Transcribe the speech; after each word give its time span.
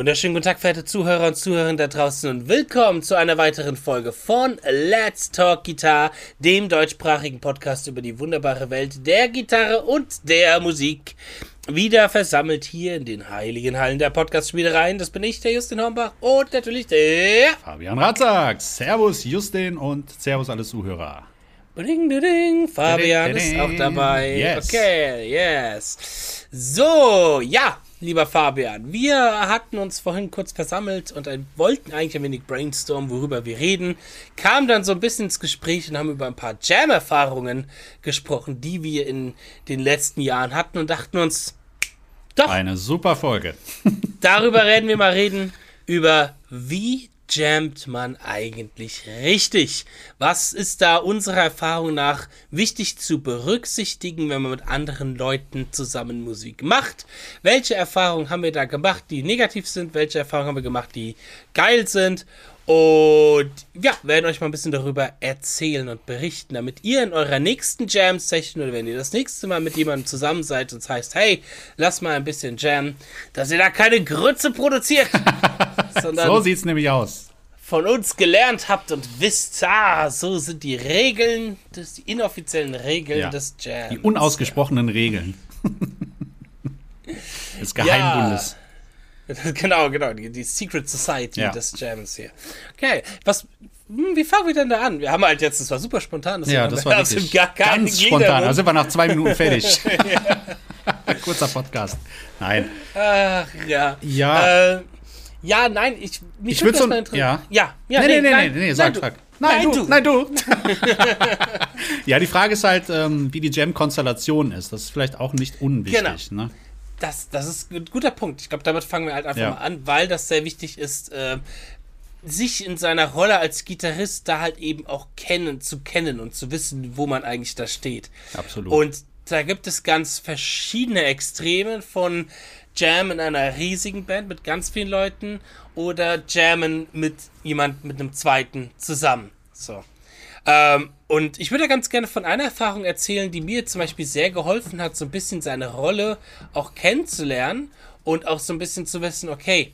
wunderschönen 0.00 0.32
guten 0.32 0.44
Tag, 0.44 0.58
verehrte 0.58 0.86
Zuhörer 0.86 1.26
und 1.26 1.36
Zuhörer 1.36 1.74
da 1.74 1.86
draußen 1.86 2.30
und 2.30 2.48
willkommen 2.48 3.02
zu 3.02 3.18
einer 3.18 3.36
weiteren 3.36 3.76
Folge 3.76 4.12
von 4.12 4.56
Let's 4.66 5.30
Talk 5.30 5.64
Guitar, 5.64 6.10
dem 6.38 6.70
deutschsprachigen 6.70 7.38
Podcast 7.38 7.86
über 7.86 8.00
die 8.00 8.18
wunderbare 8.18 8.70
Welt 8.70 9.06
der 9.06 9.28
Gitarre 9.28 9.82
und 9.82 10.26
der 10.26 10.58
Musik. 10.58 11.16
Wieder 11.68 12.08
versammelt 12.08 12.64
hier 12.64 12.96
in 12.96 13.04
den 13.04 13.28
heiligen 13.28 13.78
Hallen 13.78 13.98
der 13.98 14.08
Podcast-Spielereien. 14.08 14.96
Das 14.96 15.10
bin 15.10 15.22
ich, 15.22 15.38
der 15.40 15.52
Justin 15.52 15.82
Hornbach 15.82 16.12
und 16.20 16.50
natürlich 16.50 16.86
der 16.86 17.50
Fabian 17.62 17.98
Ratzak. 17.98 18.62
Servus 18.62 19.22
Justin 19.24 19.76
und 19.76 20.08
Servus 20.18 20.48
alle 20.48 20.64
Zuhörer. 20.64 21.24
Ding, 21.76 22.08
ding, 22.08 22.68
Fabian 22.68 23.36
ist 23.36 23.54
auch 23.54 23.76
dabei. 23.76 24.38
Yes. 24.38 24.66
Okay, 24.66 25.30
yes. 25.30 26.46
So, 26.50 27.42
ja, 27.42 27.76
lieber 28.00 28.26
Fabian, 28.26 28.92
wir 28.92 29.48
hatten 29.48 29.78
uns 29.78 30.00
vorhin 30.00 30.30
kurz 30.30 30.52
versammelt 30.52 31.12
und 31.12 31.28
wollten 31.56 31.92
eigentlich 31.92 32.16
ein 32.16 32.22
wenig 32.22 32.44
brainstormen, 32.46 33.10
worüber 33.10 33.44
wir 33.44 33.58
reden. 33.58 33.96
Kamen 34.36 34.66
dann 34.66 34.84
so 34.84 34.92
ein 34.92 35.00
bisschen 35.00 35.26
ins 35.26 35.38
Gespräch 35.38 35.88
und 35.90 35.98
haben 35.98 36.10
über 36.10 36.26
ein 36.26 36.34
paar 36.34 36.56
Jam-Erfahrungen 36.60 37.70
gesprochen, 38.02 38.60
die 38.60 38.82
wir 38.82 39.06
in 39.06 39.34
den 39.68 39.80
letzten 39.80 40.22
Jahren 40.22 40.54
hatten 40.54 40.78
und 40.78 40.90
dachten 40.90 41.18
uns, 41.18 41.56
doch, 42.36 42.48
Eine 42.48 42.76
super 42.76 43.16
Folge. 43.16 43.54
darüber 44.20 44.64
werden 44.64 44.88
wir 44.88 44.96
mal 44.96 45.12
reden, 45.12 45.52
über 45.86 46.36
wie 46.48 47.10
jammt 47.34 47.86
man 47.86 48.16
eigentlich 48.16 49.06
richtig? 49.06 49.84
Was 50.18 50.52
ist 50.52 50.82
da 50.82 50.96
unserer 50.96 51.44
Erfahrung 51.44 51.94
nach 51.94 52.28
wichtig 52.50 52.98
zu 52.98 53.22
berücksichtigen, 53.22 54.28
wenn 54.28 54.42
man 54.42 54.52
mit 54.52 54.68
anderen 54.68 55.16
Leuten 55.16 55.68
zusammen 55.70 56.22
Musik 56.22 56.62
macht? 56.62 57.06
Welche 57.42 57.74
Erfahrungen 57.74 58.30
haben 58.30 58.42
wir 58.42 58.52
da 58.52 58.64
gemacht, 58.64 59.04
die 59.10 59.22
negativ 59.22 59.66
sind? 59.66 59.94
Welche 59.94 60.18
Erfahrungen 60.18 60.48
haben 60.48 60.56
wir 60.56 60.62
gemacht, 60.62 60.94
die 60.94 61.16
geil 61.54 61.86
sind? 61.86 62.26
Und 62.66 63.50
ja, 63.80 63.92
werden 64.04 64.26
euch 64.26 64.40
mal 64.40 64.46
ein 64.46 64.52
bisschen 64.52 64.70
darüber 64.70 65.12
erzählen 65.20 65.88
und 65.88 66.06
berichten, 66.06 66.54
damit 66.54 66.84
ihr 66.84 67.02
in 67.02 67.12
eurer 67.12 67.40
nächsten 67.40 67.88
Jam-Session 67.88 68.62
oder 68.62 68.72
wenn 68.72 68.86
ihr 68.86 68.96
das 68.96 69.12
nächste 69.12 69.46
Mal 69.48 69.60
mit 69.60 69.76
jemandem 69.76 70.06
zusammen 70.06 70.44
seid 70.44 70.72
und 70.72 70.78
es 70.78 70.88
heißt, 70.88 71.14
hey, 71.16 71.42
lass 71.76 72.00
mal 72.00 72.14
ein 72.14 72.22
bisschen 72.24 72.56
Jam, 72.58 72.94
dass 73.32 73.50
ihr 73.50 73.58
da 73.58 73.70
keine 73.70 74.04
Grütze 74.04 74.52
produziert, 74.52 75.08
sondern 76.00 76.28
So 76.28 76.40
sieht's 76.42 76.64
nämlich 76.64 76.88
aus. 76.88 77.30
von 77.60 77.86
uns 77.88 78.16
gelernt 78.16 78.68
habt 78.68 78.92
und 78.92 79.04
wisst, 79.18 79.64
ah, 79.64 80.08
so 80.10 80.38
sind 80.38 80.62
die 80.62 80.76
Regeln, 80.76 81.56
das, 81.72 81.94
die 81.94 82.02
inoffiziellen 82.02 82.76
Regeln 82.76 83.18
Ja. 83.20 83.30
des 83.30 83.56
Jams. 83.58 83.90
Die 83.90 83.98
unausgesprochenen 83.98 84.88
Regeln. 84.88 85.34
Des 87.60 87.74
Geheimbundes. 87.74 88.56
Genau, 89.54 89.90
genau, 89.90 90.12
die, 90.12 90.30
die 90.30 90.42
Secret 90.44 90.88
Society 90.88 91.40
Ja. 91.40 91.50
des 91.50 91.74
Jams 91.78 92.16
hier. 92.16 92.30
Okay, 92.76 93.02
was, 93.24 93.46
hm, 93.88 94.14
wie 94.14 94.24
fangen 94.24 94.46
wir 94.48 94.54
denn 94.54 94.68
da 94.68 94.80
an? 94.82 95.00
Wir 95.00 95.10
haben 95.10 95.24
halt 95.24 95.40
jetzt, 95.42 95.60
das 95.60 95.70
war 95.70 95.78
super 95.78 96.00
spontan. 96.00 96.42
Ja, 96.44 96.62
haben 96.62 96.70
das 96.74 96.84
war 96.86 96.96
also 96.96 97.16
wirklich 97.16 97.32
gar 97.32 97.52
ganz 97.54 98.00
spontan. 98.00 98.42
Da 98.42 98.52
sind 98.54 98.66
wir 98.66 98.72
nach 98.72 98.88
zwei 98.88 99.08
Minuten 99.08 99.34
fertig. 99.34 99.80
Kurzer 101.24 101.48
Podcast. 101.48 101.96
Nein. 102.38 102.70
Ach, 102.94 103.46
ja. 103.66 103.96
Ja. 104.00 104.74
Äh, 104.76 104.80
ja, 105.42 105.68
nein, 105.68 105.94
ich, 106.00 106.20
mich 106.40 106.56
Ich 106.56 106.62
würd 106.64 106.74
würd 106.74 106.76
so- 106.76 106.80
das 106.82 106.88
mal 106.88 106.98
interessieren. 106.98 107.38
ja. 107.50 107.74
Ja, 107.88 108.00
ja, 108.00 108.00
nee, 108.00 108.06
nee, 108.06 108.20
nee, 108.20 108.30
nein, 108.30 108.52
nee, 108.52 108.58
nee, 108.60 108.72
sag, 108.72 108.94
du. 108.94 109.00
sag. 109.00 109.14
Nein, 109.38 109.62
Nein, 109.62 109.72
du, 109.72 109.72
du. 109.72 109.84
nein, 109.88 110.04
du. 110.04 110.30
ja, 112.04 112.18
die 112.18 112.26
Frage 112.26 112.52
ist 112.52 112.62
halt, 112.64 112.84
ähm, 112.90 113.32
wie 113.32 113.40
die 113.40 113.50
Jam-Konstellation 113.50 114.52
ist. 114.52 114.70
Das 114.72 114.82
ist 114.82 114.90
vielleicht 114.90 115.18
auch 115.18 115.32
nicht 115.32 115.62
unwichtig. 115.62 116.28
Genau. 116.28 116.42
Ne? 116.44 116.50
Das, 117.00 117.28
das 117.30 117.46
ist 117.46 117.72
ein 117.72 117.84
guter 117.86 118.10
Punkt. 118.12 118.40
Ich 118.42 118.48
glaube, 118.48 118.62
damit 118.62 118.84
fangen 118.84 119.06
wir 119.06 119.14
halt 119.14 119.26
einfach 119.26 119.40
Ja. 119.42 119.50
mal 119.50 119.56
an, 119.56 119.86
weil 119.86 120.06
das 120.06 120.28
sehr 120.28 120.44
wichtig 120.44 120.78
ist, 120.78 121.10
äh, 121.12 121.38
sich 122.22 122.64
in 122.66 122.76
seiner 122.76 123.06
Rolle 123.08 123.38
als 123.38 123.64
Gitarrist 123.64 124.28
da 124.28 124.40
halt 124.40 124.58
eben 124.58 124.86
auch 124.86 125.06
kennen, 125.16 125.60
zu 125.60 125.80
kennen 125.80 126.20
und 126.20 126.34
zu 126.34 126.50
wissen, 126.50 126.96
wo 126.96 127.06
man 127.06 127.24
eigentlich 127.24 127.54
da 127.54 127.66
steht. 127.66 128.10
Absolut. 128.34 128.72
Und 128.72 129.04
da 129.24 129.42
gibt 129.42 129.66
es 129.66 129.82
ganz 129.82 130.18
verschiedene 130.18 131.04
Extreme 131.04 131.80
von 131.82 132.28
Jam 132.76 133.10
in 133.10 133.20
einer 133.20 133.56
riesigen 133.56 134.04
Band 134.04 134.28
mit 134.28 134.44
ganz 134.44 134.68
vielen 134.70 134.88
Leuten 134.88 135.40
oder 135.74 136.22
Jammen 136.28 136.86
mit 136.92 137.14
jemand 137.42 137.84
mit 137.84 137.98
einem 137.98 138.12
zweiten 138.12 138.70
zusammen. 138.76 139.30
So. 139.52 139.82
Ähm, 140.46 140.90
und 141.06 141.38
ich 141.38 141.50
würde 141.50 141.68
ganz 141.68 141.90
gerne 141.90 142.06
von 142.06 142.24
einer 142.24 142.44
Erfahrung 142.44 142.84
erzählen, 142.84 143.30
die 143.30 143.40
mir 143.40 143.66
zum 143.66 143.80
Beispiel 143.80 144.06
sehr 144.06 144.30
geholfen 144.30 144.80
hat, 144.80 144.96
so 144.96 145.04
ein 145.04 145.10
bisschen 145.10 145.42
seine 145.42 145.68
Rolle 145.72 146.18
auch 146.54 146.74
kennenzulernen 146.74 147.70
und 148.04 148.26
auch 148.26 148.38
so 148.40 148.52
ein 148.52 148.58
bisschen 148.58 148.86
zu 148.86 149.00
wissen, 149.02 149.28
okay, 149.28 149.72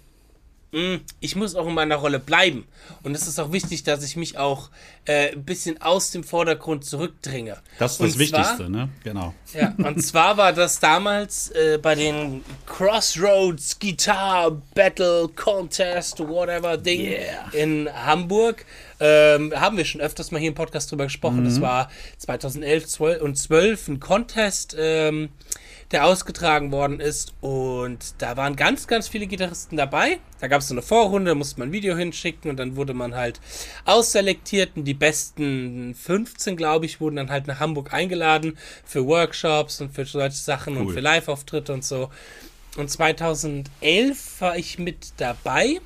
mh, 0.72 0.99
ich 1.21 1.37
muss 1.37 1.54
auch 1.54 1.66
in 1.69 1.75
meiner 1.75 1.97
Rolle 1.97 2.19
bleiben. 2.19 2.66
Und 3.04 3.15
es 3.15 3.28
ist 3.28 3.38
auch 3.38 3.53
wichtig, 3.53 3.84
dass 3.84 4.03
ich 4.03 4.16
mich 4.16 4.38
auch 4.38 4.71
äh, 5.04 5.32
ein 5.32 5.44
bisschen 5.44 5.81
aus 5.82 6.10
dem 6.10 6.25
Vordergrund 6.25 6.84
zurückdränge. 6.84 7.59
das 7.78 7.93
ist 7.93 8.00
Und 8.00 8.06
das 8.09 8.28
zwar- 8.28 8.41
Wichtigste, 8.41 8.71
ne? 8.71 8.88
Genau. 9.04 9.34
ja, 9.54 9.72
und 9.78 10.00
zwar 10.03 10.37
war 10.37 10.53
das 10.53 10.81
damals 10.81 11.50
äh, 11.50 11.78
bei 11.81 11.94
den 11.94 12.43
Crossroads 12.66 13.78
Guitar 13.78 14.50
Battle 14.75 15.28
Contest, 15.37 16.19
whatever 16.21 16.77
Ding 16.77 17.00
Yeah. 17.03 17.50
in 17.53 17.88
Hamburg. 17.93 18.65
Ähm, 18.99 19.53
haben 19.55 19.77
wir 19.77 19.84
schon 19.84 20.01
öfters 20.01 20.31
mal 20.31 20.39
hier 20.39 20.49
im 20.49 20.55
Podcast 20.55 20.91
drüber 20.91 21.05
gesprochen. 21.05 21.45
Das 21.45 21.61
war 21.61 21.91
2011 22.19 22.87
12 22.87 23.23
und 23.23 23.37
12 23.37 23.89
ein 23.89 24.01
Contest, 24.01 24.75
ähm, 24.79 25.29
der 25.93 26.07
ausgetragen 26.07 26.73
worden 26.73 26.99
ist. 26.99 27.34
Und 27.41 28.15
da 28.19 28.37
waren 28.37 28.57
ganz, 28.57 28.87
ganz 28.87 29.07
viele 29.09 29.27
Gitarristen 29.27 29.77
dabei. 29.77 30.19
Da 30.41 30.49
gab 30.49 30.61
es 30.61 30.69
so 30.69 30.75
eine 30.75 30.83
Vorrunde, 30.83 31.31
da 31.31 31.34
musste 31.34 31.61
man 31.61 31.69
ein 31.69 31.73
Video 31.73 31.97
hinschicken 31.97 32.51
und 32.51 32.57
dann 32.57 32.77
wurde 32.77 32.95
man 32.95 33.15
halt 33.15 33.41
ausselektiert. 33.84 34.71
Und 34.77 34.84
die 34.84 34.95
besten 34.95 35.95
15, 35.95 36.57
glaube 36.57 36.87
ich, 36.87 37.01
wurden 37.01 37.17
dann 37.17 37.31
halt 37.31 37.47
nach 37.47 37.61
Hamburg 37.61 37.93
eingeladen 37.93 38.57
für 38.84 39.07
Workshops 39.07 39.81
und 39.81 39.95
für 39.95 40.05
solche 40.07 40.37
Sachen 40.37 40.77
und 40.77 40.87
Cool. 40.87 40.95
für 40.95 41.01
Live-Auftritte 41.01 41.73
und 41.73 41.84
so. 41.84 42.11
Und 42.77 42.91
2011 42.91 44.41
war 44.41 44.57
ich 44.57 44.78
mit 44.78 45.13
dabei. 45.19 45.81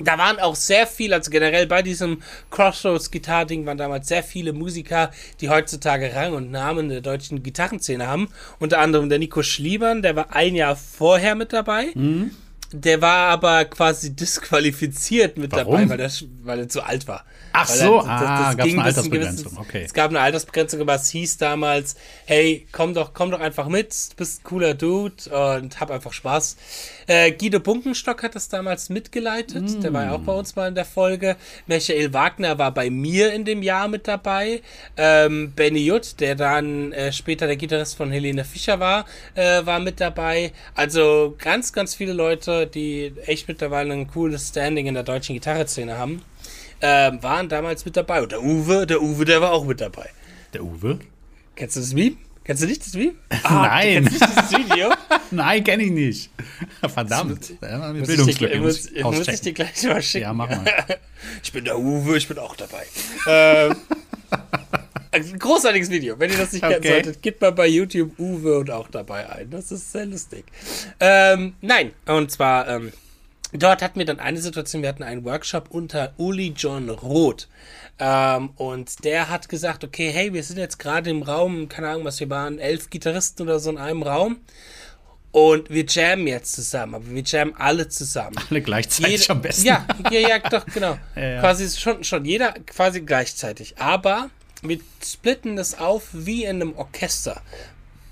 Da 0.00 0.18
waren 0.18 0.40
auch 0.40 0.56
sehr 0.56 0.86
viele, 0.86 1.14
also 1.14 1.30
generell 1.30 1.66
bei 1.66 1.82
diesem 1.82 2.22
Crossroads 2.50 3.10
Gitarre-Ding 3.10 3.64
waren 3.64 3.78
damals 3.78 4.08
sehr 4.08 4.24
viele 4.24 4.52
Musiker, 4.52 5.10
die 5.40 5.48
heutzutage 5.48 6.14
Rang 6.14 6.32
und 6.32 6.50
Namen 6.50 6.88
der 6.88 7.00
deutschen 7.00 7.42
Gitarrenszene 7.42 8.06
haben. 8.06 8.28
Unter 8.58 8.80
anderem 8.80 9.08
der 9.08 9.20
Nico 9.20 9.42
Schliebern, 9.42 10.02
der 10.02 10.16
war 10.16 10.34
ein 10.34 10.56
Jahr 10.56 10.74
vorher 10.74 11.36
mit 11.36 11.52
dabei. 11.52 11.92
Mhm. 11.94 12.32
Der 12.72 13.00
war 13.00 13.28
aber 13.30 13.64
quasi 13.66 14.14
disqualifiziert 14.16 15.36
mit 15.38 15.52
Warum? 15.52 15.74
dabei, 15.74 15.88
weil 15.90 16.00
er, 16.00 16.10
weil 16.42 16.58
er 16.60 16.68
zu 16.68 16.82
alt 16.82 17.06
war. 17.06 17.24
Ach 17.56 17.68
Weil 17.68 17.76
so, 17.76 17.96
er- 17.98 18.08
ah, 18.08 18.54
gab's 18.54 18.64
ging 18.68 18.80
eine 18.80 18.88
bis 18.88 18.98
ein 18.98 19.04
Altersbegrenzung, 19.04 19.44
gewisses- 19.44 19.58
okay. 19.58 19.82
Es 19.84 19.94
gab 19.94 20.10
eine 20.10 20.18
Altersbegrenzung, 20.18 20.80
aber 20.80 20.94
es 20.96 21.08
hieß 21.10 21.36
damals, 21.36 21.94
hey, 22.26 22.66
komm 22.72 22.94
doch, 22.94 23.14
komm 23.14 23.30
doch 23.30 23.38
einfach 23.38 23.68
mit, 23.68 23.92
du 24.10 24.16
bist 24.16 24.40
ein 24.40 24.44
cooler 24.44 24.74
Dude 24.74 25.14
und 25.60 25.78
hab 25.78 25.92
einfach 25.92 26.12
Spaß. 26.12 26.56
Äh, 27.06 27.30
Guido 27.30 27.60
Bunkenstock 27.60 28.24
hat 28.24 28.34
das 28.34 28.48
damals 28.48 28.88
mitgeleitet, 28.88 29.84
der 29.84 29.92
war 29.92 30.04
ja 30.04 30.12
auch 30.12 30.20
bei 30.20 30.32
uns 30.32 30.56
mal 30.56 30.66
in 30.68 30.74
der 30.74 30.84
Folge. 30.84 31.36
Michael 31.68 32.12
Wagner 32.12 32.58
war 32.58 32.72
bei 32.74 32.90
mir 32.90 33.32
in 33.32 33.44
dem 33.44 33.62
Jahr 33.62 33.86
mit 33.86 34.08
dabei. 34.08 34.60
Ähm, 34.96 35.52
Benny 35.54 35.84
Jutt, 35.86 36.18
der 36.18 36.34
dann 36.34 36.90
äh, 36.92 37.12
später 37.12 37.46
der 37.46 37.56
Gitarrist 37.56 37.96
von 37.96 38.10
Helene 38.10 38.44
Fischer 38.44 38.80
war, 38.80 39.04
äh, 39.36 39.64
war 39.64 39.78
mit 39.78 40.00
dabei. 40.00 40.52
Also 40.74 41.36
ganz, 41.38 41.72
ganz 41.72 41.94
viele 41.94 42.14
Leute, 42.14 42.53
die 42.62 43.12
echt 43.26 43.48
mittlerweile 43.48 43.92
ein 43.92 44.06
cooles 44.06 44.48
Standing 44.48 44.86
in 44.86 44.94
der 44.94 45.02
deutschen 45.02 45.34
Gitarreszene 45.34 45.98
haben 45.98 46.22
ähm, 46.80 47.22
waren 47.22 47.48
damals 47.48 47.84
mit 47.84 47.96
dabei. 47.96 48.22
Und 48.22 48.32
der 48.32 48.42
Uwe, 48.42 48.86
der 48.86 49.00
Uwe, 49.00 49.24
der 49.24 49.40
war 49.40 49.52
auch 49.52 49.64
mit 49.64 49.80
dabei. 49.80 50.08
Der 50.52 50.62
Uwe? 50.62 50.98
Kennst 51.56 51.76
du 51.76 51.80
das 51.80 51.94
Meme? 51.94 52.16
Kennst 52.44 52.62
du 52.62 52.66
nicht 52.66 52.84
das 52.84 52.92
Meme? 52.94 53.14
Nein. 53.42 54.04
Du 54.04 54.10
kennst 54.10 54.20
nicht 54.20 54.50
dieses 54.50 54.70
Video? 54.70 54.92
Nein, 55.30 55.64
kenne 55.64 55.82
ich 55.84 55.90
nicht. 55.90 56.30
Verdammt. 56.92 57.40
Muss, 57.40 57.50
ich 57.50 58.06
Bildungslücke 58.06 58.58
muss, 58.58 58.66
muss 58.66 58.90
ich 58.92 59.04
muss 59.04 59.28
ich 59.28 59.40
dir 59.40 59.52
gleich 59.54 59.82
mal 59.84 60.02
schicken. 60.02 60.24
Ja, 60.24 60.32
mach 60.32 60.50
mal. 60.50 60.64
Ich 61.42 61.52
bin 61.52 61.64
der 61.64 61.78
Uwe, 61.78 62.18
ich 62.18 62.28
bin 62.28 62.38
auch 62.38 62.54
dabei. 62.54 62.84
ähm, 63.26 63.76
ein 65.14 65.38
großartiges 65.38 65.90
Video. 65.90 66.18
Wenn 66.18 66.30
ihr 66.30 66.38
das 66.38 66.52
nicht 66.52 66.62
kennen 66.62 66.76
Okay. 66.78 66.88
solltet, 67.02 67.22
gebt 67.22 67.40
mal 67.40 67.52
bei 67.52 67.66
YouTube 67.66 68.18
Uwe 68.18 68.58
und 68.58 68.70
auch 68.70 68.88
dabei 68.88 69.28
ein. 69.30 69.50
Das 69.50 69.70
ist 69.72 69.92
sehr 69.92 70.06
lustig. 70.06 70.44
Ähm, 71.00 71.54
nein, 71.60 71.92
und 72.06 72.30
zwar, 72.30 72.68
ähm, 72.68 72.92
dort 73.52 73.80
hatten 73.82 73.98
wir 73.98 74.06
dann 74.06 74.18
eine 74.20 74.38
Situation, 74.40 74.82
wir 74.82 74.88
hatten 74.88 75.02
einen 75.02 75.24
Workshop 75.24 75.70
unter 75.70 76.12
Uli 76.16 76.52
John 76.56 76.88
Roth. 76.90 77.48
Ähm, 77.98 78.50
und 78.56 79.04
der 79.04 79.30
hat 79.30 79.48
gesagt, 79.48 79.84
okay, 79.84 80.10
hey, 80.10 80.32
wir 80.32 80.42
sind 80.42 80.58
jetzt 80.58 80.78
gerade 80.78 81.10
im 81.10 81.22
Raum, 81.22 81.68
keine 81.68 81.88
Ahnung, 81.90 82.04
was 82.04 82.18
wir 82.18 82.28
waren, 82.28 82.58
elf 82.58 82.90
Gitarristen 82.90 83.42
oder 83.42 83.60
so 83.60 83.70
in 83.70 83.78
einem 83.78 84.02
Raum. 84.02 84.38
Und 85.30 85.68
wir 85.68 85.84
jammen 85.84 86.28
jetzt 86.28 86.52
zusammen, 86.54 86.94
aber 86.94 87.10
wir 87.10 87.22
jammen 87.22 87.54
alle 87.58 87.88
zusammen. 87.88 88.36
Alle 88.50 88.62
gleichzeitig 88.62 89.22
Jeder- 89.22 89.30
am 89.32 89.42
besten. 89.42 89.66
Ja, 89.66 89.86
ja, 90.10 90.20
ja, 90.20 90.38
doch, 90.38 90.64
genau. 90.66 90.96
Ja, 91.16 91.22
ja. 91.22 91.40
Quasi 91.40 91.68
schon, 91.76 92.04
schon 92.04 92.24
jeder 92.24 92.52
quasi 92.66 93.00
gleichzeitig. 93.00 93.74
Aber 93.78 94.30
wir 94.64 94.80
splitten 95.02 95.56
das 95.56 95.78
auf 95.78 96.08
wie 96.12 96.44
in 96.44 96.62
einem 96.62 96.76
Orchester. 96.76 97.42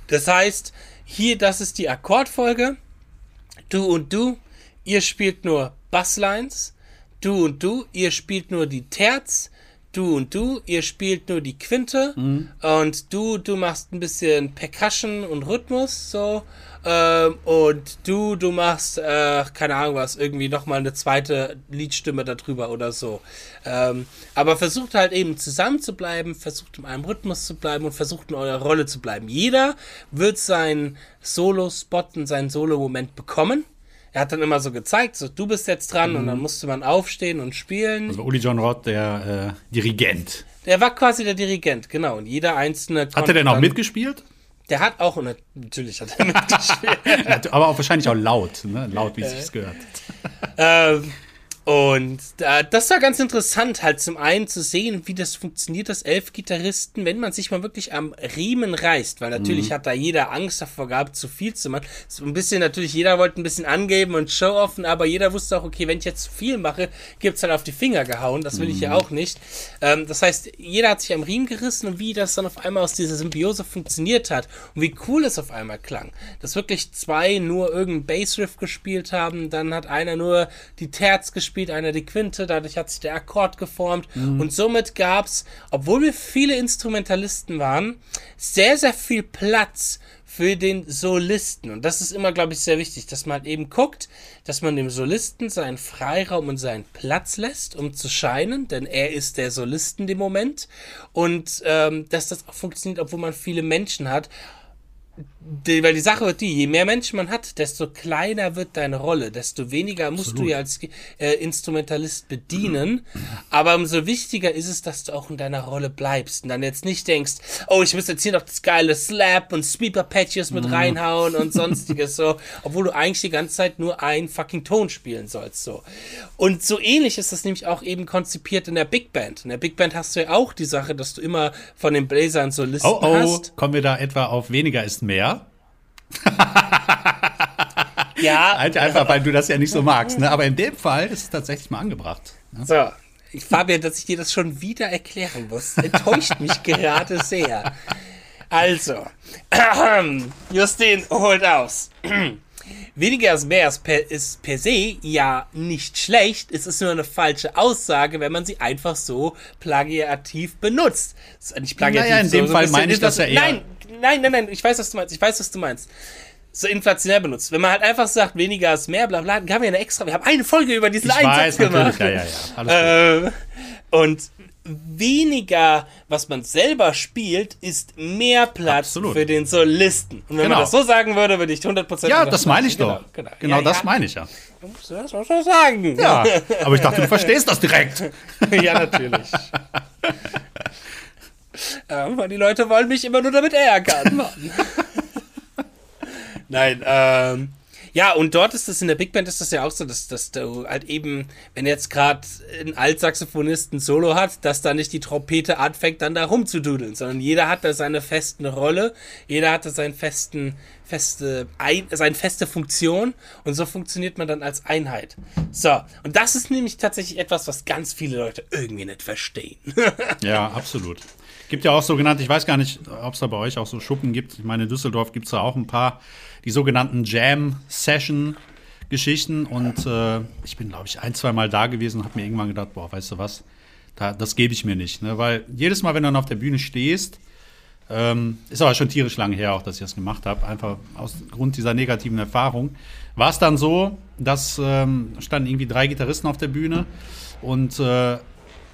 Das 0.09 0.29
heißt, 0.29 0.73
hier, 1.05 1.37
das 1.39 1.61
ist 1.61 1.79
die 1.79 1.89
Akkordfolge. 1.89 2.77
Du 3.69 3.87
und 3.87 4.13
du 4.13 4.39
ihr 4.85 5.01
spielt 5.01 5.45
nur 5.45 5.73
Basslines, 5.91 6.75
du 7.21 7.45
und 7.45 7.63
du, 7.63 7.87
ihr 7.93 8.11
spielt 8.11 8.51
nur 8.51 8.67
die 8.67 8.83
Terz, 8.83 9.51
du 9.97 10.17
und 10.17 10.35
du, 10.35 10.61
ihr 10.67 10.83
spielt 10.83 11.29
nur 11.29 11.41
die 11.41 11.59
Quinte 11.59 12.15
Mhm. 12.17 12.49
und 12.63 13.13
du, 13.13 13.39
du 13.39 13.57
machst 13.57 13.93
ein 13.93 14.01
bisschen 14.01 14.55
Percussion 14.55 15.25
und 15.25 15.45
Rhythmus 15.45 16.11
so 16.11 16.43
ähm, 16.85 17.39
und 17.45 17.99
du, 18.09 18.35
du 18.35 18.51
machst, 18.51 18.99
äh, 18.99 19.45
keine 19.55 19.77
Ahnung 19.77 19.95
was, 19.95 20.17
irgendwie 20.17 20.49
nochmal 20.49 20.79
eine 20.81 20.93
zweite 20.93 21.57
Liedstimme 21.71 22.25
darüber 22.25 22.71
oder 22.71 22.91
so. 22.91 23.21
Ähm, 23.65 24.07
aber 24.35 24.57
versucht 24.57 24.95
halt 24.95 25.13
eben 25.13 25.37
zusammen 25.37 25.79
zu 25.81 25.95
bleiben, 25.95 26.35
versucht 26.35 26.79
in 26.79 26.85
einem 26.85 27.05
Rhythmus 27.05 27.47
zu 27.47 27.55
bleiben 27.55 27.85
und 27.85 27.93
versucht 27.93 28.31
in 28.31 28.37
eurer 28.37 28.61
Rolle 28.61 28.87
zu 28.87 29.01
bleiben. 29.01 29.29
Jeder 29.29 29.77
wird 30.11 30.39
seinen 30.39 30.97
Solo-Spot 31.21 32.09
und 32.17 32.27
seinen 32.27 32.51
Solo-Moment 32.51 33.15
bekommen. 33.15 33.65
Er 34.15 34.23
hat 34.23 34.33
dann 34.33 34.43
immer 34.43 34.61
so 34.61 34.73
gezeigt, 34.73 35.17
so 35.17 35.29
du 35.29 35.47
bist 35.47 35.67
jetzt 35.69 35.93
dran 35.93 36.17
und 36.17 36.27
dann 36.27 36.39
musste 36.39 36.67
man 36.67 36.83
aufstehen 36.83 37.41
und 37.41 37.55
spielen. 37.55 38.09
Also 38.09 38.23
Uli 38.23 38.39
John 38.39 38.59
Roth, 38.59 38.85
der 38.87 39.55
äh, 39.57 39.75
Dirigent. 39.75 40.45
Der 40.67 40.81
war 40.81 40.95
quasi 40.95 41.25
der 41.25 41.35
Dirigent, 41.35 41.89
genau. 41.89 42.19
Und 42.19 42.27
jeder 42.27 42.57
einzelne. 42.57 43.09
Hat 43.15 43.29
er 43.29 43.35
denn 43.35 43.49
auch 43.49 43.59
mitgespielt? 43.59 44.23
Der 44.69 44.81
hat 44.81 45.01
auch, 45.01 45.17
und 45.17 45.35
natürlich 45.55 46.01
hat 46.01 46.15
er 46.19 46.25
mitgespielt. 46.27 46.99
Aber 47.53 47.69
auch 47.69 47.77
wahrscheinlich 47.77 48.09
auch 48.09 48.15
laut, 48.15 48.65
ne? 48.65 48.89
Laut, 48.93 49.17
wie 49.17 49.23
es 49.23 49.33
sich 49.33 49.51
gehört. 49.51 49.77
ähm, 50.59 51.11
und 51.65 52.19
äh, 52.39 52.65
das 52.69 52.91
war 52.91 52.99
ganz 52.99 53.21
interessant, 53.21 53.85
halt 53.85 54.01
zum 54.01 54.17
einen 54.17 54.49
zu 54.49 54.61
sehen, 54.63 55.03
wie 55.05 55.15
das 55.15 55.37
funktioniert, 55.37 55.89
dass 55.89 56.03
elf 56.03 56.33
Gitarristen, 56.33 57.05
wenn 57.05 57.21
man 57.21 57.31
sich 57.31 57.53
mal 57.53 57.63
wirklich 57.63 57.93
am 57.93 58.15
Riemen 58.37 58.75
reißt, 58.75 59.21
weil 59.21 59.31
natürlich 59.31 59.71
hat 59.71 59.87
da 59.87 59.93
jeder 59.93 60.33
Angst 60.33 60.61
davor 60.61 60.89
gehabt, 60.89 61.15
zu 61.15 61.29
viel 61.29 61.55
zu 61.55 61.71
machen. 61.71 61.87
So 62.09 62.25
ein 62.25 62.33
bisschen 62.33 62.59
natürlich, 62.59 62.95
jeder 62.95 63.17
wollte 63.17 63.41
ein 63.41 63.45
bisschen 63.45 63.65
angeben 63.65 64.17
und 64.17 64.29
show-offen, 64.29 64.85
aber 64.85 65.07
jeder 65.07 65.33
wusste 65.33 65.57
auch, 65.57 65.63
okay, 65.63 65.87
wenn 65.87 65.99
ich 65.99 66.05
jetzt 66.05 66.25
zu 66.25 66.33
viel 66.33 66.59
mache, 66.59 66.89
gibt's 67.21 67.45
halt 67.45 67.53
auf 67.53 67.63
die 67.63 67.71
Finger 67.71 68.03
gehauen, 68.03 68.43
das 68.43 68.59
will 68.59 68.69
ich 68.69 68.81
ja 68.81 68.95
auch 68.95 69.11
nicht. 69.11 69.39
Ähm, 69.81 70.09
das 70.09 70.23
heißt, 70.23 70.51
jeder 70.59 70.91
hat 70.91 71.01
sich 71.01 71.15
am 71.15 71.23
Riemen 71.23 71.47
gerissen 71.47 71.87
und 71.87 72.01
wie 72.01 72.13
das 72.13 72.35
dann 72.35 72.47
auf 72.47 72.59
einmal 72.59 72.83
aus 72.83 72.95
dieser 72.95 73.15
Symbiose 73.15 73.63
funktioniert 73.63 74.33
hat 74.33 74.49
und 74.75 74.83
wie 74.83 74.97
cool 75.07 75.25
es 75.25 75.39
auf 75.39 75.53
einmal 75.53 75.79
klang. 75.79 76.11
Dass 76.41 76.57
wirklich 76.57 76.91
zwei 76.91 77.39
nur 77.39 77.73
irgendeinen 77.73 78.21
Bassriff 78.21 78.57
gespielt 78.57 79.13
haben, 79.13 79.49
dann 79.49 79.73
hat 79.73 79.87
einer 79.87 80.17
nur 80.17 80.49
die 80.81 80.91
Terz 80.91 81.31
gespielt, 81.31 81.52
einer 81.71 81.93
die 81.93 82.07
Quinte, 82.07 82.47
dadurch 82.47 82.77
hat 82.77 82.91
sich 82.91 83.01
der 83.01 83.15
Akkord 83.15 83.59
geformt 83.59 84.09
und 84.15 84.53
somit 84.53 84.95
gab's, 84.95 85.45
obwohl 85.71 86.03
wir 86.03 86.13
viele 86.13 86.57
Instrumentalisten 86.57 87.59
waren, 87.59 87.99
sehr, 88.37 88.77
sehr 88.79 88.95
viel 88.95 89.23
Platz 89.23 89.99
für 90.35 90.57
den 90.57 90.91
Solisten. 90.91 91.71
Und 91.71 91.85
das 91.85 92.01
ist 92.01 92.11
immer, 92.11 92.33
glaube 92.33 92.55
ich, 92.55 92.61
sehr 92.61 92.79
wichtig, 92.79 93.05
dass 93.07 93.27
man 93.27 93.41
halt 93.41 93.47
eben 93.47 93.69
guckt, 93.69 94.09
dass 94.45 94.63
man 94.63 94.77
dem 94.77 94.89
Solisten 94.89 95.51
seinen 95.51 95.77
Freiraum 95.77 96.49
und 96.49 96.57
seinen 96.57 96.85
Platz 96.95 97.37
lässt, 97.37 97.77
um 97.77 97.93
zu 97.93 98.09
scheinen, 98.09 98.67
denn 98.67 98.87
er 98.87 99.13
ist 99.13 99.37
der 99.37 99.51
Solisten 99.51 100.09
im 100.09 100.17
Moment. 100.17 100.69
Und 101.13 101.63
ähm, 101.67 102.09
dass 102.09 102.29
das 102.29 102.49
auch 102.49 102.55
funktioniert, 102.55 102.99
obwohl 102.99 103.21
man 103.21 103.35
viele 103.35 103.61
Menschen 103.61 104.09
hat. 104.09 104.31
Die, 105.67 105.83
weil 105.83 105.93
die 105.93 106.01
Sache 106.01 106.25
wird 106.25 106.41
die, 106.41 106.55
je 106.55 106.67
mehr 106.67 106.87
Menschen 106.87 107.17
man 107.17 107.29
hat, 107.29 107.59
desto 107.59 107.87
kleiner 107.87 108.57
wird 108.57 108.71
deine 108.79 108.97
Rolle, 108.97 109.31
desto 109.31 109.71
weniger 109.71 110.11
musst 110.11 110.39
du 110.39 110.45
ja 110.45 110.57
als 110.57 110.81
äh, 111.19 111.35
Instrumentalist 111.35 112.29
bedienen. 112.29 113.05
Aber 113.51 113.75
umso 113.75 114.07
wichtiger 114.07 114.55
ist 114.55 114.69
es, 114.69 114.81
dass 114.81 115.05
du 115.05 115.13
auch 115.13 115.29
in 115.29 115.37
deiner 115.37 115.65
Rolle 115.65 115.91
bleibst 115.91 116.45
und 116.45 116.49
dann 116.49 116.63
jetzt 116.63 116.87
nicht 116.87 117.07
denkst, 117.09 117.35
oh, 117.67 117.83
ich 117.83 117.93
muss 117.93 118.07
jetzt 118.07 118.23
hier 118.23 118.33
noch 118.33 118.43
das 118.43 118.63
geile 118.63 118.95
Slap 118.95 119.53
und 119.53 119.65
Sweeper 119.65 120.05
Patches 120.05 120.51
mit 120.53 120.71
reinhauen 120.71 121.35
und 121.35 121.53
sonstiges 121.53 122.17
so, 122.17 122.37
obwohl 122.63 122.85
du 122.85 122.95
eigentlich 122.95 123.21
die 123.21 123.31
ganze 123.31 123.57
Zeit 123.57 123.79
nur 123.79 124.03
einen 124.03 124.29
fucking 124.29 124.65
Ton 124.65 124.89
spielen 124.89 125.29
sollst 125.29 125.63
so. 125.65 125.83
Und 126.39 126.63
so 126.63 126.81
ähnlich 126.81 127.19
ist 127.19 127.33
das 127.33 127.45
nämlich 127.45 127.67
auch 127.67 127.83
eben 127.83 128.07
konzipiert 128.07 128.69
in 128.69 128.77
der 128.77 128.87
Big 128.87 129.13
Band. 129.13 129.45
In 129.45 129.51
der 129.51 129.59
Big 129.59 129.77
Band 129.77 129.95
hast 129.95 130.17
du 130.17 130.23
ja 130.23 130.31
auch 130.31 130.55
die 130.55 130.65
Sache, 130.65 130.95
dass 130.95 131.13
du 131.13 131.21
immer 131.21 131.53
von 131.77 131.93
den 131.93 132.09
Bläsern 132.09 132.53
Solisten 132.53 132.91
Oh, 132.91 133.01
oh, 133.03 133.15
hast. 133.15 133.55
kommen 133.57 133.75
wir 133.75 133.83
da 133.83 133.99
etwa 133.99 134.27
auf 134.27 134.51
weniger 134.51 134.83
ist 134.85 135.02
mehr? 135.03 135.47
Ja, 138.21 138.57
Halt 138.57 138.77
einfach, 138.77 139.09
weil 139.09 139.21
du 139.21 139.33
das 139.33 139.49
ja 139.49 139.59
nicht 139.59 139.73
so 139.73 139.83
magst. 139.83 140.19
Ne? 140.21 140.31
Aber 140.31 140.45
in 140.45 140.55
dem 140.55 140.77
Fall 140.77 141.07
ist 141.09 141.23
es 141.25 141.31
tatsächlich 141.31 141.71
mal 141.71 141.81
angebracht. 141.81 142.23
Ne? 142.53 142.65
So, 142.65 142.89
ich, 143.33 143.45
Fabian, 143.45 143.81
dass 143.81 143.99
ich 143.99 144.05
dir 144.07 144.17
das 144.17 144.33
schon 144.33 144.61
wieder 144.61 144.87
erklären 144.87 145.49
muss, 145.49 145.77
enttäuscht 145.77 146.39
mich 146.39 146.63
gerade 146.63 147.19
sehr. 147.25 147.73
Also, 148.49 149.05
Justin 150.53 151.05
holt 151.11 151.45
aus. 151.45 151.91
Weniger 152.95 153.35
ist 153.35 153.47
mehr 153.49 153.69
ist 153.69 153.83
per, 153.83 154.09
ist 154.11 154.41
per 154.43 154.57
se 154.59 154.97
ja 155.01 155.47
nicht 155.53 155.99
schlecht. 155.99 156.53
Es 156.53 156.67
ist 156.67 156.81
nur 156.81 156.91
eine 156.93 157.05
falsche 157.05 157.57
Aussage, 157.57 158.21
wenn 158.21 158.31
man 158.31 158.45
sie 158.45 158.61
einfach 158.61 158.95
so 158.95 159.35
plagiativ 159.59 160.57
benutzt. 160.57 161.17
Nicht 161.59 161.77
plagiativ, 161.77 162.11
Naja, 162.11 162.21
in 162.23 162.31
dem 162.31 162.45
ein 162.45 162.51
Fall 162.53 162.69
meine 162.69 162.93
ich 162.93 163.01
das 163.01 163.17
ja 163.17 163.25
eher- 163.25 163.41
Nein, 163.41 163.63
nein, 164.03 164.21
nein, 164.21 164.33
nein. 164.33 164.49
Ich 164.51 164.63
weiß, 164.63 164.79
was 164.79 164.91
du 164.91 164.97
meinst. 164.99 165.15
Ich 165.15 165.21
weiß, 165.21 165.41
was 165.41 165.51
du 165.51 165.59
meinst. 165.59 165.89
So 166.55 166.69
inflationär 166.69 167.21
benutzt. 167.21 167.51
Wenn 167.51 167.63
man 167.63 167.71
halt 167.71 167.83
einfach 167.83 168.07
sagt, 168.07 168.37
weniger 168.37 168.75
ist 168.75 168.87
mehr, 168.89 169.09
bla 169.09 169.23
bla, 169.23 169.41
dann 169.41 169.51
haben 169.55 169.63
wir 169.63 169.69
eine 169.69 169.79
extra. 169.79 170.05
Wir 170.05 170.13
haben 170.13 170.25
eine 170.25 170.45
Folge 170.45 170.75
über 170.75 170.91
diesen 170.91 171.09
Ich 171.09 171.17
Einsatz 171.17 171.39
weiß, 171.39 171.57
gemacht. 171.57 171.99
Ja, 171.99 172.09
ja, 172.11 172.15
ja. 172.17 172.25
Alles 172.57 173.23
gut. 173.23 173.33
Äh, 173.33 173.97
und 173.97 174.23
weniger, 174.65 175.89
was 176.09 176.29
man 176.29 176.45
selber 176.45 176.95
spielt, 176.95 177.57
ist 177.61 177.97
mehr 177.97 178.47
Platz 178.47 178.89
Absolut. 178.89 179.15
für 179.15 179.27
den 179.27 179.45
Solisten. 179.45 180.19
Und 180.29 180.37
wenn 180.37 180.45
Genau. 180.45 180.49
man 180.57 180.61
das 180.61 180.71
so 180.71 180.83
sagen 180.83 181.17
würde, 181.17 181.39
würde 181.39 181.53
ich 181.53 181.61
100% 181.61 182.09
Ja, 182.09 182.25
das 182.27 182.47
meine 182.47 182.69
ich 182.69 182.77
genau, 182.79 182.97
doch. 182.99 183.13
Genau, 183.13 183.31
Genau, 183.41 183.57
ja, 183.57 183.63
das 183.63 183.79
ja, 183.79 183.85
meine 183.85 184.05
ich 184.05 184.15
ja. 184.15 184.29
Das 184.89 185.13
muss 185.13 185.29
man 185.29 185.43
sagen. 185.43 185.99
Ja, 185.99 186.25
aber 186.65 186.75
ich 186.77 186.81
dachte, 186.81 187.01
du 187.01 187.09
verstehst 187.17 187.49
das 187.51 187.59
direkt. 187.59 188.05
ja, 188.53 188.75
natürlich. 188.75 189.27
ähm, 191.89 192.17
weil 192.17 192.29
die 192.29 192.37
Leute 192.37 192.69
wollen 192.69 192.89
mich 192.89 193.05
immer 193.05 193.23
nur 193.23 193.33
damit 193.33 193.53
ärgern. 193.53 194.17
Mann. 194.17 194.51
Nein, 196.49 196.83
ähm. 196.85 197.53
Ja, 197.95 198.13
und 198.13 198.35
dort 198.35 198.55
ist 198.55 198.69
das 198.69 198.81
in 198.81 198.89
der 198.89 198.95
Big 198.95 199.13
Band 199.13 199.29
ist 199.29 199.43
das 199.43 199.51
ja 199.51 199.65
auch 199.65 199.71
so, 199.71 199.85
dass, 199.85 200.09
dass 200.09 200.31
du 200.31 200.67
halt 200.67 200.85
eben, 200.85 201.29
wenn 201.55 201.67
jetzt 201.67 201.91
gerade 201.91 202.23
ein 202.59 202.77
Altsaxophonist 202.77 203.75
ein 203.75 203.81
Solo 203.81 204.15
hat, 204.15 204.43
dass 204.47 204.63
da 204.63 204.73
nicht 204.73 204.95
die 204.95 205.01
Trompete 205.01 205.59
anfängt, 205.59 206.01
dann 206.01 206.15
da 206.15 206.25
rumzududeln, 206.25 206.95
sondern 206.95 207.21
jeder 207.21 207.49
hat 207.49 207.65
da 207.65 207.75
seine 207.75 208.01
festen 208.01 208.47
Rolle, 208.47 208.95
jeder 209.29 209.53
hat 209.53 209.67
da 209.67 209.71
seinen 209.71 209.93
festen, 209.93 210.57
feste, 210.87 211.47
ein, 211.59 211.87
seine 211.91 212.15
feste 212.15 212.47
Funktion 212.47 213.13
und 213.45 213.55
so 213.55 213.67
funktioniert 213.67 214.17
man 214.17 214.27
dann 214.27 214.43
als 214.43 214.65
Einheit. 214.65 215.17
So, 215.51 215.83
und 216.03 216.17
das 216.17 216.35
ist 216.35 216.51
nämlich 216.51 216.79
tatsächlich 216.79 217.19
etwas, 217.19 217.47
was 217.47 217.67
ganz 217.67 217.93
viele 217.93 218.17
Leute 218.17 218.45
irgendwie 218.51 218.87
nicht 218.87 219.03
verstehen. 219.03 219.59
Ja, 220.23 220.49
absolut. 220.53 220.99
Gibt 221.53 221.65
ja 221.67 221.73
auch 221.73 221.83
sogenannte, 221.83 222.23
ich 222.23 222.31
weiß 222.31 222.47
gar 222.47 222.57
nicht, 222.57 222.81
ob 223.03 223.13
es 223.13 223.21
da 223.21 223.27
bei 223.27 223.37
euch 223.37 223.59
auch 223.59 223.67
so 223.67 223.79
Schuppen 223.79 224.15
gibt. 224.15 224.39
Ich 224.39 224.45
meine, 224.45 224.63
in 224.63 224.71
Düsseldorf 224.71 225.13
gibt 225.13 225.27
es 225.27 225.33
da 225.33 225.41
auch 225.41 225.55
ein 225.55 225.67
paar, 225.67 226.01
die 226.47 226.51
sogenannten 226.51 227.05
Jam-Session-Geschichten. 227.05 229.45
Und 229.45 229.85
äh, 229.85 230.21
ich 230.45 230.57
bin, 230.57 230.71
glaube 230.71 230.87
ich, 230.87 231.03
ein, 231.03 231.13
zwei 231.13 231.35
Mal 231.35 231.51
da 231.51 231.67
gewesen 231.67 231.99
und 231.99 232.07
habe 232.07 232.19
mir 232.19 232.25
irgendwann 232.25 232.49
gedacht, 232.49 232.73
boah, 232.73 232.91
weißt 232.91 233.11
du 233.11 233.19
was, 233.19 233.45
da, 233.97 234.15
das 234.15 234.35
gebe 234.35 234.55
ich 234.55 234.65
mir 234.65 234.77
nicht. 234.77 235.03
Ne? 235.03 235.19
Weil 235.19 235.45
jedes 235.55 235.83
Mal, 235.83 235.93
wenn 235.93 236.05
du 236.05 236.07
dann 236.07 236.17
auf 236.17 236.25
der 236.25 236.37
Bühne 236.37 236.59
stehst, 236.59 237.21
ähm, 237.91 238.39
ist 238.49 238.63
aber 238.63 238.75
schon 238.75 238.89
tierisch 238.89 239.19
lange 239.19 239.37
her, 239.37 239.53
auch 239.53 239.61
dass 239.61 239.75
ich 239.75 239.83
das 239.83 239.95
gemacht 239.95 240.25
habe, 240.25 240.47
einfach 240.47 240.79
aus 240.95 241.17
Grund 241.31 241.59
dieser 241.59 241.75
negativen 241.75 242.19
Erfahrung, 242.19 242.77
war 243.15 243.29
es 243.29 243.39
dann 243.39 243.59
so, 243.59 243.99
dass 244.17 244.59
ähm, 244.59 245.13
standen 245.19 245.51
irgendwie 245.51 245.67
drei 245.67 245.87
Gitarristen 245.87 246.29
auf 246.29 246.39
der 246.39 246.49
Bühne 246.49 246.87
und 247.43 247.79
äh, 247.79 248.17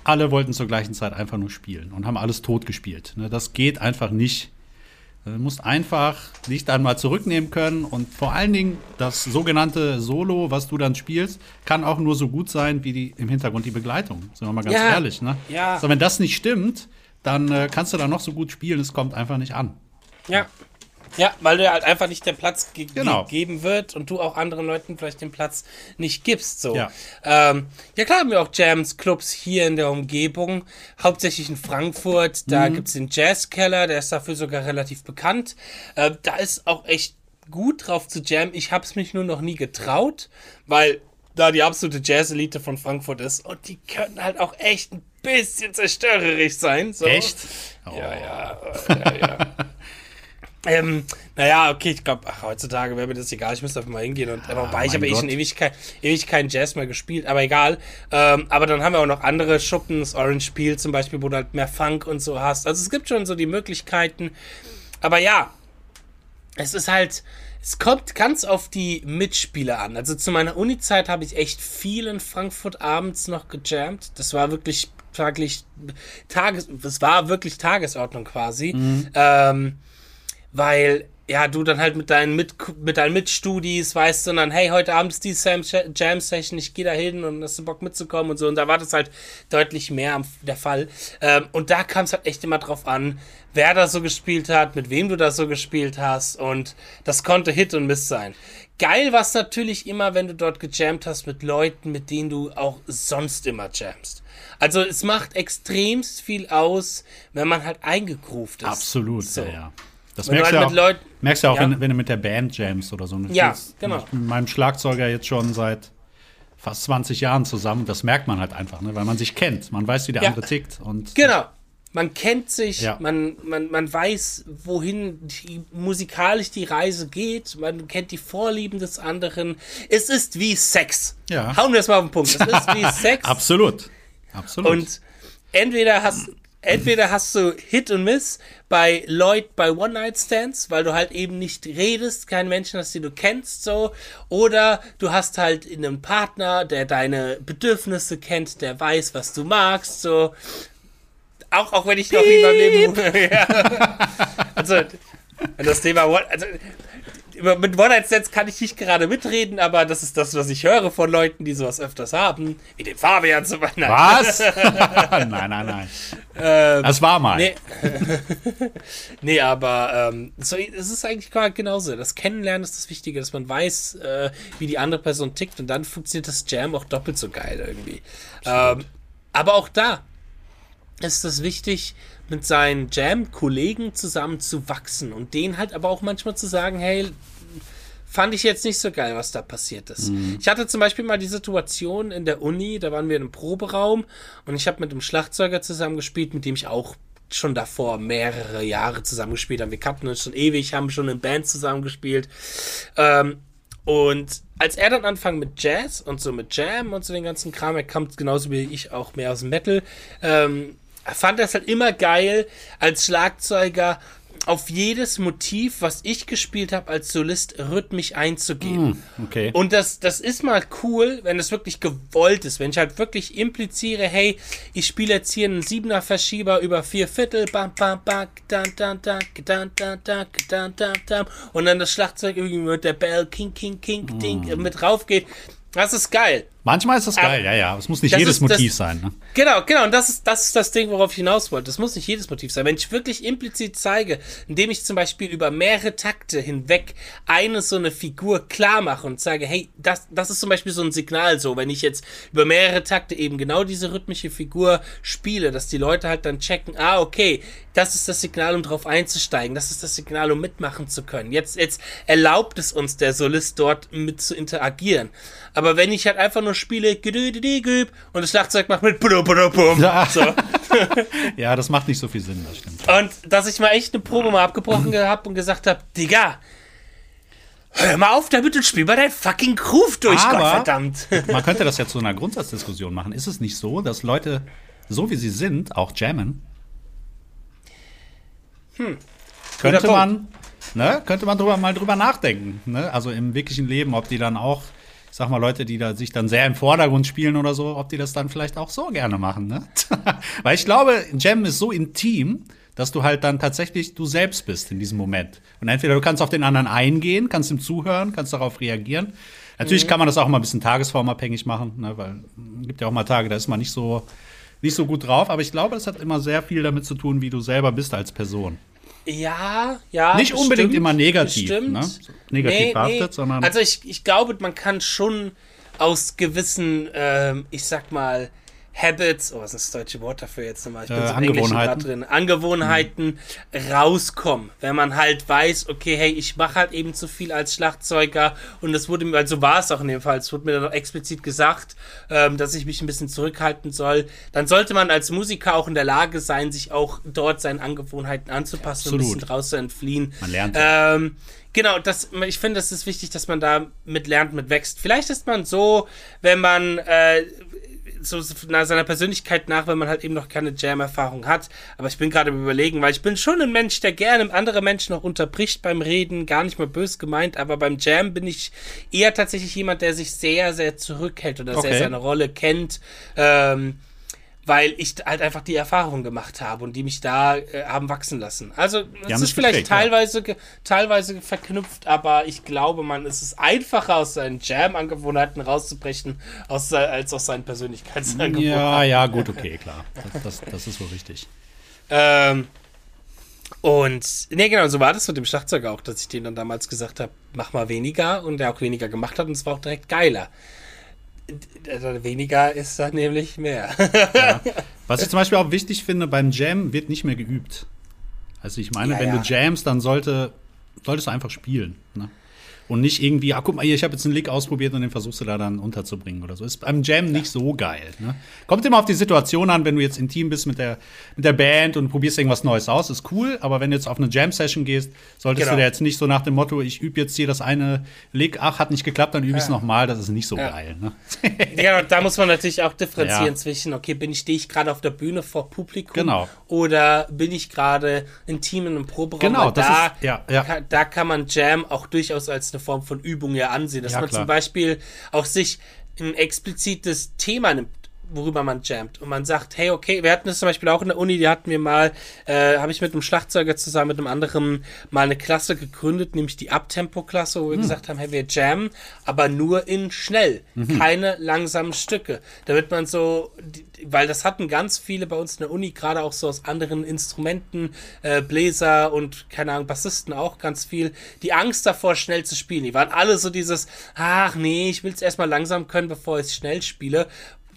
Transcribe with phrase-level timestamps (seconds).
[0.09, 3.13] alle wollten zur gleichen Zeit einfach nur spielen und haben alles tot gespielt.
[3.17, 4.51] Ne, das geht einfach nicht.
[5.25, 6.17] Du musst einfach
[6.49, 10.95] dich dann mal zurücknehmen können und vor allen Dingen das sogenannte Solo, was du dann
[10.95, 14.23] spielst, kann auch nur so gut sein wie die im Hintergrund die Begleitung.
[14.33, 14.89] Sind wir mal ganz Ja.
[14.91, 15.37] ehrlich, ne?
[15.51, 15.79] Ja.
[15.79, 16.89] So, wenn das nicht stimmt,
[17.23, 19.75] dann äh, kannst du da noch so gut spielen, es kommt einfach nicht an.
[20.29, 20.47] Ja.
[21.17, 23.25] Ja, weil dir halt einfach nicht der Platz ge Genau.
[23.25, 25.65] gegeben wird und du auch anderen Leuten vielleicht den Platz
[25.97, 26.61] nicht gibst.
[26.61, 26.75] So.
[26.75, 26.91] Ja.
[27.25, 30.65] Ähm, ja, klar haben wir auch Jams, Clubs hier in der Umgebung,
[31.03, 32.51] hauptsächlich in Frankfurt.
[32.51, 35.57] Da gibt's den Jazzkeller, der ist dafür sogar relativ bekannt.
[35.95, 37.15] Äh, da ist auch echt
[37.51, 38.53] gut drauf zu jammen.
[38.55, 40.29] Ich hab's mich nur noch nie getraut,
[40.67, 41.01] weil
[41.35, 45.73] da die absolute Jazz-Elite von Frankfurt ist und die können halt auch echt ein bisschen
[45.73, 46.93] zerstörerisch sein.
[46.93, 47.07] So.
[47.07, 47.37] Echt?
[47.87, 49.39] Ja, ja, äh, ja, ja.
[50.67, 51.05] Ähm,
[51.37, 54.29] naja, okay, ich glaube, heutzutage wäre mir das egal, ich müsste einfach mal hingehen.
[54.31, 55.71] Und, Ah, wobei, ich habe eh schon ewig, kein,
[56.03, 57.79] ewig keinen Jazz mehr gespielt, aber egal.
[58.11, 61.29] Ähm, aber dann haben wir auch noch andere Schuppen, das Orange Peel zum Beispiel, wo
[61.29, 62.67] du halt mehr Funk und so hast.
[62.67, 64.33] Also es gibt schon so die Möglichkeiten.
[65.01, 65.53] Aber ja,
[66.57, 67.23] es ist halt,
[67.63, 69.97] es kommt ganz auf die Mitspieler an.
[69.97, 74.11] Also zu meiner Uni-Zeit habe ich echt viel in Frankfurt abends noch gejammt.
[74.19, 75.65] Das war wirklich wirklich
[76.29, 78.71] Tages, es war wirklich Tagesordnung quasi.
[79.15, 79.79] Ähm,
[80.53, 84.95] weil ja, du dann halt mit deinen, mit, mit deinen Mitstudis weißt dann, hey, heute
[84.95, 85.35] Abend ist die
[85.95, 88.49] Jam Session, ich gehe da hin und hast du Bock mitzukommen und so.
[88.49, 89.11] Und da war das halt
[89.51, 90.89] deutlich mehr am- der Fall.
[91.21, 93.19] Ähm, und da kam es halt echt immer drauf an,
[93.53, 96.37] wer da so gespielt hat, mit wem du da so gespielt hast.
[96.37, 96.75] Und
[97.05, 98.35] das konnte Hit und Miss sein.
[98.79, 102.53] Geil war es natürlich immer, wenn du dort gejammt hast mit Leuten, mit denen du
[102.53, 104.23] auch sonst immer jammst.
[104.61, 108.69] Also es macht extremst viel aus, wenn man halt eingegroovt ist.
[108.69, 109.43] Absolut, So.
[109.43, 109.73] ja, ja.
[110.19, 111.63] Das Wenn du merkst halt du auch, mit Leuten- merkst du auch Ja.
[111.63, 113.17] wenn, wenn du mit der Band jams oder so.
[113.17, 114.05] Und ich Ja, spiel's genau.
[114.13, 115.91] Mit meinem Schlagzeuger jetzt schon seit
[116.57, 117.87] fast 20 Jahren zusammen.
[117.87, 118.95] Das merkt man halt einfach, ne?
[118.95, 119.71] weil man sich kennt.
[119.73, 120.29] Man weiß, wie der Ja.
[120.31, 120.81] andere tickt.
[120.83, 121.45] Und Genau.
[121.93, 122.99] Man kennt sich, Ja.
[123.01, 128.99] man, man, man weiß, wohin die, musikalisch die Reise geht, man kennt die Vorlieben des
[128.99, 129.57] anderen.
[129.89, 131.17] Es ist wie Sex.
[131.31, 131.57] Ja.
[131.57, 132.29] Hauen wir es mal auf den Punkt.
[132.29, 133.25] Es ist wie Sex.
[133.25, 133.89] Absolut.
[134.35, 134.71] Absolut.
[134.71, 135.01] Und
[135.53, 136.29] entweder hast,
[136.61, 138.39] entweder hast du Hit und Miss
[138.69, 143.11] bei Lloyd bei One-Night-Stands, weil du halt eben nicht redest, keinen Menschen hast, den du
[143.11, 143.93] kennst, so.
[144.29, 150.03] Oder du hast halt einen Partner, der deine Bedürfnisse kennt, der weiß, was du magst,
[150.03, 150.35] so.
[151.51, 153.31] Auch, auch wenn ich noch nie in meinem Leben.
[153.33, 153.47] ja.
[154.55, 154.83] Also,
[155.57, 156.47] das Thema One, also,
[157.43, 161.11] mit One-Night-Stands kann ich nicht gerade mitreden, aber das ist das, was ich höre von
[161.11, 162.57] Leuten, die sowas öfters haben.
[162.77, 163.85] Wie den Fabian zum Beispiel.
[163.89, 164.39] Was?
[165.11, 165.89] nein, nein, nein.
[166.35, 167.37] das war mal.
[167.37, 167.55] Nee.
[169.23, 171.97] nee, aber ähm, so, es ist eigentlich genauso.
[171.97, 175.67] Das Kennenlernen ist das Wichtige, dass man weiß, äh, wie die andere Person tickt und
[175.67, 178.03] dann funktioniert das Jam auch doppelt so geil irgendwie.
[178.45, 178.85] Ähm,
[179.33, 180.03] aber auch da
[181.01, 181.95] ist es wichtig,
[182.31, 187.11] mit seinen Jam-Kollegen zusammen zu wachsen und denen halt aber auch manchmal zu sagen, hey,
[188.07, 190.11] fand ich jetzt nicht so geil, was da passiert ist.
[190.41, 193.33] Ich hatte zum Beispiel mal die Situation in der Uni, da waren wir in einem
[193.33, 194.05] Proberaum
[194.47, 196.97] und ich habe mit einem Schlagzeuger zusammengespielt, mit dem ich auch
[197.31, 199.71] schon davor mehrere Jahre zusammengespielt habe.
[199.71, 202.29] Wir kannten uns schon ewig, haben schon in Band zusammengespielt.
[202.97, 203.39] Ähm,
[203.85, 207.53] und als er dann anfing mit Jazz und so mit Jam und so den ganzen
[207.53, 209.83] Kram, er kam genauso wie ich auch mehr aus dem Metal,
[210.23, 210.77] ähm,
[211.15, 212.47] fand es halt immer geil,
[212.79, 214.01] als Schlagzeuger
[214.47, 219.03] auf jedes Motiv, was ich gespielt habe, als Solist rhythmisch einzugehen.
[219.23, 219.51] Okay.
[219.53, 222.59] Und das, das ist mal cool, wenn es wirklich gewollt ist.
[222.59, 224.39] Wenn ich halt wirklich impliziere, hey,
[224.73, 229.03] ich spiele jetzt hier einen Siebener Verschieber über vier Viertel, bam, bam, bam, dan, dan,
[229.03, 233.27] dan, dan, dan, dan, dan, dan, dan, und dann das Schlagzeug irgendwie mit der Bell,
[233.27, 234.63] king, king, king, ding, Mm.
[234.63, 235.27] mit drauf geht.
[235.73, 236.47] Das ist geil.
[236.69, 237.79] Manchmal ist das geil, Aber- ja, ja.
[237.79, 239.01] Es muss nicht Das jedes ist- das- Motiv sein.
[239.01, 239.11] Ne?
[239.33, 241.65] Genau, genau, und das ist, das ist das Ding, worauf ich hinaus wollte.
[241.65, 242.67] Das muss nicht jedes Motiv sein.
[242.67, 246.95] Wenn ich wirklich implizit zeige, indem ich zum Beispiel über mehrere Takte hinweg
[247.25, 250.83] eine so eine Figur klar mache und sage, hey, das, das ist zum Beispiel so
[250.83, 255.51] ein Signal so, wenn ich jetzt über mehrere Takte eben genau diese rhythmische Figur spiele,
[255.51, 259.55] dass die Leute halt dann checken, ah, okay, das ist das Signal, um drauf einzusteigen,
[259.55, 261.31] das ist das Signal, um mitmachen zu können.
[261.33, 265.11] Jetzt, jetzt erlaubt es uns der Solist dort mit zu interagieren.
[265.55, 266.97] Aber wenn ich halt einfach nur spiele,
[268.13, 269.01] und das Schlagzeug macht mit
[269.81, 270.07] Ja.
[270.07, 270.21] so.
[271.37, 272.87] Ja, das macht nicht so viel Sinn, das stimmt.
[272.89, 276.39] Und dass ich mal echt eine Probe mal abgebrochen habe und gesagt habe, Digga,
[277.71, 281.09] hör mal auf damit und spiel mal dein fucking Groove durch, Aber- Gottverdammt.
[281.33, 283.13] Man könnte das ja zu einer Grundsatzdiskussion machen.
[283.13, 284.43] Ist es nicht so, dass Leute,
[284.89, 286.43] so wie sie sind, auch jammen?
[288.77, 290.29] Könnte Guter man,
[290.75, 292.61] ne, könnte man drüber, mal drüber nachdenken.
[292.67, 292.93] Ne?
[292.93, 294.63] Also im wirklichen Leben, ob die dann auch,
[295.11, 297.97] sag mal, Leute, die da sich dann sehr im Vordergrund spielen oder so, ob die
[297.97, 299.47] das dann vielleicht auch so gerne machen.
[299.47, 299.63] Ne?
[300.43, 304.71] Weil ich glaube, Jam ist so intim, dass du halt dann tatsächlich du selbst bist
[304.71, 305.41] in diesem Moment.
[305.61, 309.13] Und entweder du kannst auf den anderen eingehen, kannst ihm zuhören, kannst darauf reagieren.
[309.59, 311.99] Natürlich kann man das auch mal ein bisschen tagesformabhängig machen, ne?
[311.99, 312.23] weil
[312.61, 314.07] es gibt ja auch mal Tage, da ist man nicht so,
[314.63, 315.31] nicht so gut drauf.
[315.31, 317.95] Aber ich glaube, das hat immer sehr viel damit zu tun, wie du selber bist
[317.95, 318.59] als Person.
[319.11, 320.17] Ja, ja.
[320.17, 321.83] Nicht unbedingt immer negativ, ne?
[321.83, 325.33] So negativ behaftet, sondern- Also ich, ich glaube, man kann schon
[325.79, 328.29] aus gewissen, ähm, ich sag mal,
[328.81, 330.85] Habits, oh, was ist das deutsche Wort dafür jetzt nochmal?
[330.85, 331.81] Ich bin Äh, so Angewohnheiten.
[331.83, 332.05] drin.
[332.05, 333.19] Angewohnheiten
[333.71, 334.51] rauskommen.
[334.61, 338.73] Wenn man halt weiß, okay, hey, ich mache halt eben zu viel als Schlagzeuger und
[338.73, 340.73] das wurde mir, also war es auch in dem Fall, es wurde mir dann auch
[340.73, 341.77] explizit gesagt,
[342.11, 344.07] ähm, dass ich mich ein bisschen zurückhalten soll.
[344.33, 348.31] Dann sollte man als Musiker auch in der Lage sein, sich auch dort seinen Angewohnheiten
[348.31, 349.19] anzupassen und ein Absolut.
[349.21, 350.15] bisschen raus zu entfliehen.
[350.21, 350.57] Man lernt.
[350.59, 351.17] Ähm,
[351.53, 354.79] genau, das, ich finde, es ist wichtig, dass man da mit lernt, mit wächst.
[354.81, 355.89] Vielleicht ist man so,
[356.23, 357.25] wenn man äh,
[358.01, 361.49] so seiner Persönlichkeit nach, wenn man halt eben noch keine Jam-Erfahrung hat.
[361.77, 364.95] Aber ich bin gerade überlegen, weil ich bin schon ein Mensch, der gerne andere Menschen
[364.95, 368.53] auch unterbricht beim Reden, gar nicht mal bös gemeint, aber beim Jam bin ich
[368.91, 371.69] eher tatsächlich jemand, der sich sehr, sehr zurückhält oder Okay.
[371.71, 372.81] sehr seine Rolle kennt.
[373.17, 373.79] Ähm,
[374.49, 378.19] weil ich halt einfach die Erfahrung gemacht habe und die mich da äh, haben wachsen
[378.19, 378.53] lassen.
[378.57, 379.77] Also es ist vielleicht ja.
[379.77, 386.21] teilweise, ge- teilweise verknüpft, aber ich glaube, man es ist einfacher aus seinen Jam-Angewohnheiten rauszubrechen,
[386.49, 388.43] aus, als aus seinen Persönlichkeitsangewohnheiten.
[388.43, 389.85] Ja, ja, gut, okay, klar.
[390.13, 391.29] Das, das, das ist wohl richtig.
[391.91, 392.49] Ähm,
[393.61, 396.69] und, ne, genau, so war das mit dem Schlagzeuger auch, dass ich dem dann damals
[396.69, 399.59] gesagt habe, mach mal weniger und der auch weniger gemacht hat und es war auch
[399.59, 400.29] direkt geiler.
[401.31, 403.71] D- Weniger ist dann nämlich mehr.
[404.87, 407.67] Was ich zum Beispiel auch wichtig finde, beim Jam wird nicht mehr geübt.
[408.41, 409.19] Also ich meine, Ja, wenn ja.
[409.19, 410.33] du jamst, dann sollte,
[410.85, 411.77] solltest du einfach spielen.
[411.95, 412.09] Ne?
[412.69, 414.91] Und nicht irgendwie, ah, guck mal hier, ich habe jetzt einen Lick ausprobiert und den
[414.91, 416.45] versuchst du da dann unterzubringen oder so.
[416.45, 417.81] Ist beim Jam nicht so geil.
[417.99, 418.15] Ne?
[418.47, 420.77] Kommt immer auf die Situation an, wenn du jetzt intim bist mit der,
[421.17, 423.39] mit der Band und probierst irgendwas Neues aus, ist cool.
[423.41, 425.57] Aber wenn du jetzt auf eine Jam-Session gehst, solltest Genau.
[425.57, 428.37] du da jetzt nicht so nach dem Motto, ich übe jetzt hier das eine Lick,
[428.41, 429.55] ach, hat nicht geklappt, dann übe ich es Ja.
[429.55, 429.87] nochmal.
[429.87, 430.51] Das ist nicht so Ja.
[430.51, 430.77] geil.
[430.79, 430.93] Ne?
[431.57, 433.35] Ja, da muss man natürlich auch differenzieren Ja.
[433.35, 436.29] zwischen, okay, bin ich, stehe ich gerade auf der Bühne vor Publikum Genau.
[436.49, 439.21] oder bin ich gerade intim in einem Proberaum?
[439.21, 440.45] Genau, da, ist- ja, ja.
[440.69, 444.01] Da kann man Jam auch durchaus als eine Form von Übung ja ansehen, dass Ja,
[444.01, 444.23] man klar.
[444.23, 444.79] zum Beispiel
[445.13, 445.59] auch sich
[446.01, 447.71] ein explizites Thema nimmt
[448.11, 450.89] worüber man jammt und man sagt, hey, okay, wir hatten das zum Beispiel auch in
[450.89, 451.93] der Uni, die hatten wir mal,
[452.27, 456.37] äh, habe ich mit einem Schlagzeuger zusammen mit einem anderen mal eine Klasse gegründet, nämlich
[456.37, 458.71] die Abtempo-Klasse, wo wir gesagt haben, hey, wir jammen,
[459.05, 460.43] aber nur in schnell,
[460.79, 463.33] keine langsamen Stücke, damit man so,
[463.85, 466.85] weil das hatten ganz viele bei uns in der Uni, gerade auch so aus anderen
[466.85, 472.35] Instrumenten, äh, Bläser und keine Ahnung, Bassisten auch ganz viel, die Angst davor, schnell zu
[472.35, 472.65] spielen.
[472.65, 476.27] Die waren alle so dieses, ach nee, ich will es erstmal langsam können, bevor ich
[476.27, 477.09] es schnell spiele.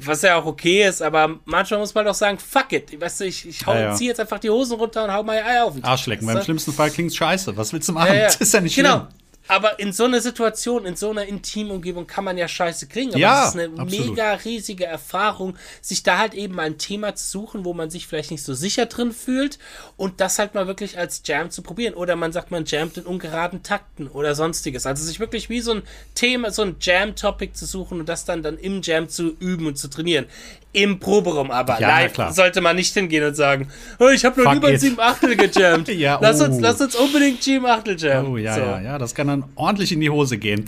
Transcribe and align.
Was 0.06 0.22
ja 0.22 0.36
auch 0.36 0.46
okay 0.46 0.88
ist, 0.88 1.02
aber 1.02 1.40
manchmal 1.46 1.80
muss 1.80 1.94
man 1.94 2.06
doch 2.06 2.14
sagen, 2.14 2.38
fuck 2.40 2.72
it. 2.74 3.00
Weißt 3.00 3.20
du, 3.22 3.26
ich, 3.26 3.48
ich 3.48 3.66
hau, 3.66 3.74
Ja, 3.74 3.82
ja. 3.82 3.96
zieh 3.96 4.08
jetzt 4.08 4.20
einfach 4.20 4.40
die 4.40 4.50
Hosen 4.50 4.78
runter 4.78 5.04
und 5.04 5.14
hau 5.14 5.24
meine 5.24 5.46
Eier 5.46 5.66
auf 5.66 5.74
den 5.74 5.82
Tisch, 5.82 5.90
Arschlecken. 5.90 6.28
Beim 6.28 6.42
schlimmsten 6.42 6.72
Fall 6.74 6.90
klingt's 6.90 7.16
scheiße. 7.16 7.56
Was 7.58 7.72
willst 7.74 7.90
du 7.90 7.94
machen? 7.94 8.08
Ja, 8.08 8.14
ja. 8.16 8.26
Das 8.26 8.38
ist 8.38 8.54
ja 8.54 8.62
nicht 8.62 8.76
genau. 8.76 8.90
schlimm. 8.98 9.08
Aber 9.52 9.80
in 9.80 9.92
so 9.92 10.06
einer 10.06 10.22
Situation, 10.22 10.86
in 10.86 10.96
so 10.96 11.10
einer 11.10 11.26
intimen 11.26 11.74
Umgebung 11.74 12.08
kann 12.08 12.24
man 12.24 12.38
ja 12.38 12.48
scheiße 12.48 12.88
klingen. 12.88 13.12
Aber 13.12 13.20
Ja, 13.20 13.42
das 13.42 13.50
ist 13.56 13.60
eine 13.60 13.82
absolut. 13.82 14.08
mega 14.08 14.34
riesige 14.36 14.86
Erfahrung, 14.86 15.58
sich 15.82 16.04
da 16.04 16.20
halt 16.20 16.34
eben 16.36 16.58
ein 16.58 16.78
Thema 16.78 17.16
zu 17.16 17.30
suchen, 17.30 17.66
wo 17.66 17.74
man 17.74 17.90
sich 17.90 18.08
vielleicht 18.08 18.32
nicht 18.32 18.44
so 18.44 18.54
sicher 18.54 18.86
drin 18.86 19.12
fühlt 19.12 19.60
und 19.98 20.22
das 20.22 20.40
halt 20.40 20.56
mal 20.56 20.68
wirklich 20.68 20.98
als 20.98 21.22
Jam 21.26 21.52
zu 21.52 21.64
probieren. 21.64 21.96
Oder 21.96 22.16
man 22.16 22.32
sagt, 22.32 22.50
man 22.52 22.64
jammt 22.64 22.96
in 22.96 23.04
ungeraden 23.04 23.62
Takten 23.62 24.08
oder 24.08 24.36
sonstiges. 24.36 24.86
Also 24.86 25.04
sich 25.04 25.20
wirklich 25.20 25.50
wie 25.50 25.60
so 25.60 25.74
ein 25.74 25.84
Thema, 26.16 26.52
so 26.52 26.62
ein 26.62 26.78
Jam-Topic 26.80 27.52
zu 27.52 27.66
suchen 27.66 28.00
und 28.00 28.08
das 28.08 28.24
dann, 28.24 28.44
dann 28.44 28.58
im 28.58 28.82
Jam 28.82 29.10
zu 29.10 29.36
üben 29.38 29.68
und 29.68 29.78
zu 29.78 29.90
trainieren. 29.90 30.28
Im 30.73 30.99
Proberaum 30.99 31.51
aber. 31.51 31.79
Ja, 31.81 31.89
Live 31.89 32.13
klar. 32.13 32.31
sollte 32.31 32.62
man 32.62 32.77
nicht 32.77 32.93
hingehen 32.93 33.25
und 33.25 33.36
sagen, 33.36 33.67
oh, 33.99 34.07
ich 34.07 34.23
habe 34.23 34.41
nur 34.41 34.53
über 34.53 34.77
sieben 34.77 34.99
Achtel 34.99 35.36
gejammt. 35.36 35.88
Ja, 35.91 36.17
lass, 36.21 36.39
oh. 36.39 36.45
uns, 36.45 36.60
lass 36.62 36.79
uns 36.79 36.95
unbedingt 36.95 37.43
sieben 37.43 37.65
Achtel 37.65 37.99
jammen. 37.99 38.31
Oh 38.31 38.38
ja, 38.38 38.55
So. 38.55 38.62
ja, 38.62 38.81
ja. 38.81 38.97
Das 38.97 39.13
kann 39.13 39.27
dann 39.27 39.43
ordentlich 39.55 39.91
in 39.91 39.99
die 39.99 40.10
Hose 40.10 40.38
gehen. 40.38 40.65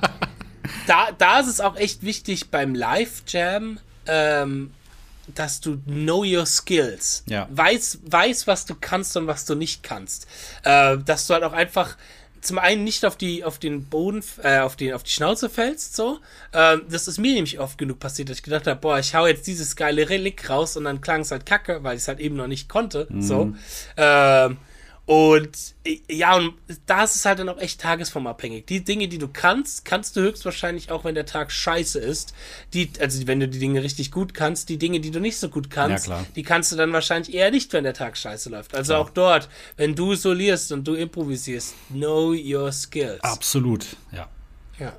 da, 0.86 1.08
da 1.18 1.40
ist 1.40 1.48
es 1.48 1.60
auch 1.60 1.76
echt 1.76 2.04
wichtig 2.04 2.50
beim 2.50 2.74
Live-Jam, 2.74 3.78
ähm, 4.06 4.70
dass 5.34 5.60
du 5.60 5.78
know 5.86 6.24
your 6.24 6.46
skills. 6.46 7.24
Ja. 7.26 7.48
Weiß, 7.50 7.98
weiß, 8.04 8.46
was 8.46 8.64
du 8.64 8.76
kannst 8.80 9.16
und 9.16 9.26
was 9.26 9.44
du 9.44 9.56
nicht 9.56 9.82
kannst. 9.82 10.28
Äh, 10.62 10.98
dass 10.98 11.26
du 11.26 11.34
halt 11.34 11.42
auch 11.42 11.52
einfach 11.52 11.96
zum 12.40 12.58
einen 12.58 12.84
nicht 12.84 13.04
auf 13.04 13.16
die 13.16 13.44
auf 13.44 13.58
den 13.58 13.84
Boden 13.84 14.22
äh, 14.42 14.58
auf 14.58 14.76
die 14.76 14.92
auf 14.92 15.02
die 15.02 15.10
Schnauze 15.10 15.48
fällst 15.48 15.96
so. 15.96 16.18
Ähm, 16.52 16.82
das 16.88 17.08
ist 17.08 17.18
mir 17.18 17.34
nämlich 17.34 17.58
oft 17.60 17.78
genug 17.78 17.98
passiert 17.98 18.28
dass 18.28 18.38
ich 18.38 18.42
gedacht 18.42 18.66
habe 18.66 18.80
boah 18.80 18.98
ich 18.98 19.14
hau 19.14 19.26
jetzt 19.26 19.46
dieses 19.46 19.76
geile 19.76 20.08
Relikt 20.08 20.48
raus 20.48 20.76
und 20.76 20.84
dann 20.84 21.00
klang 21.00 21.22
es 21.22 21.30
halt 21.30 21.46
kacke 21.46 21.82
weil 21.82 21.96
ich 21.96 22.02
es 22.02 22.08
halt 22.08 22.20
eben 22.20 22.36
noch 22.36 22.46
nicht 22.46 22.68
konnte 22.68 23.06
so. 23.18 23.52
Ähm, 23.96 24.58
und 25.06 25.56
äh, 25.84 26.00
ja, 26.10 26.34
und 26.34 26.54
da 26.86 27.04
ist 27.04 27.14
es 27.14 27.24
halt 27.24 27.38
dann 27.38 27.48
auch 27.48 27.58
echt 27.58 27.80
tagesformabhängig. 27.80 28.66
Die 28.66 28.82
Dinge, 28.82 29.06
die 29.06 29.18
du 29.18 29.28
kannst, 29.28 29.84
kannst 29.84 30.16
du 30.16 30.20
höchstwahrscheinlich 30.20 30.90
auch, 30.90 31.04
wenn 31.04 31.14
der 31.14 31.26
Tag 31.26 31.52
scheiße 31.52 32.00
ist. 32.00 32.34
Die, 32.74 32.90
also 32.98 33.24
wenn 33.28 33.38
du 33.38 33.46
die 33.46 33.60
Dinge 33.60 33.84
richtig 33.84 34.10
gut 34.10 34.34
kannst, 34.34 34.68
die 34.68 34.78
Dinge, 34.78 34.98
die 34.98 35.12
du 35.12 35.20
nicht 35.20 35.38
so 35.38 35.48
gut 35.48 35.70
kannst, 35.70 36.08
Ja, 36.08 36.26
die 36.34 36.42
kannst 36.42 36.72
du 36.72 36.76
dann 36.76 36.92
wahrscheinlich 36.92 37.32
eher 37.32 37.52
nicht, 37.52 37.72
wenn 37.72 37.84
der 37.84 37.94
Tag 37.94 38.18
scheiße 38.18 38.50
läuft. 38.50 38.74
Also 38.74 38.94
Klar. 38.94 39.02
auch 39.02 39.10
dort, 39.10 39.48
wenn 39.76 39.94
du 39.94 40.16
solierst 40.16 40.72
und 40.72 40.86
du 40.88 40.94
improvisierst, 40.94 41.74
know 41.90 42.32
your 42.32 42.72
skills. 42.72 43.20
Absolut, 43.22 43.86
ja. 44.10 44.28
Ja. 44.80 44.92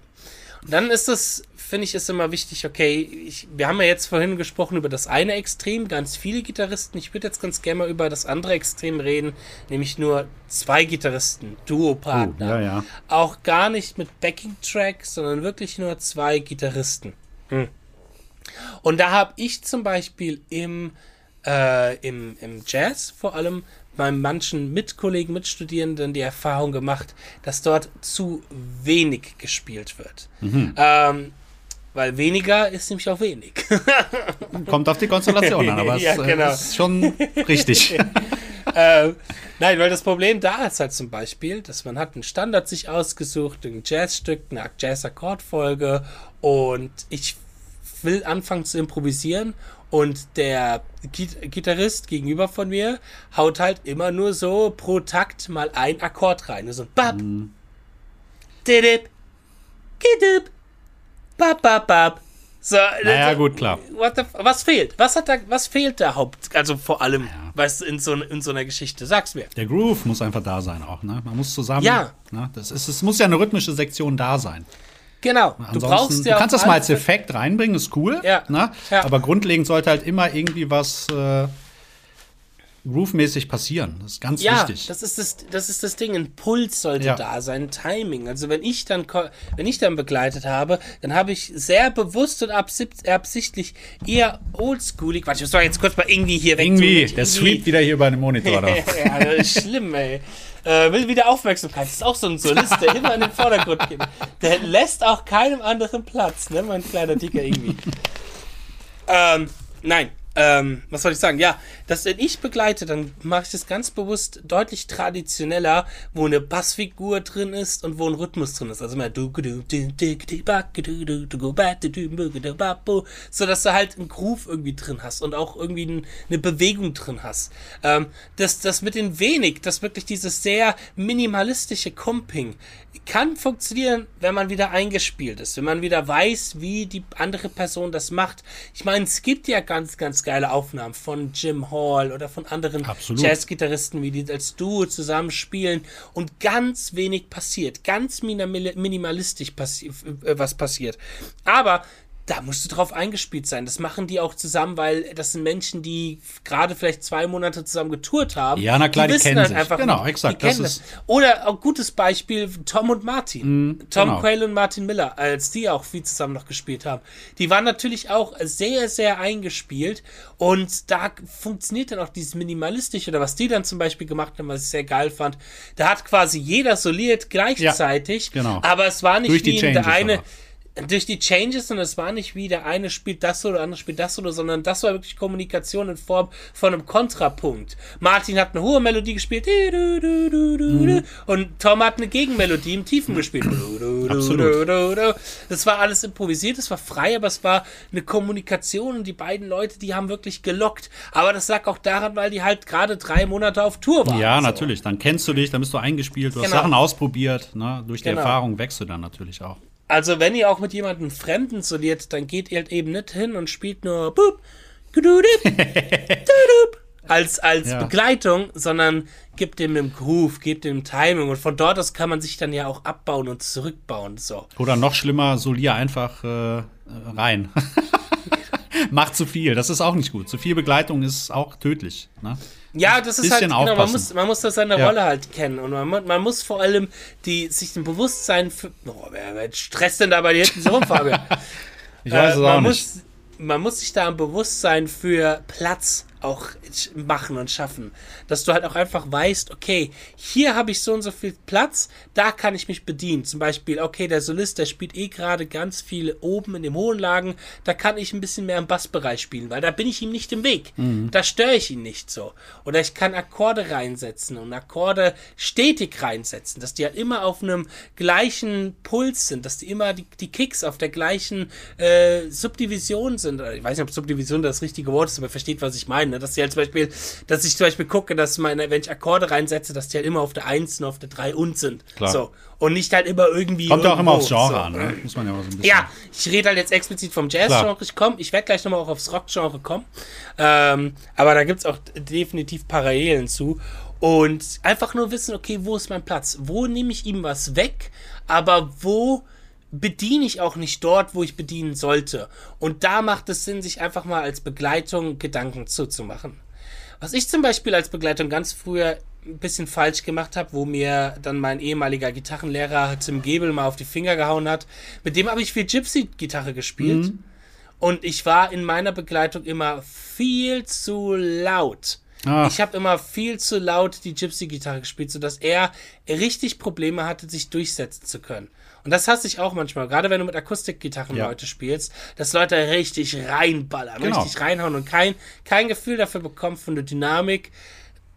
Und 0.63 0.71
dann 0.71 0.89
ist 0.89 1.09
es, 1.09 1.43
finde 1.67 1.83
ich, 1.83 1.95
ist 1.95 2.09
immer 2.09 2.31
wichtig, 2.31 2.65
okay, 2.65 3.01
ich, 3.01 3.47
wir 3.55 3.67
haben 3.67 3.79
ja 3.81 3.87
jetzt 3.87 4.07
vorhin 4.07 4.37
gesprochen 4.37 4.77
über 4.77 4.89
das 4.89 5.07
eine 5.07 5.33
Extrem, 5.33 5.87
ganz 5.87 6.15
viele 6.15 6.41
Gitarristen. 6.41 6.97
Ich 6.97 7.13
würde 7.13 7.27
jetzt 7.27 7.41
ganz 7.41 7.61
gerne 7.61 7.79
mal 7.79 7.89
über 7.89 8.09
das 8.09 8.25
andere 8.25 8.53
Extrem 8.53 8.99
reden, 8.99 9.33
nämlich 9.69 9.97
nur 9.97 10.27
zwei 10.47 10.85
Gitarristen, 10.85 11.57
Duopartner. 11.65 12.55
Oh, 12.55 12.59
ja, 12.59 12.61
ja. 12.61 12.83
Auch 13.09 13.43
gar 13.43 13.69
nicht 13.69 13.97
mit 13.97 14.19
Backing-Track, 14.21 15.05
sondern 15.05 15.43
wirklich 15.43 15.77
nur 15.77 15.99
zwei 15.99 16.39
Gitarristen. 16.39 17.13
Hm. 17.49 17.67
Und 18.81 18.97
da 18.99 19.11
habe 19.11 19.33
ich 19.35 19.63
zum 19.63 19.83
Beispiel 19.83 20.39
im, 20.49 20.91
äh, 21.45 21.97
im, 21.97 22.37
im 22.39 22.63
Jazz 22.65 23.13
vor 23.15 23.35
allem 23.35 23.63
bei 23.97 24.11
manchen 24.11 24.73
Mitkollegen, 24.73 25.33
Mitstudierenden 25.33 26.13
die 26.13 26.21
Erfahrung 26.21 26.71
gemacht, 26.71 27.13
dass 27.41 27.61
dort 27.61 27.89
zu 27.99 28.43
wenig 28.83 29.37
gespielt 29.37 29.97
wird. 29.97 30.29
Ähm, 30.77 31.33
weil 31.97 32.15
weniger 32.15 32.69
ist 32.69 32.91
nämlich 32.91 33.09
auch 33.09 33.19
wenig. 33.19 33.53
Kommt 34.67 34.87
auf 34.87 34.99
die 34.99 35.07
Konstellation 35.07 35.67
an, 35.67 35.79
aber 35.79 35.95
es 35.95 36.03
Ja, 36.03 36.13
äh, 36.13 36.27
genau. 36.27 36.51
ist 36.51 36.75
schon 36.75 37.03
richtig. 37.47 37.97
ähm, 38.75 39.15
nein, 39.59 39.79
weil 39.79 39.89
das 39.89 40.03
Problem 40.03 40.39
da 40.39 40.67
ist 40.67 40.79
halt 40.79 40.93
zum 40.93 41.09
Beispiel, 41.09 41.63
dass 41.63 41.85
man 41.85 41.97
hat 41.97 42.13
einen 42.13 42.21
Standard 42.21 42.67
sich 42.67 42.87
ausgesucht, 42.87 43.65
ein 43.65 43.81
Jazzstück, 43.83 44.41
eine 44.51 44.69
Jazz-Akkordfolge 44.77 46.05
und 46.39 46.91
ich 47.09 47.35
will 48.03 48.23
anfangen 48.23 48.63
zu 48.63 48.77
improvisieren 48.77 49.55
und 49.89 50.37
der 50.37 50.83
Git 51.11 51.51
Gitarrist 51.51 52.07
gegenüber 52.07 52.47
von 52.47 52.69
mir 52.69 52.99
haut 53.35 53.59
halt 53.59 53.81
immer 53.85 54.11
nur 54.11 54.35
so 54.35 54.69
pro 54.69 54.99
Takt 54.99 55.49
mal 55.49 55.71
ein 55.73 55.99
Akkord 55.99 56.47
rein. 56.47 56.71
So 56.71 56.83
ein 56.83 56.89
Bap, 56.93 57.17
Didip, 58.67 59.09
Gidip, 59.97 60.51
Bap, 61.37 61.61
Bap, 61.61 61.87
Bap, 61.87 62.21
So, 62.59 62.75
Naja, 63.03 63.33
gut, 63.35 63.55
klar. 63.55 63.79
What 63.93 64.15
the, 64.17 64.23
was 64.43 64.63
fehlt? 64.63 64.93
Was 64.97 65.15
hat 65.15 65.29
da, 65.29 65.37
was 65.47 65.67
fehlt 65.67 66.01
da 66.01 66.15
Haupt, 66.15 66.53
also 66.53 66.75
vor 66.75 67.01
allem, 67.01 67.29
weißt 67.53 67.81
du, 67.81 67.85
in 67.85 67.99
so, 67.99 68.13
in 68.13 68.41
so 68.41 68.51
einer 68.51 68.65
Geschichte? 68.65 69.05
Sag's 69.05 69.35
mir. 69.35 69.45
Der 69.55 69.65
Groove 69.65 70.05
muss 70.05 70.21
einfach 70.21 70.43
da 70.43 70.59
sein 70.59 70.83
auch, 70.83 71.01
ne? 71.01 71.21
Man 71.23 71.37
muss 71.37 71.53
zusammen. 71.53 71.83
Ja. 71.83 72.11
Ne? 72.31 72.49
Das 72.53 72.71
ist, 72.71 72.89
es 72.89 73.01
muss 73.03 73.19
ja 73.19 73.25
eine 73.25 73.39
rhythmische 73.39 73.71
Sektion 73.71 74.17
da 74.17 74.37
sein. 74.37 74.65
Genau. 75.21 75.51
Du 75.51 75.63
Ansonsten, 75.63 75.87
brauchst 75.87 76.25
ja 76.25 76.33
du 76.33 76.39
kannst 76.39 76.53
das 76.53 76.65
mal 76.65 76.73
als 76.73 76.89
Effekt 76.89 77.33
reinbringen, 77.33 77.75
ist 77.75 77.95
cool. 77.95 78.19
Ja. 78.23 78.43
Ne? 78.49 78.71
Ja. 78.89 79.05
Aber 79.05 79.19
grundlegend 79.19 79.65
sollte 79.65 79.89
halt 79.89 80.03
immer 80.05 80.33
irgendwie 80.33 80.69
was 80.69 81.07
äh, 81.09 81.47
Groove-mäßig 82.91 83.47
passieren. 83.49 83.97
Das 84.01 84.13
ist 84.13 84.21
ganz 84.21 84.41
Ja, 84.41 84.67
wichtig. 84.67 84.87
das 84.87 85.03
ist 85.03 85.17
das, 85.17 85.37
das 85.51 85.69
ist 85.69 85.83
das 85.83 85.95
Ding. 85.95 86.15
Ein 86.15 86.35
Puls 86.35 86.81
sollte 86.81 87.07
Ja. 87.07 87.15
da 87.15 87.41
sein, 87.41 87.63
ein 87.63 87.71
Timing. 87.71 88.27
Also 88.27 88.49
wenn 88.49 88.63
ich 88.63 88.85
dann, 88.85 89.05
wenn 89.55 89.65
ich 89.67 89.77
dann 89.77 89.95
begleitet 89.95 90.45
habe, 90.45 90.79
dann 91.01 91.13
habe 91.13 91.31
ich 91.31 91.51
sehr 91.55 91.91
bewusst 91.91 92.41
und 92.43 92.51
absicht- 92.51 93.07
absichtlich 93.07 93.73
eher 94.05 94.39
oldschoolig. 94.53 95.27
Warte, 95.27 95.37
ich 95.37 95.41
muss 95.43 95.53
mal 95.53 95.63
jetzt 95.63 95.79
kurz 95.79 95.97
mal 95.97 96.05
irgendwie 96.09 96.37
hier 96.37 96.57
weg. 96.57 96.65
irgendwie, 96.65 97.05
der 97.05 97.25
Sweep 97.25 97.65
wieder 97.65 97.79
hier 97.79 97.93
über 97.93 98.09
den 98.09 98.19
Monitor. 98.19 98.67
ja, 99.05 99.19
das 99.19 99.55
ist 99.55 99.61
schlimm, 99.63 99.93
ey. 99.93 100.21
Äh, 100.63 100.91
will 100.91 101.07
wieder 101.07 101.29
Aufmerksamkeit. 101.29 101.85
Das 101.85 101.93
ist 101.93 102.03
auch 102.03 102.15
so 102.15 102.27
ein 102.27 102.37
Solist, 102.39 102.75
der 102.81 102.93
immer 102.95 103.13
in 103.15 103.21
den 103.21 103.31
Vordergrund 103.31 103.87
geht. 103.87 103.99
Der 104.41 104.59
lässt 104.59 105.01
auch 105.05 105.23
keinem 105.23 105.61
anderen 105.61 106.03
Platz, 106.03 106.49
ne, 106.49 106.61
mein 106.61 106.83
kleiner 106.83 107.15
Dicker 107.15 107.41
irgendwie. 107.41 107.75
ähm, 109.07 109.49
nein. 109.81 110.09
Ähm, 110.39 110.83
was 110.91 111.01
soll 111.01 111.13
ich 111.13 111.17
sagen? 111.17 111.39
Ja, 111.39 111.59
dass 111.87 112.05
wenn 112.05 112.19
ich 112.19 112.37
begleite, 112.39 112.85
dann 112.85 113.11
mache 113.23 113.43
ich 113.45 113.49
das 113.49 113.65
ganz 113.65 113.89
bewusst 113.89 114.41
deutlich 114.43 114.85
traditioneller, 114.85 115.87
wo 116.13 116.27
eine 116.27 116.39
Bassfigur 116.39 117.21
drin 117.21 117.53
ist 117.53 117.83
und 117.83 117.97
wo 117.97 118.07
ein 118.07 118.13
Rhythmus 118.13 118.53
drin 118.53 118.69
ist. 118.69 118.83
Also 118.83 118.95
babu, 122.53 123.03
so 123.31 123.45
dass 123.47 123.63
du 123.63 123.73
halt 123.73 123.97
einen 123.97 124.09
Groove 124.09 124.45
irgendwie 124.45 124.75
drin 124.75 125.01
hast 125.01 125.23
und 125.23 125.33
auch 125.33 125.55
irgendwie 125.55 125.85
ein, 125.87 126.05
eine 126.29 126.37
Bewegung 126.37 126.93
drin 126.93 127.23
hast. 127.23 127.51
Ähm, 127.81 128.05
das, 128.35 128.59
das 128.59 128.83
mit 128.83 128.93
den 128.93 129.17
wenig, 129.19 129.61
das 129.61 129.81
wirklich 129.81 130.05
dieses 130.05 130.43
sehr 130.43 130.75
minimalistische 130.95 131.89
Comping 131.89 132.55
kann 133.07 133.37
funktionieren, 133.37 134.05
wenn 134.19 134.35
man 134.35 134.49
wieder 134.49 134.71
eingespielt 134.71 135.39
ist, 135.39 135.57
wenn 135.57 135.63
man 135.63 135.81
wieder 135.81 136.07
weiß, 136.07 136.59
wie 136.59 136.85
die 136.85 137.03
andere 137.15 137.49
Person 137.49 137.91
das 137.91 138.11
macht. 138.11 138.43
Ich 138.73 138.85
meine, 138.85 139.05
es 139.05 139.21
gibt 139.21 139.47
ja 139.47 139.61
ganz, 139.61 139.97
ganz 139.97 140.23
geile 140.27 140.51
Aufnahmen 140.51 140.93
von 140.93 141.31
Jim 141.33 141.71
Hall 141.71 142.11
oder 142.11 142.27
von 142.27 142.45
anderen. 142.47 142.83
Jazzgitarristen, 143.23 144.01
wie 144.01 144.11
die 144.11 144.29
als 144.29 144.57
Duo 144.57 144.85
zusammen 144.85 145.31
spielen 145.31 145.85
und 146.13 146.41
ganz 146.41 146.95
wenig 146.95 147.29
passiert, 147.29 147.85
ganz 147.85 148.21
minimal- 148.21 148.75
minimalistisch 148.75 149.51
passi 149.51 149.87
äh, 149.87 150.37
was 150.37 150.53
passiert. 150.55 150.97
Aber 151.45 151.81
da 152.27 152.41
musst 152.41 152.65
du 152.65 152.75
drauf 152.75 152.91
eingespielt 152.91 153.47
sein. 153.47 153.65
Das 153.65 153.79
machen 153.79 154.05
die 154.05 154.19
auch 154.19 154.35
zusammen, 154.35 154.75
weil 154.75 155.13
das 155.15 155.31
sind 155.31 155.43
Menschen, 155.43 155.81
die 155.81 156.19
gerade 156.43 156.75
vielleicht 156.75 157.01
zwei 157.01 157.25
Monate 157.25 157.63
zusammen 157.63 157.89
getourt 157.89 158.35
haben. 158.35 158.61
Ja, 158.61 158.77
na 158.77 158.89
klar, 158.89 159.07
die 159.07 159.13
wissen 159.13 159.29
kennen 159.29 159.39
halt 159.39 159.47
sich. 159.47 159.57
Einfach, 159.57 159.77
Genau, 159.77 160.03
die 160.03 160.09
exakt, 160.09 160.43
das 160.43 160.57
das. 160.57 160.81
Oder 161.05 161.47
auch 161.47 161.61
gutes 161.61 161.91
Beispiel 161.91 162.49
Tom 162.65 162.89
und 162.89 163.05
Martin. 163.05 163.79
Tom 163.89 164.09
genau. 164.09 164.19
Quayle 164.19 164.45
und 164.45 164.53
Martin 164.53 164.85
Miller, 164.85 165.17
als 165.17 165.51
die 165.51 165.69
auch 165.69 165.85
viel 165.85 166.03
zusammen 166.03 166.33
noch 166.33 166.45
gespielt 166.45 166.85
haben. 166.85 167.01
Die 167.37 167.49
waren 167.49 167.63
natürlich 167.63 168.09
auch 168.09 168.33
sehr, 168.41 168.89
sehr 168.89 169.21
eingespielt 169.21 170.03
und 170.37 170.91
da 170.91 171.11
funktioniert 171.25 171.91
dann 171.91 171.99
auch 171.99 172.09
dieses 172.09 172.35
Minimalistische 172.35 173.09
oder 173.09 173.21
was 173.21 173.35
die 173.35 173.47
dann 173.47 173.63
zum 173.63 173.79
Beispiel 173.79 174.05
gemacht 174.05 174.33
haben, 174.37 174.49
was 174.49 174.63
ich 174.63 174.69
sehr 174.69 174.83
geil 174.83 175.11
fand. 175.11 175.37
Da 175.77 175.89
hat 175.89 176.03
quasi 176.03 176.39
jeder 176.39 176.75
soliert 176.75 177.29
gleichzeitig, 177.29 178.31
genau. 178.31 178.59
aber 178.63 178.85
es 178.85 179.01
war 179.01 179.21
nicht 179.21 179.31
Durch 179.31 179.43
die 179.43 179.53
wie 179.53 179.65
in 179.65 179.73
der 179.73 179.87
eine 179.87 180.15
aber. 180.15 180.23
Durch 180.87 181.05
die 181.05 181.19
Changes 181.19 181.71
und 181.71 181.79
es 181.79 181.97
war 181.97 182.11
nicht 182.11 182.35
wie 182.35 182.47
der 182.47 182.65
eine 182.65 182.89
spielt 182.89 183.23
das 183.23 183.45
oder 183.45 183.55
der 183.55 183.63
andere 183.63 183.79
spielt 183.79 183.99
das 183.99 184.19
oder, 184.19 184.31
sondern 184.31 184.63
das 184.63 184.83
war 184.83 184.93
wirklich 184.93 185.15
Kommunikation 185.15 185.89
in 185.89 185.97
Form 185.97 186.29
von 186.53 186.73
einem 186.73 186.85
Kontrapunkt. 186.85 187.77
Martin 187.99 188.39
hat 188.39 188.53
eine 188.53 188.61
hohe 188.61 188.79
Melodie 188.79 189.13
gespielt 189.15 189.47
du, 189.47 191.03
und 191.25 191.59
Tom 191.59 191.83
hat 191.83 191.97
eine 191.97 192.07
Gegenmelodie 192.07 192.73
im 192.73 192.85
Tiefen 192.85 193.15
gespielt. 193.15 193.45
Absolut. 194.09 194.67
Das 195.49 195.65
war 195.65 195.79
alles 195.79 196.03
improvisiert, 196.03 196.57
es 196.57 196.69
war 196.69 196.77
frei, 196.77 197.15
aber 197.15 197.27
es 197.27 197.43
war 197.43 197.65
eine 197.91 198.01
Kommunikation 198.01 198.97
und 198.97 199.07
die 199.07 199.13
beiden 199.13 199.47
Leute, 199.47 199.79
die 199.79 199.95
haben 199.95 200.09
wirklich 200.09 200.43
gelockt. 200.43 200.89
Aber 201.11 201.33
das 201.33 201.47
lag 201.47 201.67
auch 201.67 201.77
daran, 201.77 202.15
weil 202.15 202.29
die 202.29 202.43
halt 202.43 202.67
gerade 202.67 202.97
drei 202.97 203.25
Monate 203.25 203.63
auf 203.63 203.79
Tour 203.79 204.05
waren. 204.07 204.19
Ja, 204.19 204.37
So. 204.39 204.47
natürlich. 204.47 204.81
Dann 204.81 204.99
kennst 204.99 205.27
du 205.27 205.33
dich, 205.33 205.49
dann 205.49 205.61
bist 205.61 205.73
du 205.73 205.77
eingespielt, 205.77 206.35
du 206.35 206.39
hast 206.41 206.47
Genau. 206.47 206.57
Sachen 206.61 206.73
ausprobiert. 206.73 207.55
Ne? 207.55 207.83
Durch 207.87 208.01
die 208.01 208.09
Genau. 208.09 208.21
Erfahrung 208.21 208.57
wächst 208.57 208.79
du 208.79 208.85
dann 208.85 209.01
natürlich 209.01 209.41
auch. 209.41 209.57
Also, 209.87 210.19
wenn 210.19 210.35
ihr 210.35 210.49
auch 210.49 210.59
mit 210.59 210.73
jemandem 210.73 211.11
Fremden 211.11 211.61
soliert, 211.61 212.11
dann 212.11 212.27
geht 212.27 212.51
ihr 212.51 212.57
halt 212.57 212.71
eben 212.71 212.91
nicht 212.91 213.11
hin 213.11 213.35
und 213.35 213.49
spielt 213.49 213.85
nur 213.85 214.13
boop, 214.13 214.41
gududip, 214.93 215.43
dudup, 215.43 216.81
als, 217.07 217.39
als 217.39 217.69
Ja. 217.69 217.83
Begleitung, 217.83 218.49
sondern 218.53 219.07
gibt 219.37 219.59
dem 219.59 219.77
einen 219.77 219.93
Groove, 219.93 220.39
gibt 220.41 220.65
dem 220.65 220.83
Timing 220.83 221.29
und 221.29 221.37
von 221.37 221.55
dort 221.55 221.79
aus 221.79 221.93
kann 221.93 222.09
man 222.09 222.19
sich 222.19 222.37
dann 222.37 222.51
ja 222.51 222.67
auch 222.67 222.83
abbauen 222.83 223.29
und 223.29 223.41
zurückbauen. 223.43 224.17
So. 224.17 224.47
Oder 224.57 224.75
noch 224.75 224.93
schlimmer, 224.93 225.37
solier 225.37 225.75
einfach 225.75 226.23
äh, 226.23 226.63
rein. 227.15 227.49
Macht 228.91 229.15
zu 229.15 229.25
viel, 229.25 229.55
das 229.55 229.69
ist 229.69 229.81
auch 229.81 229.95
nicht 229.95 230.11
gut. 230.11 230.29
Zu 230.29 230.37
viel 230.37 230.53
Begleitung 230.55 231.01
ist 231.01 231.31
auch 231.31 231.55
tödlich. 231.55 232.09
Ne? 232.21 232.37
Ja, 232.79 233.01
das 233.01 233.19
ist 233.19 233.31
halt, 233.31 233.41
genau, 233.41 233.65
man 233.65 233.91
muss, 233.91 234.13
man 234.13 234.27
muss 234.27 234.41
da 234.41 234.51
seine 234.51 234.77
Ja. 234.77 234.87
Rolle 234.87 235.03
halt 235.03 235.31
kennen 235.31 235.59
und 235.59 235.71
man, 235.71 236.05
man 236.05 236.21
muss 236.21 236.43
vor 236.43 236.61
allem 236.61 236.87
die, 237.25 237.47
sich 237.49 237.75
ein 237.75 237.83
Bewusstsein 237.83 238.51
für, 238.51 238.71
oh, 238.85 239.07
wer, 239.11 239.35
wer 239.35 239.51
stresst 239.53 239.99
denn 239.99 240.09
da 240.09 240.21
bei 240.21 240.33
dir 240.33 240.45
hinten 240.45 240.61
so 240.61 240.69
rum, 240.71 240.83
Fabian? 240.83 241.19
Ich 242.03 242.13
weiß 242.13 242.29
Äh, 242.29 242.33
es 242.33 242.37
man 242.37 242.51
auch 242.57 242.61
nicht. 242.61 242.69
Muss, 242.69 243.01
man 243.37 243.61
muss 243.61 243.79
sich 243.81 243.93
da 243.93 244.07
ein 244.07 244.17
Bewusstsein 244.17 244.87
für 244.87 245.43
Platz 245.47 246.05
auch 246.21 246.49
machen 246.95 247.37
und 247.37 247.51
schaffen. 247.51 247.91
Dass 248.27 248.43
du 248.43 248.53
halt 248.53 248.65
auch 248.65 248.75
einfach 248.75 249.11
weißt, 249.11 249.51
okay, 249.51 249.91
hier 250.15 250.55
habe 250.55 250.71
ich 250.71 250.81
so 250.81 250.93
und 250.93 251.01
so 251.01 251.11
viel 251.11 251.35
Platz, 251.45 251.89
da 252.13 252.31
kann 252.31 252.55
ich 252.55 252.67
mich 252.67 252.85
bedienen. 252.85 253.25
Zum 253.25 253.39
Beispiel, 253.39 253.79
okay, 253.79 254.07
der 254.07 254.21
Solist, 254.21 254.57
der 254.57 254.65
spielt 254.65 254.95
eh 254.95 255.07
gerade 255.07 255.45
ganz 255.45 255.81
viel 255.81 256.15
oben 256.21 256.55
in 256.55 256.63
den 256.63 256.73
hohen 256.73 256.99
Lagen, 256.99 257.35
da 257.63 257.73
kann 257.73 257.97
ich 257.97 258.13
ein 258.13 258.21
bisschen 258.21 258.45
mehr 258.45 258.57
im 258.57 258.67
Bassbereich 258.67 259.21
spielen, 259.21 259.49
weil 259.49 259.61
da 259.61 259.71
bin 259.71 259.87
ich 259.87 260.01
ihm 260.01 260.11
nicht 260.11 260.31
im 260.31 260.43
Weg. 260.43 260.73
Mhm. 260.77 261.09
Da 261.11 261.23
störe 261.23 261.55
ich 261.55 261.71
ihn 261.71 261.81
nicht 261.81 262.09
so. 262.11 262.33
Oder 262.65 262.79
ich 262.79 262.93
kann 262.93 263.13
Akkorde 263.13 263.69
reinsetzen 263.69 264.37
und 264.37 264.53
Akkorde 264.53 265.13
stetig 265.35 266.01
reinsetzen, 266.01 266.61
dass 266.61 266.73
die 266.73 266.85
halt 266.85 266.95
immer 266.95 267.23
auf 267.23 267.43
einem 267.43 267.67
gleichen 267.95 268.75
Puls 268.83 269.27
sind, 269.27 269.45
dass 269.45 269.57
die 269.57 269.69
immer 269.69 269.93
die, 269.93 270.05
die 270.19 270.31
Kicks 270.31 270.63
auf 270.63 270.77
der 270.77 270.89
gleichen 270.89 271.51
äh, 271.77 272.29
Subdivision 272.29 273.17
sind. 273.17 273.41
Ich 273.41 273.63
weiß 273.63 273.77
nicht, 273.77 273.87
ob 273.87 273.91
Subdivision 273.91 274.41
das 274.41 274.61
richtige 274.61 274.91
Wort 274.91 275.09
ist, 275.09 275.17
aber 275.17 275.29
versteht, 275.29 275.61
was 275.61 275.75
ich 275.75 275.87
meine. 275.87 276.06
Ne? 276.09 276.19
Dass 276.19 276.33
die 276.33 276.41
halt 276.41 276.51
zum 276.51 276.61
Beispiel, 276.61 276.89
dass 277.27 277.43
ich 277.43 277.57
zum 277.57 277.67
Beispiel 277.67 277.85
gucke, 277.85 278.15
dass 278.15 278.37
meine, 278.37 278.69
wenn 278.69 278.81
ich 278.81 278.89
Akkorde 278.89 279.31
reinsetze, 279.31 279.73
dass 279.73 279.87
die 279.87 279.97
halt 279.97 280.05
immer 280.05 280.21
auf 280.21 280.33
der 280.33 280.45
1 280.45 280.79
und 280.79 280.85
auf 280.85 280.99
der 280.99 281.09
3 281.09 281.35
und 281.35 281.57
sind. 281.57 281.83
Klar. 281.95 282.11
So. 282.11 282.31
Und 282.59 282.73
nicht 282.73 282.91
halt 282.93 283.05
immer 283.05 283.27
irgendwie. 283.27 283.67
Kommt 283.67 283.83
ja 283.83 283.93
auch 283.93 283.99
immer 283.99 284.13
aufs 284.13 284.31
irgendwo. 284.31 284.49
Genre 284.49 284.71
so. 284.71 284.77
an, 284.79 284.87
ne? 284.87 284.97
muss 285.03 285.15
man 285.15 285.27
ja 285.27 285.33
auch 285.33 285.37
so 285.37 285.43
ein 285.43 285.49
bisschen. 285.49 285.63
Ja, 285.63 285.89
ich 286.11 286.31
rede 286.31 286.49
halt 286.49 286.57
jetzt 286.57 286.71
explizit 286.71 287.13
vom 287.13 287.29
Jazz-Genre. 287.29 287.77
Ich 287.81 287.95
komme, 287.95 288.15
ich 288.17 288.33
werde 288.33 288.45
gleich 288.45 288.63
nochmal 288.63 288.79
auch 288.79 288.87
aufs 288.87 289.11
Rock-Genre 289.11 289.59
kommen. 289.59 289.85
Ähm, 290.37 290.93
aber 291.15 291.35
da 291.35 291.43
gibt 291.43 291.59
es 291.59 291.65
auch 291.65 291.77
definitiv 291.95 292.67
Parallelen 292.67 293.27
zu. 293.27 293.59
Und 293.99 294.43
einfach 294.63 294.93
nur 294.93 295.11
wissen, 295.11 295.35
okay, 295.35 295.59
wo 295.61 295.75
ist 295.75 295.89
mein 295.89 296.03
Platz? 296.03 296.37
Wo 296.41 296.67
nehme 296.67 296.91
ich 296.91 297.05
ihm 297.05 297.23
was 297.23 297.55
weg? 297.55 297.91
Aber 298.27 298.69
wo 298.81 299.23
bediene 299.71 300.25
ich 300.25 300.41
auch 300.41 300.55
nicht 300.55 300.83
dort, 300.83 301.15
wo 301.15 301.23
ich 301.23 301.35
bedienen 301.35 301.75
sollte? 301.75 302.29
Und 302.59 302.83
da 302.83 303.01
macht 303.01 303.29
es 303.29 303.45
Sinn, 303.45 303.61
sich 303.61 303.81
einfach 303.81 304.05
mal 304.05 304.21
als 304.21 304.41
Begleitung 304.41 305.19
Gedanken 305.19 305.67
zuzumachen. 305.67 306.39
Was 306.99 307.13
ich 307.13 307.27
zum 307.27 307.41
Beispiel 307.41 307.75
als 307.75 307.89
Begleitung 307.89 308.29
ganz 308.29 308.53
früher 308.53 308.97
ein 309.25 309.37
bisschen 309.37 309.67
falsch 309.67 310.03
gemacht 310.03 310.35
habe, 310.35 310.53
wo 310.53 310.65
mir 310.65 311.15
dann 311.21 311.39
mein 311.39 311.59
ehemaliger 311.59 312.11
Gitarrenlehrer 312.11 312.97
Tim 312.99 313.21
Gebel 313.21 313.51
mal 313.51 313.67
auf 313.67 313.75
die 313.75 313.85
Finger 313.85 314.15
gehauen 314.15 314.47
hat, 314.47 314.65
mit 315.03 315.15
dem 315.15 315.29
habe 315.29 315.41
ich 315.41 315.53
viel 315.53 315.65
Gypsy-Gitarre 315.65 316.53
gespielt. 316.53 317.13
Und 317.79 318.03
ich 318.03 318.25
war 318.25 318.51
in 318.51 318.63
meiner 318.63 318.91
Begleitung 318.91 319.43
immer 319.43 319.83
viel 319.83 320.65
zu 320.65 321.13
laut. 321.15 321.99
Ah. 322.25 322.47
Ich 322.47 322.59
habe 322.59 322.75
immer 322.75 322.97
viel 322.97 323.39
zu 323.39 323.59
laut 323.59 323.99
die 324.03 324.15
Gypsy-Gitarre 324.15 324.79
gespielt, 324.79 325.11
sodass 325.11 325.37
er 325.37 325.71
richtig 326.09 326.57
Probleme 326.57 327.05
hatte, 327.05 327.29
sich 327.29 327.49
durchsetzen 327.49 328.05
zu 328.05 328.19
können. 328.19 328.47
Und 328.87 328.91
das 328.91 329.09
hasse 329.09 329.27
ich 329.27 329.37
auch 329.41 329.51
manchmal, 329.51 329.89
gerade 329.89 330.09
wenn 330.09 330.19
du 330.21 330.25
mit 330.25 330.33
Akustikgitarren 330.33 331.17
Ja. 331.17 331.27
Leute 331.27 331.45
spielst, 331.45 331.91
dass 332.15 332.31
Leute 332.31 332.55
richtig 332.55 333.17
reinballern, 333.17 334.01
Genau. 334.01 334.21
richtig 334.21 334.39
reinhauen 334.39 334.75
und 334.75 334.85
kein, 334.85 335.13
kein 335.43 335.67
Gefühl 335.67 335.97
dafür 335.97 336.21
bekommen 336.21 336.55
von 336.55 336.73
der 336.73 336.85
Dynamik, 336.85 337.51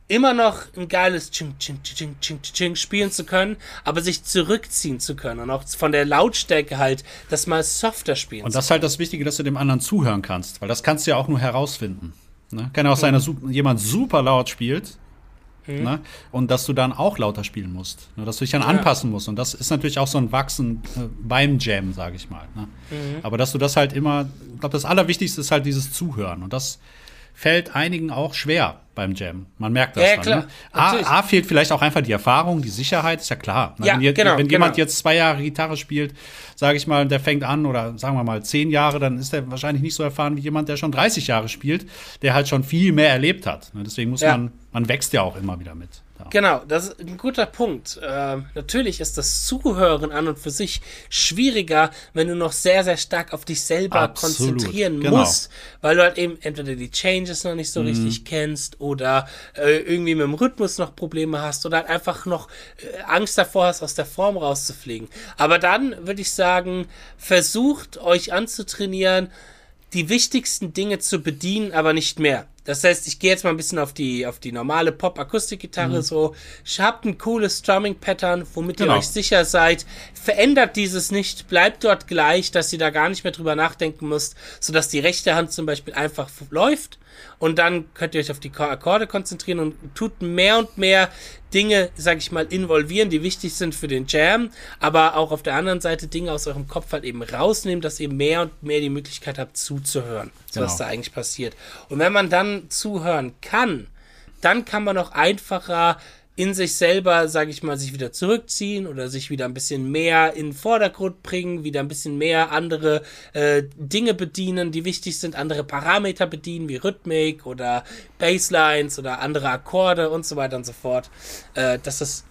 immer 0.06 0.32
noch 0.32 0.58
ein 0.76 0.86
geiles 0.86 1.32
Ching, 1.32 1.58
Ching, 1.58 1.82
Ching, 1.82 1.96
Ching, 1.96 2.14
Ching, 2.20 2.40
Ching 2.42 2.76
spielen 2.76 3.10
zu 3.10 3.24
können, 3.24 3.56
aber 3.82 4.00
sich 4.00 4.22
zurückziehen 4.22 5.00
zu 5.00 5.16
können 5.16 5.40
und 5.40 5.50
auch 5.50 5.64
von 5.66 5.90
der 5.90 6.04
Lautstärke 6.04 6.78
halt 6.78 7.02
das 7.30 7.48
mal 7.48 7.64
softer 7.64 8.14
spielen 8.14 8.44
Und 8.44 8.54
das 8.54 8.66
ist 8.66 8.70
halt 8.70 8.84
das 8.84 9.00
Wichtige, 9.00 9.24
dass 9.24 9.38
du 9.38 9.42
dem 9.42 9.56
anderen 9.56 9.80
zuhören 9.80 10.22
kannst, 10.22 10.60
weil 10.60 10.68
das 10.68 10.84
kannst 10.84 11.04
du 11.04 11.10
ja 11.10 11.16
auch 11.16 11.26
nur 11.26 11.40
herausfinden. 11.40 12.12
Ne? 12.52 12.70
Kann 12.74 12.86
ja 12.86 12.92
auch 12.92 12.96
sein, 12.96 13.12
dass 13.12 13.28
jemand 13.48 13.80
super 13.80 14.22
laut 14.22 14.48
spielt 14.48 14.98
Mhm. 15.66 15.82
Ne? 15.82 16.00
Und 16.32 16.50
dass 16.50 16.66
du 16.66 16.72
dann 16.72 16.92
auch 16.92 17.18
lauter 17.18 17.44
spielen 17.44 17.72
musst. 17.72 18.08
Ne? 18.16 18.24
Dass 18.24 18.38
du 18.38 18.44
dich 18.44 18.52
dann 18.52 18.62
ja. 18.62 18.68
anpassen 18.68 19.10
musst. 19.10 19.28
Und 19.28 19.36
das 19.36 19.54
ist 19.54 19.70
natürlich 19.70 19.98
auch 19.98 20.06
so 20.06 20.18
ein 20.18 20.32
Wachsen 20.32 20.82
äh, 20.96 21.00
beim 21.22 21.58
Jam, 21.58 21.92
sage 21.92 22.16
ich 22.16 22.30
mal. 22.30 22.46
Ne? 22.54 22.68
Mhm. 22.90 22.96
Aber 23.22 23.38
dass 23.38 23.52
du 23.52 23.58
das 23.58 23.76
halt 23.76 23.92
immer, 23.92 24.28
ich 24.54 24.60
glaube, 24.60 24.72
das 24.72 24.84
Allerwichtigste 24.84 25.40
ist 25.40 25.50
halt 25.50 25.66
dieses 25.66 25.92
Zuhören. 25.92 26.42
Und 26.42 26.52
das 26.52 26.78
fällt 27.40 27.74
einigen 27.74 28.10
auch 28.10 28.34
schwer 28.34 28.80
beim 28.94 29.14
Jam. 29.14 29.46
Man 29.56 29.72
merkt 29.72 29.96
das 29.96 30.04
ja, 30.04 30.16
dann. 30.16 30.22
Klar, 30.22 30.40
ne? 30.42 30.48
A, 30.72 31.20
A, 31.20 31.22
fehlt 31.22 31.46
vielleicht 31.46 31.72
auch 31.72 31.80
einfach 31.80 32.02
die 32.02 32.12
Erfahrung, 32.12 32.60
die 32.60 32.68
Sicherheit, 32.68 33.22
ist 33.22 33.30
ja 33.30 33.36
klar. 33.36 33.76
Ja, 33.78 33.98
wenn, 33.98 34.12
genau, 34.12 34.32
wenn 34.32 34.46
genau. 34.46 34.50
jemand 34.50 34.76
jetzt 34.76 34.98
zwei 34.98 35.16
Jahre 35.16 35.42
Gitarre 35.42 35.78
spielt, 35.78 36.14
sage 36.54 36.76
ich 36.76 36.86
mal, 36.86 37.08
der 37.08 37.18
fängt 37.18 37.42
an 37.42 37.64
oder 37.64 37.96
sagen 37.96 38.14
wir 38.14 38.24
mal 38.24 38.42
zehn 38.44 38.68
Jahre, 38.70 38.98
dann 38.98 39.16
ist 39.16 39.32
er 39.32 39.50
wahrscheinlich 39.50 39.82
nicht 39.82 39.94
so 39.94 40.02
erfahren 40.02 40.36
wie 40.36 40.42
jemand, 40.42 40.68
der 40.68 40.76
schon 40.76 40.92
30 40.92 41.28
Jahre 41.28 41.48
spielt, 41.48 41.86
der 42.20 42.34
halt 42.34 42.46
schon 42.46 42.62
viel 42.62 42.92
mehr 42.92 43.08
erlebt 43.08 43.46
hat. 43.46 43.72
Ne? 43.72 43.84
Deswegen 43.84 44.10
muss 44.10 44.20
ja. 44.20 44.32
man, 44.32 44.52
man 44.72 44.86
wächst 44.90 45.14
ja 45.14 45.22
auch 45.22 45.36
immer 45.36 45.58
wieder 45.58 45.74
mit. 45.74 46.02
Ja. 46.20 46.26
Genau, 46.30 46.62
das 46.68 46.88
ist 46.88 47.00
ein 47.00 47.16
guter 47.16 47.46
Punkt. 47.46 47.98
Ähm, 48.02 48.46
natürlich 48.54 49.00
ist 49.00 49.16
das 49.16 49.46
Zuhören 49.46 50.12
an 50.12 50.28
und 50.28 50.38
für 50.38 50.50
sich 50.50 50.82
schwieriger, 51.08 51.90
wenn 52.12 52.28
du 52.28 52.34
noch 52.36 52.52
sehr, 52.52 52.84
sehr 52.84 52.98
stark 52.98 53.32
auf 53.32 53.44
dich 53.46 53.62
selber 53.62 54.00
Absolut, 54.00 54.36
konzentrieren 54.36 55.00
genau. 55.00 55.18
musst, 55.18 55.50
weil 55.80 55.96
du 55.96 56.02
halt 56.02 56.18
eben 56.18 56.36
entweder 56.42 56.74
die 56.74 56.90
Changes 56.90 57.44
noch 57.44 57.54
nicht 57.54 57.72
so 57.72 57.80
Mhm. 57.80 57.86
richtig 57.86 58.24
kennst 58.26 58.80
oder 58.80 59.26
äh, 59.56 59.78
irgendwie 59.78 60.14
mit 60.14 60.24
dem 60.24 60.34
Rhythmus 60.34 60.76
noch 60.78 60.94
Probleme 60.94 61.40
hast 61.40 61.64
oder 61.64 61.78
halt 61.78 61.88
einfach 61.88 62.26
noch 62.26 62.48
äh, 62.76 63.00
Angst 63.06 63.38
davor 63.38 63.66
hast, 63.66 63.82
aus 63.82 63.94
der 63.94 64.06
Form 64.06 64.36
rauszufliegen. 64.36 65.08
Aber 65.38 65.58
dann 65.58 66.06
würde 66.06 66.20
ich 66.20 66.32
sagen, 66.32 66.86
versucht 67.16 67.98
euch 67.98 68.32
anzutrainieren, 68.32 69.30
die 69.92 70.08
wichtigsten 70.08 70.72
Dinge 70.72 70.98
zu 70.98 71.20
bedienen, 71.22 71.72
aber 71.72 71.92
nicht 71.92 72.18
mehr. 72.18 72.46
Das 72.64 72.84
heißt, 72.84 73.08
ich 73.08 73.18
gehe 73.18 73.30
jetzt 73.30 73.42
mal 73.42 73.50
ein 73.50 73.56
bisschen 73.56 73.78
auf 73.78 73.92
die, 73.94 74.26
auf 74.26 74.38
die 74.38 74.52
normale 74.52 74.92
Pop-Akustikgitarre 74.92 75.98
Mhm. 75.98 76.02
so. 76.02 76.34
Habt 76.78 77.04
ein 77.04 77.16
cooles 77.18 77.58
Strumming-Pattern, 77.58 78.46
womit 78.54 78.76
Genau. 78.76 78.94
ihr 78.94 78.98
euch 78.98 79.08
sicher 79.08 79.44
seid. 79.44 79.86
Verändert 80.14 80.76
dieses 80.76 81.10
nicht, 81.10 81.48
bleibt 81.48 81.82
dort 81.84 82.06
gleich, 82.06 82.50
dass 82.52 82.72
ihr 82.72 82.78
da 82.78 82.90
gar 82.90 83.08
nicht 83.08 83.24
mehr 83.24 83.32
drüber 83.32 83.56
nachdenken 83.56 84.08
müsst, 84.08 84.36
sodass 84.60 84.88
die 84.88 85.00
rechte 85.00 85.34
Hand 85.34 85.52
zum 85.52 85.66
Beispiel 85.66 85.94
einfach 85.94 86.30
läuft. 86.50 86.98
Und 87.38 87.58
dann 87.58 87.92
könnt 87.94 88.14
ihr 88.14 88.20
euch 88.20 88.30
auf 88.30 88.40
die 88.40 88.50
Ko- 88.50 88.64
Akkorde 88.64 89.06
konzentrieren 89.06 89.58
und 89.58 89.74
tut 89.94 90.22
mehr 90.22 90.58
und 90.58 90.78
mehr 90.78 91.10
Dinge, 91.54 91.90
sag 91.96 92.18
ich 92.18 92.32
mal, 92.32 92.46
involvieren, 92.50 93.10
die 93.10 93.22
wichtig 93.22 93.54
sind 93.54 93.74
für 93.74 93.88
den 93.88 94.06
Jam, 94.06 94.50
aber 94.78 95.16
auch 95.16 95.32
auf 95.32 95.42
der 95.42 95.54
anderen 95.54 95.80
Seite 95.80 96.06
Dinge 96.06 96.32
aus 96.32 96.46
eurem 96.46 96.68
Kopf 96.68 96.92
halt 96.92 97.04
eben 97.04 97.22
rausnehmen, 97.22 97.80
dass 97.80 98.00
ihr 98.00 98.08
mehr 98.08 98.42
und 98.42 98.62
mehr 98.62 98.80
die 98.80 98.90
Möglichkeit 98.90 99.38
habt 99.38 99.56
zuzuhören, 99.56 100.30
so 100.50 100.60
was 100.60 100.76
Genau. 100.76 100.88
da 100.88 100.92
eigentlich 100.92 101.14
passiert. 101.14 101.56
Und 101.88 101.98
wenn 101.98 102.12
man 102.12 102.30
dann 102.30 102.70
zuhören 102.70 103.34
kann, 103.40 103.86
dann 104.40 104.64
kann 104.64 104.84
man 104.84 104.96
auch 104.96 105.12
einfacher 105.12 105.98
in 106.40 106.54
sich 106.54 106.74
selber, 106.74 107.28
sage 107.28 107.50
ich 107.50 107.62
mal, 107.62 107.76
sich 107.76 107.92
wieder 107.92 108.12
zurückziehen 108.12 108.86
oder 108.86 109.10
sich 109.10 109.28
wieder 109.28 109.44
ein 109.44 109.52
bisschen 109.52 109.90
mehr 109.90 110.32
in 110.32 110.46
den 110.46 110.52
Vordergrund 110.54 111.22
bringen, 111.22 111.64
wieder 111.64 111.80
ein 111.80 111.88
bisschen 111.88 112.16
mehr 112.16 112.50
andere 112.50 113.02
äh, 113.34 113.64
Dinge 113.76 114.14
bedienen, 114.14 114.72
die 114.72 114.86
wichtig 114.86 115.18
sind, 115.18 115.36
andere 115.36 115.64
Parameter 115.64 116.26
bedienen, 116.26 116.70
wie 116.70 116.76
Rhythmik 116.76 117.44
oder 117.44 117.84
Basslines 118.18 118.98
oder 118.98 119.20
andere 119.20 119.50
Akkorde 119.50 120.08
und 120.08 120.24
so 120.24 120.34
weiter 120.36 120.56
und 120.56 120.64
so 120.64 120.72
fort. 120.72 121.10
Äh, 121.52 121.78
das 121.82 122.00
ist 122.00 122.24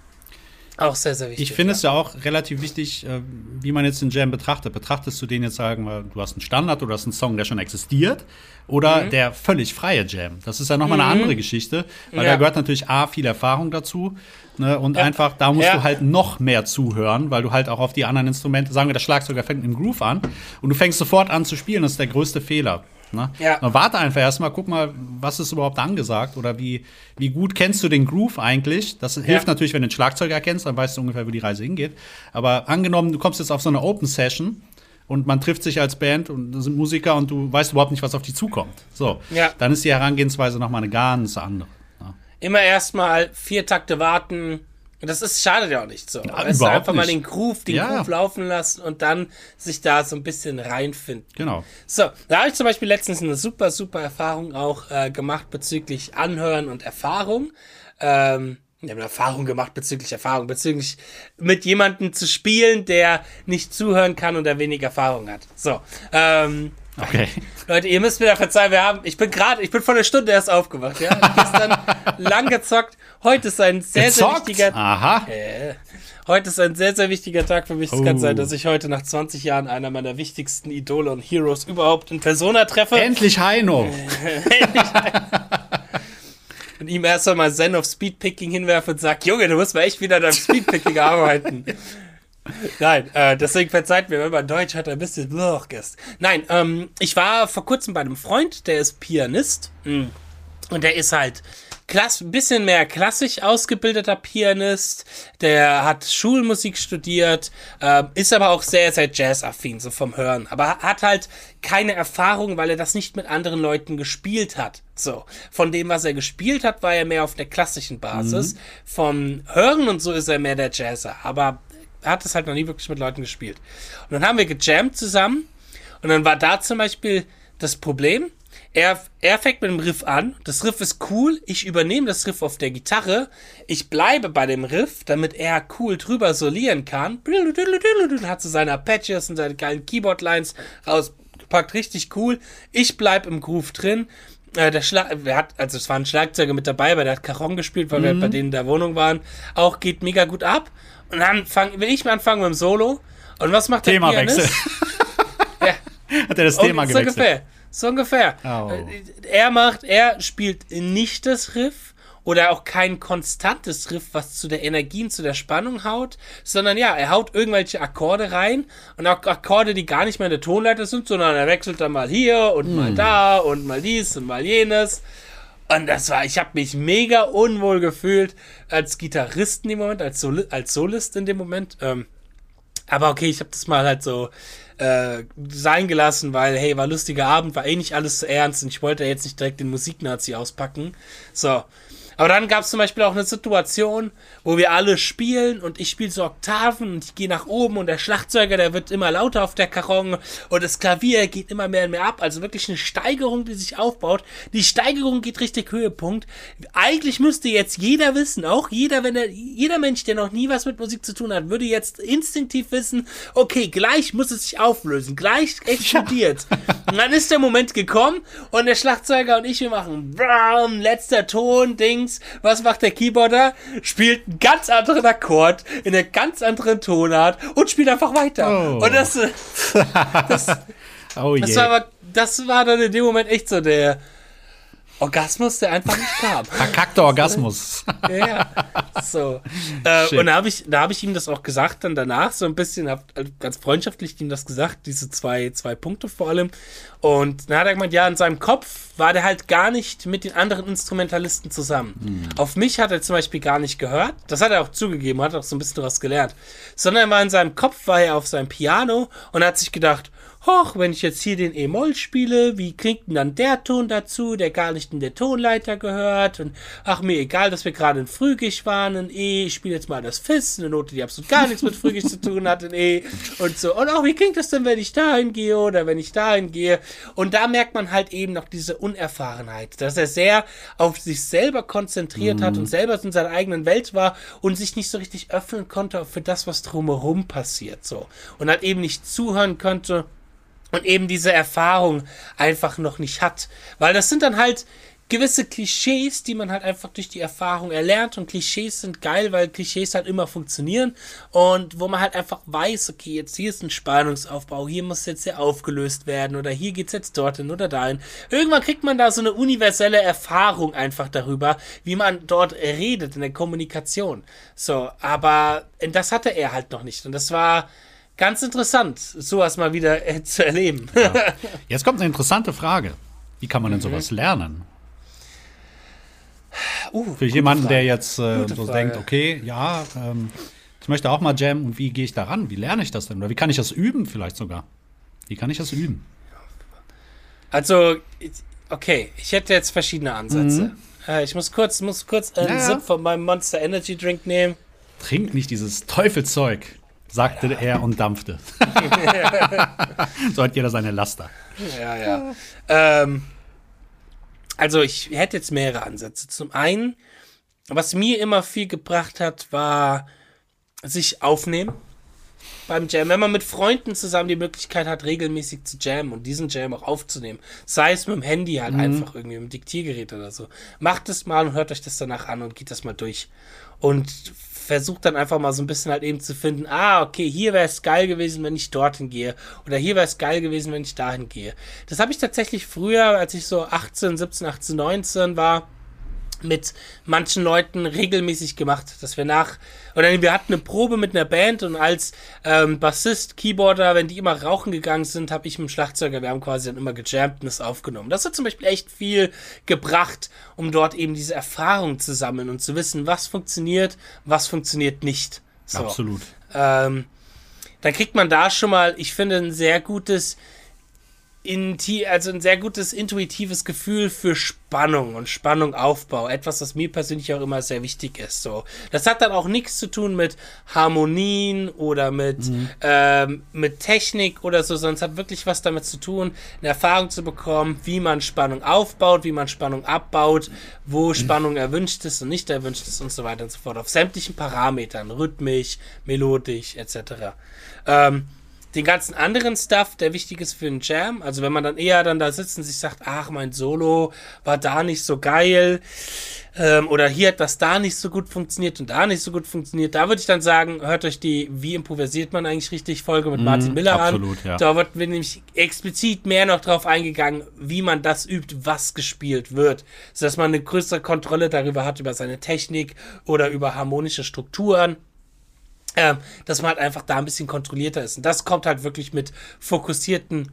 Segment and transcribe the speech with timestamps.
[0.81, 1.49] auch sehr, sehr wichtig.
[1.49, 3.21] Ich finde es ja auch relativ wichtig, äh,
[3.61, 4.73] wie man jetzt den Jam betrachtet.
[4.73, 7.45] Betrachtest du den jetzt, sagen wir, du hast einen Standard oder hast einen Song, der
[7.45, 8.25] schon existiert,
[8.67, 9.09] oder Mhm.
[9.09, 10.39] der völlig freie Jam?
[10.45, 12.31] Das ist ja nochmal eine andere Geschichte, weil Ja.
[12.31, 14.15] da gehört natürlich A, viel Erfahrung dazu.
[14.57, 15.77] Ne, und einfach, da musst Ja.
[15.77, 18.93] du halt noch mehr zuhören, weil du halt auch auf die anderen Instrumente, sagen wir,
[18.93, 20.21] der Schlagzeuger fängt im Groove an
[20.61, 22.83] und du fängst sofort an zu spielen, das ist der größte Fehler.
[23.11, 23.29] Ne?
[23.39, 23.57] Ja.
[23.61, 26.85] Na, warte einfach erstmal, guck mal, was ist überhaupt angesagt oder wie,
[27.17, 28.99] wie gut kennst du den Groove eigentlich?
[28.99, 31.63] Das hilft natürlich, wenn du den Schlagzeuger kennst, dann weißt du ungefähr, wo die Reise
[31.63, 31.97] hingeht.
[32.33, 34.61] Aber angenommen, du kommst jetzt auf so eine Open Session
[35.07, 38.03] und man trifft sich als Band und da sind Musiker und du weißt überhaupt nicht,
[38.03, 38.83] was auf dich zukommt.
[38.93, 39.51] So, Ja.
[39.57, 41.67] dann ist die Herangehensweise nochmal eine ganz andere.
[41.99, 42.13] Ne?
[42.39, 44.59] Immer erstmal vier Takte warten.
[45.01, 46.21] Und das ist, schadet ja auch nicht so.
[46.23, 47.15] weißt du, einfach mal nicht.
[47.15, 47.95] den Groove, den Ja.
[47.97, 51.25] Groove laufen lassen und dann sich da so ein bisschen reinfinden.
[51.35, 51.63] Genau.
[51.87, 56.15] So, da habe ich zum Beispiel letztens eine super, super Erfahrung auch äh, gemacht bezüglich
[56.15, 57.51] Anhören und Erfahrung.
[58.01, 60.97] Ähm, ich habe eine Erfahrung gemacht bezüglich Erfahrung, bezüglich
[61.37, 65.41] mit jemandem zu spielen, der nicht zuhören kann und der wenig Erfahrung hat.
[65.55, 65.81] So,
[66.13, 67.27] ähm, Okay.
[67.67, 70.03] Leute, ihr müsst mir da verzeihen, wir haben, ich bin gerade, ich bin vor einer
[70.03, 71.15] Stunde erst aufgewacht, ja.
[71.35, 71.77] Gestern
[72.17, 72.97] lang gezockt.
[73.23, 74.47] Heute ist ein sehr, sehr Gezockt?
[74.47, 75.27] wichtiger, Aha.
[75.29, 75.73] äh,
[76.27, 77.91] heute ist ein sehr, sehr wichtiger Tag für mich.
[77.93, 78.19] Es kann Oh.
[78.19, 82.19] sein, dass ich heute nach 20 Jahren einer meiner wichtigsten Idole und Heroes überhaupt in
[82.21, 82.99] Persona treffe.
[82.99, 83.89] Endlich Heino.
[86.79, 89.99] und ihm erst einmal Zen of Speedpicking hinwerfe und sag, Junge, du musst mal echt
[90.01, 91.65] wieder an deinem Speedpicking arbeiten.
[92.79, 95.97] Nein, äh, deswegen verzeiht mir, wenn man Deutsch hat, ein bisschen Bluch ist.
[96.19, 99.71] Nein, ähm, ich war vor kurzem bei einem Freund, der ist Pianist.
[99.83, 100.05] Mm.
[100.69, 101.41] Und der ist halt
[101.89, 105.05] klass bisschen mehr klassisch ausgebildeter Pianist.
[105.41, 110.47] Der hat Schulmusik studiert, ähm, ist aber auch sehr, sehr jazzaffin, so vom Hören.
[110.47, 111.27] Aber hat halt
[111.61, 114.83] keine Erfahrung, weil er das nicht mit anderen Leuten gespielt hat.
[114.95, 115.25] So.
[115.51, 118.55] Von dem, was er gespielt hat, war er mehr auf der klassischen Basis.
[118.85, 121.15] Vom Hören und so ist er mehr der Jazzer.
[121.23, 121.68] Aber er
[122.03, 123.57] hat es halt noch nie wirklich mit Leuten gespielt.
[124.09, 125.47] Und dann haben wir gejammt zusammen.
[126.01, 127.25] Und dann war da zum Beispiel
[127.57, 128.31] das Problem.
[128.73, 130.35] Er, er fängt mit dem Riff an.
[130.43, 131.41] Das Riff ist cool.
[131.45, 133.29] Ich übernehme das Riff auf der Gitarre.
[133.67, 137.19] Ich bleibe bei dem Riff, damit er cool drüber solieren kann.
[138.23, 140.53] Hat so seine Arpeggios und seine geilen Keyboard-Lines
[140.87, 141.73] rausgepackt.
[141.73, 142.39] Richtig cool.
[142.71, 144.07] Ich bleib im Groove drin.
[144.55, 147.23] Äh, der Schlag, wer hat, also es war ein Schlagzeuger mit dabei, weil der hat
[147.23, 149.19] Cajon gespielt, weil wir bei denen in der Wohnung waren.
[149.53, 150.71] Auch geht mega gut ab.
[151.11, 152.99] Und dann fang, will ich mal anfangen mit dem Solo.
[153.39, 154.47] Und was macht der Themawechsel.
[155.61, 155.75] Ja,
[156.29, 157.07] Hat er das Thema so gewechselt?
[157.17, 157.41] ungefähr.
[157.71, 158.35] So ungefähr.
[158.43, 158.71] Oh.
[158.71, 161.93] Äh, Er macht, er spielt nicht das Riff
[162.23, 166.77] oder auch kein konstantes Riff, was zu der Energie und zu der Spannung haut, sondern
[166.77, 168.65] ja, er haut irgendwelche Akkorde rein
[168.97, 171.91] und auch Akkorde, die gar nicht mehr in der Tonleiter sind, sondern er wechselt dann
[171.91, 175.01] mal hier und mal da und mal dies und mal jenes.
[175.71, 178.35] Und das war, ich habe mich mega unwohl gefühlt
[178.69, 181.77] als Gitarrist in dem Moment, als, Soli als Solist in dem Moment.
[181.81, 182.07] Ähm,
[182.87, 184.29] aber okay, ich habe das mal halt so
[184.79, 188.69] äh, sein gelassen, weil, hey, war lustiger Abend, war eh nicht alles so ernst und
[188.69, 190.93] ich wollte jetzt nicht direkt den Musiknazi auspacken.
[191.33, 191.63] So.
[192.19, 194.11] Aber dann gab es zum Beispiel auch eine Situation,
[194.43, 197.85] wo wir alle spielen und ich spiele so Oktaven und ich gehe nach oben und
[197.85, 200.17] der Schlagzeuger, der wird immer lauter auf der Karron
[200.49, 202.21] und das Klavier geht immer mehr und mehr ab.
[202.21, 204.25] Also wirklich eine Steigerung, die sich aufbaut.
[204.51, 206.27] Die Steigerung geht richtig Höhepunkt.
[206.73, 210.65] Eigentlich müsste jetzt jeder wissen, auch jeder, wenn er, jeder Mensch, der noch nie was
[210.65, 215.15] mit Musik zu tun hat, würde jetzt instinktiv wissen, okay, gleich muss es sich auflösen,
[215.15, 216.47] gleich explodiert.
[216.91, 218.19] Und dann ist der Moment gekommen
[218.51, 221.77] und der Schlagzeuger und ich, wir machen bam, letzter Ton,
[222.09, 222.19] Dings.
[222.41, 223.53] Was macht der Keyboarder?
[223.81, 228.47] Spielt einen ganz anderen Akkord in einer ganz anderen Tonart und spielt einfach weiter.
[228.49, 228.83] Oh.
[228.83, 229.29] Und das, äh,
[230.27, 230.47] das,
[231.15, 233.99] Oh das war das war dann in dem Moment echt so der
[234.99, 236.45] Orgasmus, der einfach nicht kam.
[236.45, 237.85] Verkackter Orgasmus.
[238.09, 238.49] Ja,
[239.03, 239.41] so.
[239.83, 242.45] Äh, und da habe ich, da habe ich ihm das auch gesagt, dann danach so
[242.45, 243.03] ein bisschen, hab
[243.39, 246.49] ganz freundschaftlich ihm das gesagt, diese zwei, zwei Punkte vor allem.
[247.01, 250.23] Und dann hat er gemeint, ja, in seinem Kopf war der halt gar nicht mit
[250.23, 252.29] den anderen Instrumentalisten zusammen.
[252.37, 254.15] Auf mich hat er zum Beispiel gar nicht gehört.
[254.27, 256.35] Das hat er auch zugegeben, hat auch so ein bisschen daraus gelernt.
[256.75, 260.11] Sondern er war in seinem Kopf, war er auf seinem Piano und hat sich gedacht,
[260.45, 264.35] hoch, wenn ich jetzt hier den E-Moll spiele, wie klingt denn dann der Ton dazu,
[264.35, 266.39] der gar nicht in der Tonleiter gehört?
[266.39, 269.89] Und ach, mir egal, dass wir gerade in Phrygisch waren, in E, ich spiele jetzt
[269.89, 272.73] mal das Fis, eine Note, die absolut gar nichts mit Phrygisch zu tun hat, in
[272.73, 273.03] E
[273.39, 273.75] und so.
[273.75, 276.79] Und auch, wie klingt das denn, wenn ich dahin gehe oder wenn ich dahin gehe?
[277.15, 280.45] Und da merkt man halt eben noch diese Unerfahrenheit, dass er sehr
[280.77, 284.89] auf sich selber konzentriert hat und selber in seiner eigenen Welt war und sich nicht
[284.89, 288.07] so richtig öffnen konnte für das, was drumherum passiert, so.
[288.37, 290.05] Und halt eben nicht zuhören konnte,
[290.71, 292.03] und eben diese Erfahrung
[292.37, 293.49] einfach noch nicht hat.
[293.77, 294.65] Weil das sind dann halt
[295.09, 299.47] gewisse Klischees, die man halt einfach durch die Erfahrung erlernt und Klischees sind geil, weil
[299.47, 300.95] Klischees halt immer funktionieren
[301.31, 305.25] und wo man halt einfach weiß, okay, jetzt hier ist ein Spannungsaufbau, hier muss jetzt
[305.25, 307.99] ja aufgelöst werden oder hier geht's jetzt dorthin oder dahin.
[308.29, 313.21] Irgendwann kriegt man da so eine universelle Erfahrung einfach darüber, wie man dort redet in
[313.21, 314.23] der Kommunikation.
[314.53, 317.67] So, aber das hatte er halt noch nicht und das war
[318.19, 320.87] ganz interessant, sowas mal wieder äh, zu erleben.
[321.67, 322.93] Jetzt kommt eine interessante Frage.
[323.39, 323.83] Wie kann man denn Mhm.
[323.83, 324.61] sowas lernen?
[326.91, 328.71] Uh, Für jemanden, der jetzt äh, so Frage.
[328.73, 330.29] denkt, okay, ja, ähm,
[330.81, 332.49] ich möchte auch mal jammen und wie gehe ich daran?
[332.49, 333.17] Wie lerne ich das denn?
[333.19, 334.65] Oder wie kann ich das üben vielleicht sogar?
[335.27, 336.03] Wie kann ich das üben?
[337.51, 337.97] Also,
[338.69, 340.71] okay, ich hätte jetzt verschiedene Ansätze.
[341.07, 342.59] Äh, ich muss kurz, muss kurz einen Ja, ja.
[342.65, 344.55] Sip von meinem Monster Energy Drink nehmen.
[344.99, 346.78] Trink nicht dieses Teufelzeug,
[347.11, 348.39] sagte er und dampfte.
[350.33, 351.29] so hat jeder seine Laster.
[351.79, 352.35] Ja, ja.
[352.67, 353.23] Ähm,
[354.57, 356.27] also, ich hätte jetzt mehrere Ansätze.
[356.27, 356.95] Zum einen,
[357.67, 360.07] was mir immer viel gebracht hat, war
[360.83, 361.73] sich aufnehmen
[362.67, 363.09] beim Jam.
[363.09, 366.83] Wenn man mit Freunden zusammen die Möglichkeit hat, regelmäßig zu jammen und diesen Jam auch
[366.83, 370.47] aufzunehmen, sei es mit dem Handy halt einfach irgendwie mit dem Diktiergerät oder so,
[370.79, 373.29] macht es mal und hört euch das danach an und geht das mal durch.
[373.79, 374.33] Und
[374.69, 377.65] versucht dann einfach mal so ein bisschen halt eben zu finden, ah, okay, hier wäre
[377.65, 379.35] es geil gewesen, wenn ich dorthin gehe.
[379.65, 381.55] Oder hier wäre es geil gewesen, wenn ich dahin gehe.
[381.87, 385.67] Das habe ich tatsächlich früher, als ich so 18, 17, 18, 19 war,
[386.43, 386.73] mit
[387.05, 389.57] manchen Leuten regelmäßig gemacht, dass wir nach
[389.95, 392.11] oder wir hatten eine Probe mit einer Band und als
[392.43, 396.29] ähm, Bassist, Keyboarder, wenn die immer rauchen gegangen sind, habe ich mit dem Schlagzeuger, wir
[396.29, 398.09] haben quasi dann immer gejammt und das aufgenommen.
[398.09, 399.31] Das hat zum Beispiel echt viel
[399.65, 405.03] gebracht, um dort eben diese Erfahrung zu sammeln und zu wissen, was funktioniert, was funktioniert
[405.03, 405.41] nicht.
[405.65, 405.79] So.
[405.79, 406.21] Absolut.
[406.53, 407.05] Ähm,
[407.81, 410.37] dann kriegt man da schon mal, ich finde, ein sehr gutes,
[412.07, 416.27] also ein sehr gutes intuitives Gefühl für Spannung und Spannungaufbau.
[416.27, 418.43] Etwas, was mir persönlich auch immer sehr wichtig ist.
[418.43, 422.37] So, das hat dann auch nichts zu tun mit Harmonien oder mit
[422.81, 426.31] ähm, mit Technik oder so, sondern es hat wirklich was damit zu tun,
[426.61, 430.51] eine Erfahrung zu bekommen, wie man Spannung aufbaut, wie man Spannung abbaut,
[430.85, 433.77] wo Spannung erwünscht ist und nicht erwünscht ist und so weiter und so fort.
[433.77, 437.33] Auf sämtlichen Parametern, rhythmisch, melodisch etc.
[437.87, 438.27] Ähm,
[438.75, 442.03] den ganzen anderen Stuff, der wichtig ist für einen Jam, also wenn man dann eher
[442.03, 445.81] dann da sitzt und sich sagt, ach, mein Solo war da nicht so geil,
[446.55, 449.47] ähm, oder hier hat das da nicht so gut funktioniert und da nicht so gut
[449.47, 453.29] funktioniert, da würde ich dann sagen, hört euch die Wie improvisiert man eigentlich richtig Folge
[453.31, 454.51] mit Martin Miller absolut, an.
[454.51, 454.57] ja.
[454.57, 459.55] Da wird wir nämlich explizit mehr noch drauf eingegangen, wie man das übt, was gespielt
[459.55, 464.97] wird, sodass man eine größere Kontrolle darüber hat, über seine Technik oder über harmonische Strukturen
[465.99, 468.17] ähm, dass man halt einfach da ein bisschen kontrollierter ist.
[468.17, 470.51] Und das kommt halt wirklich mit fokussierten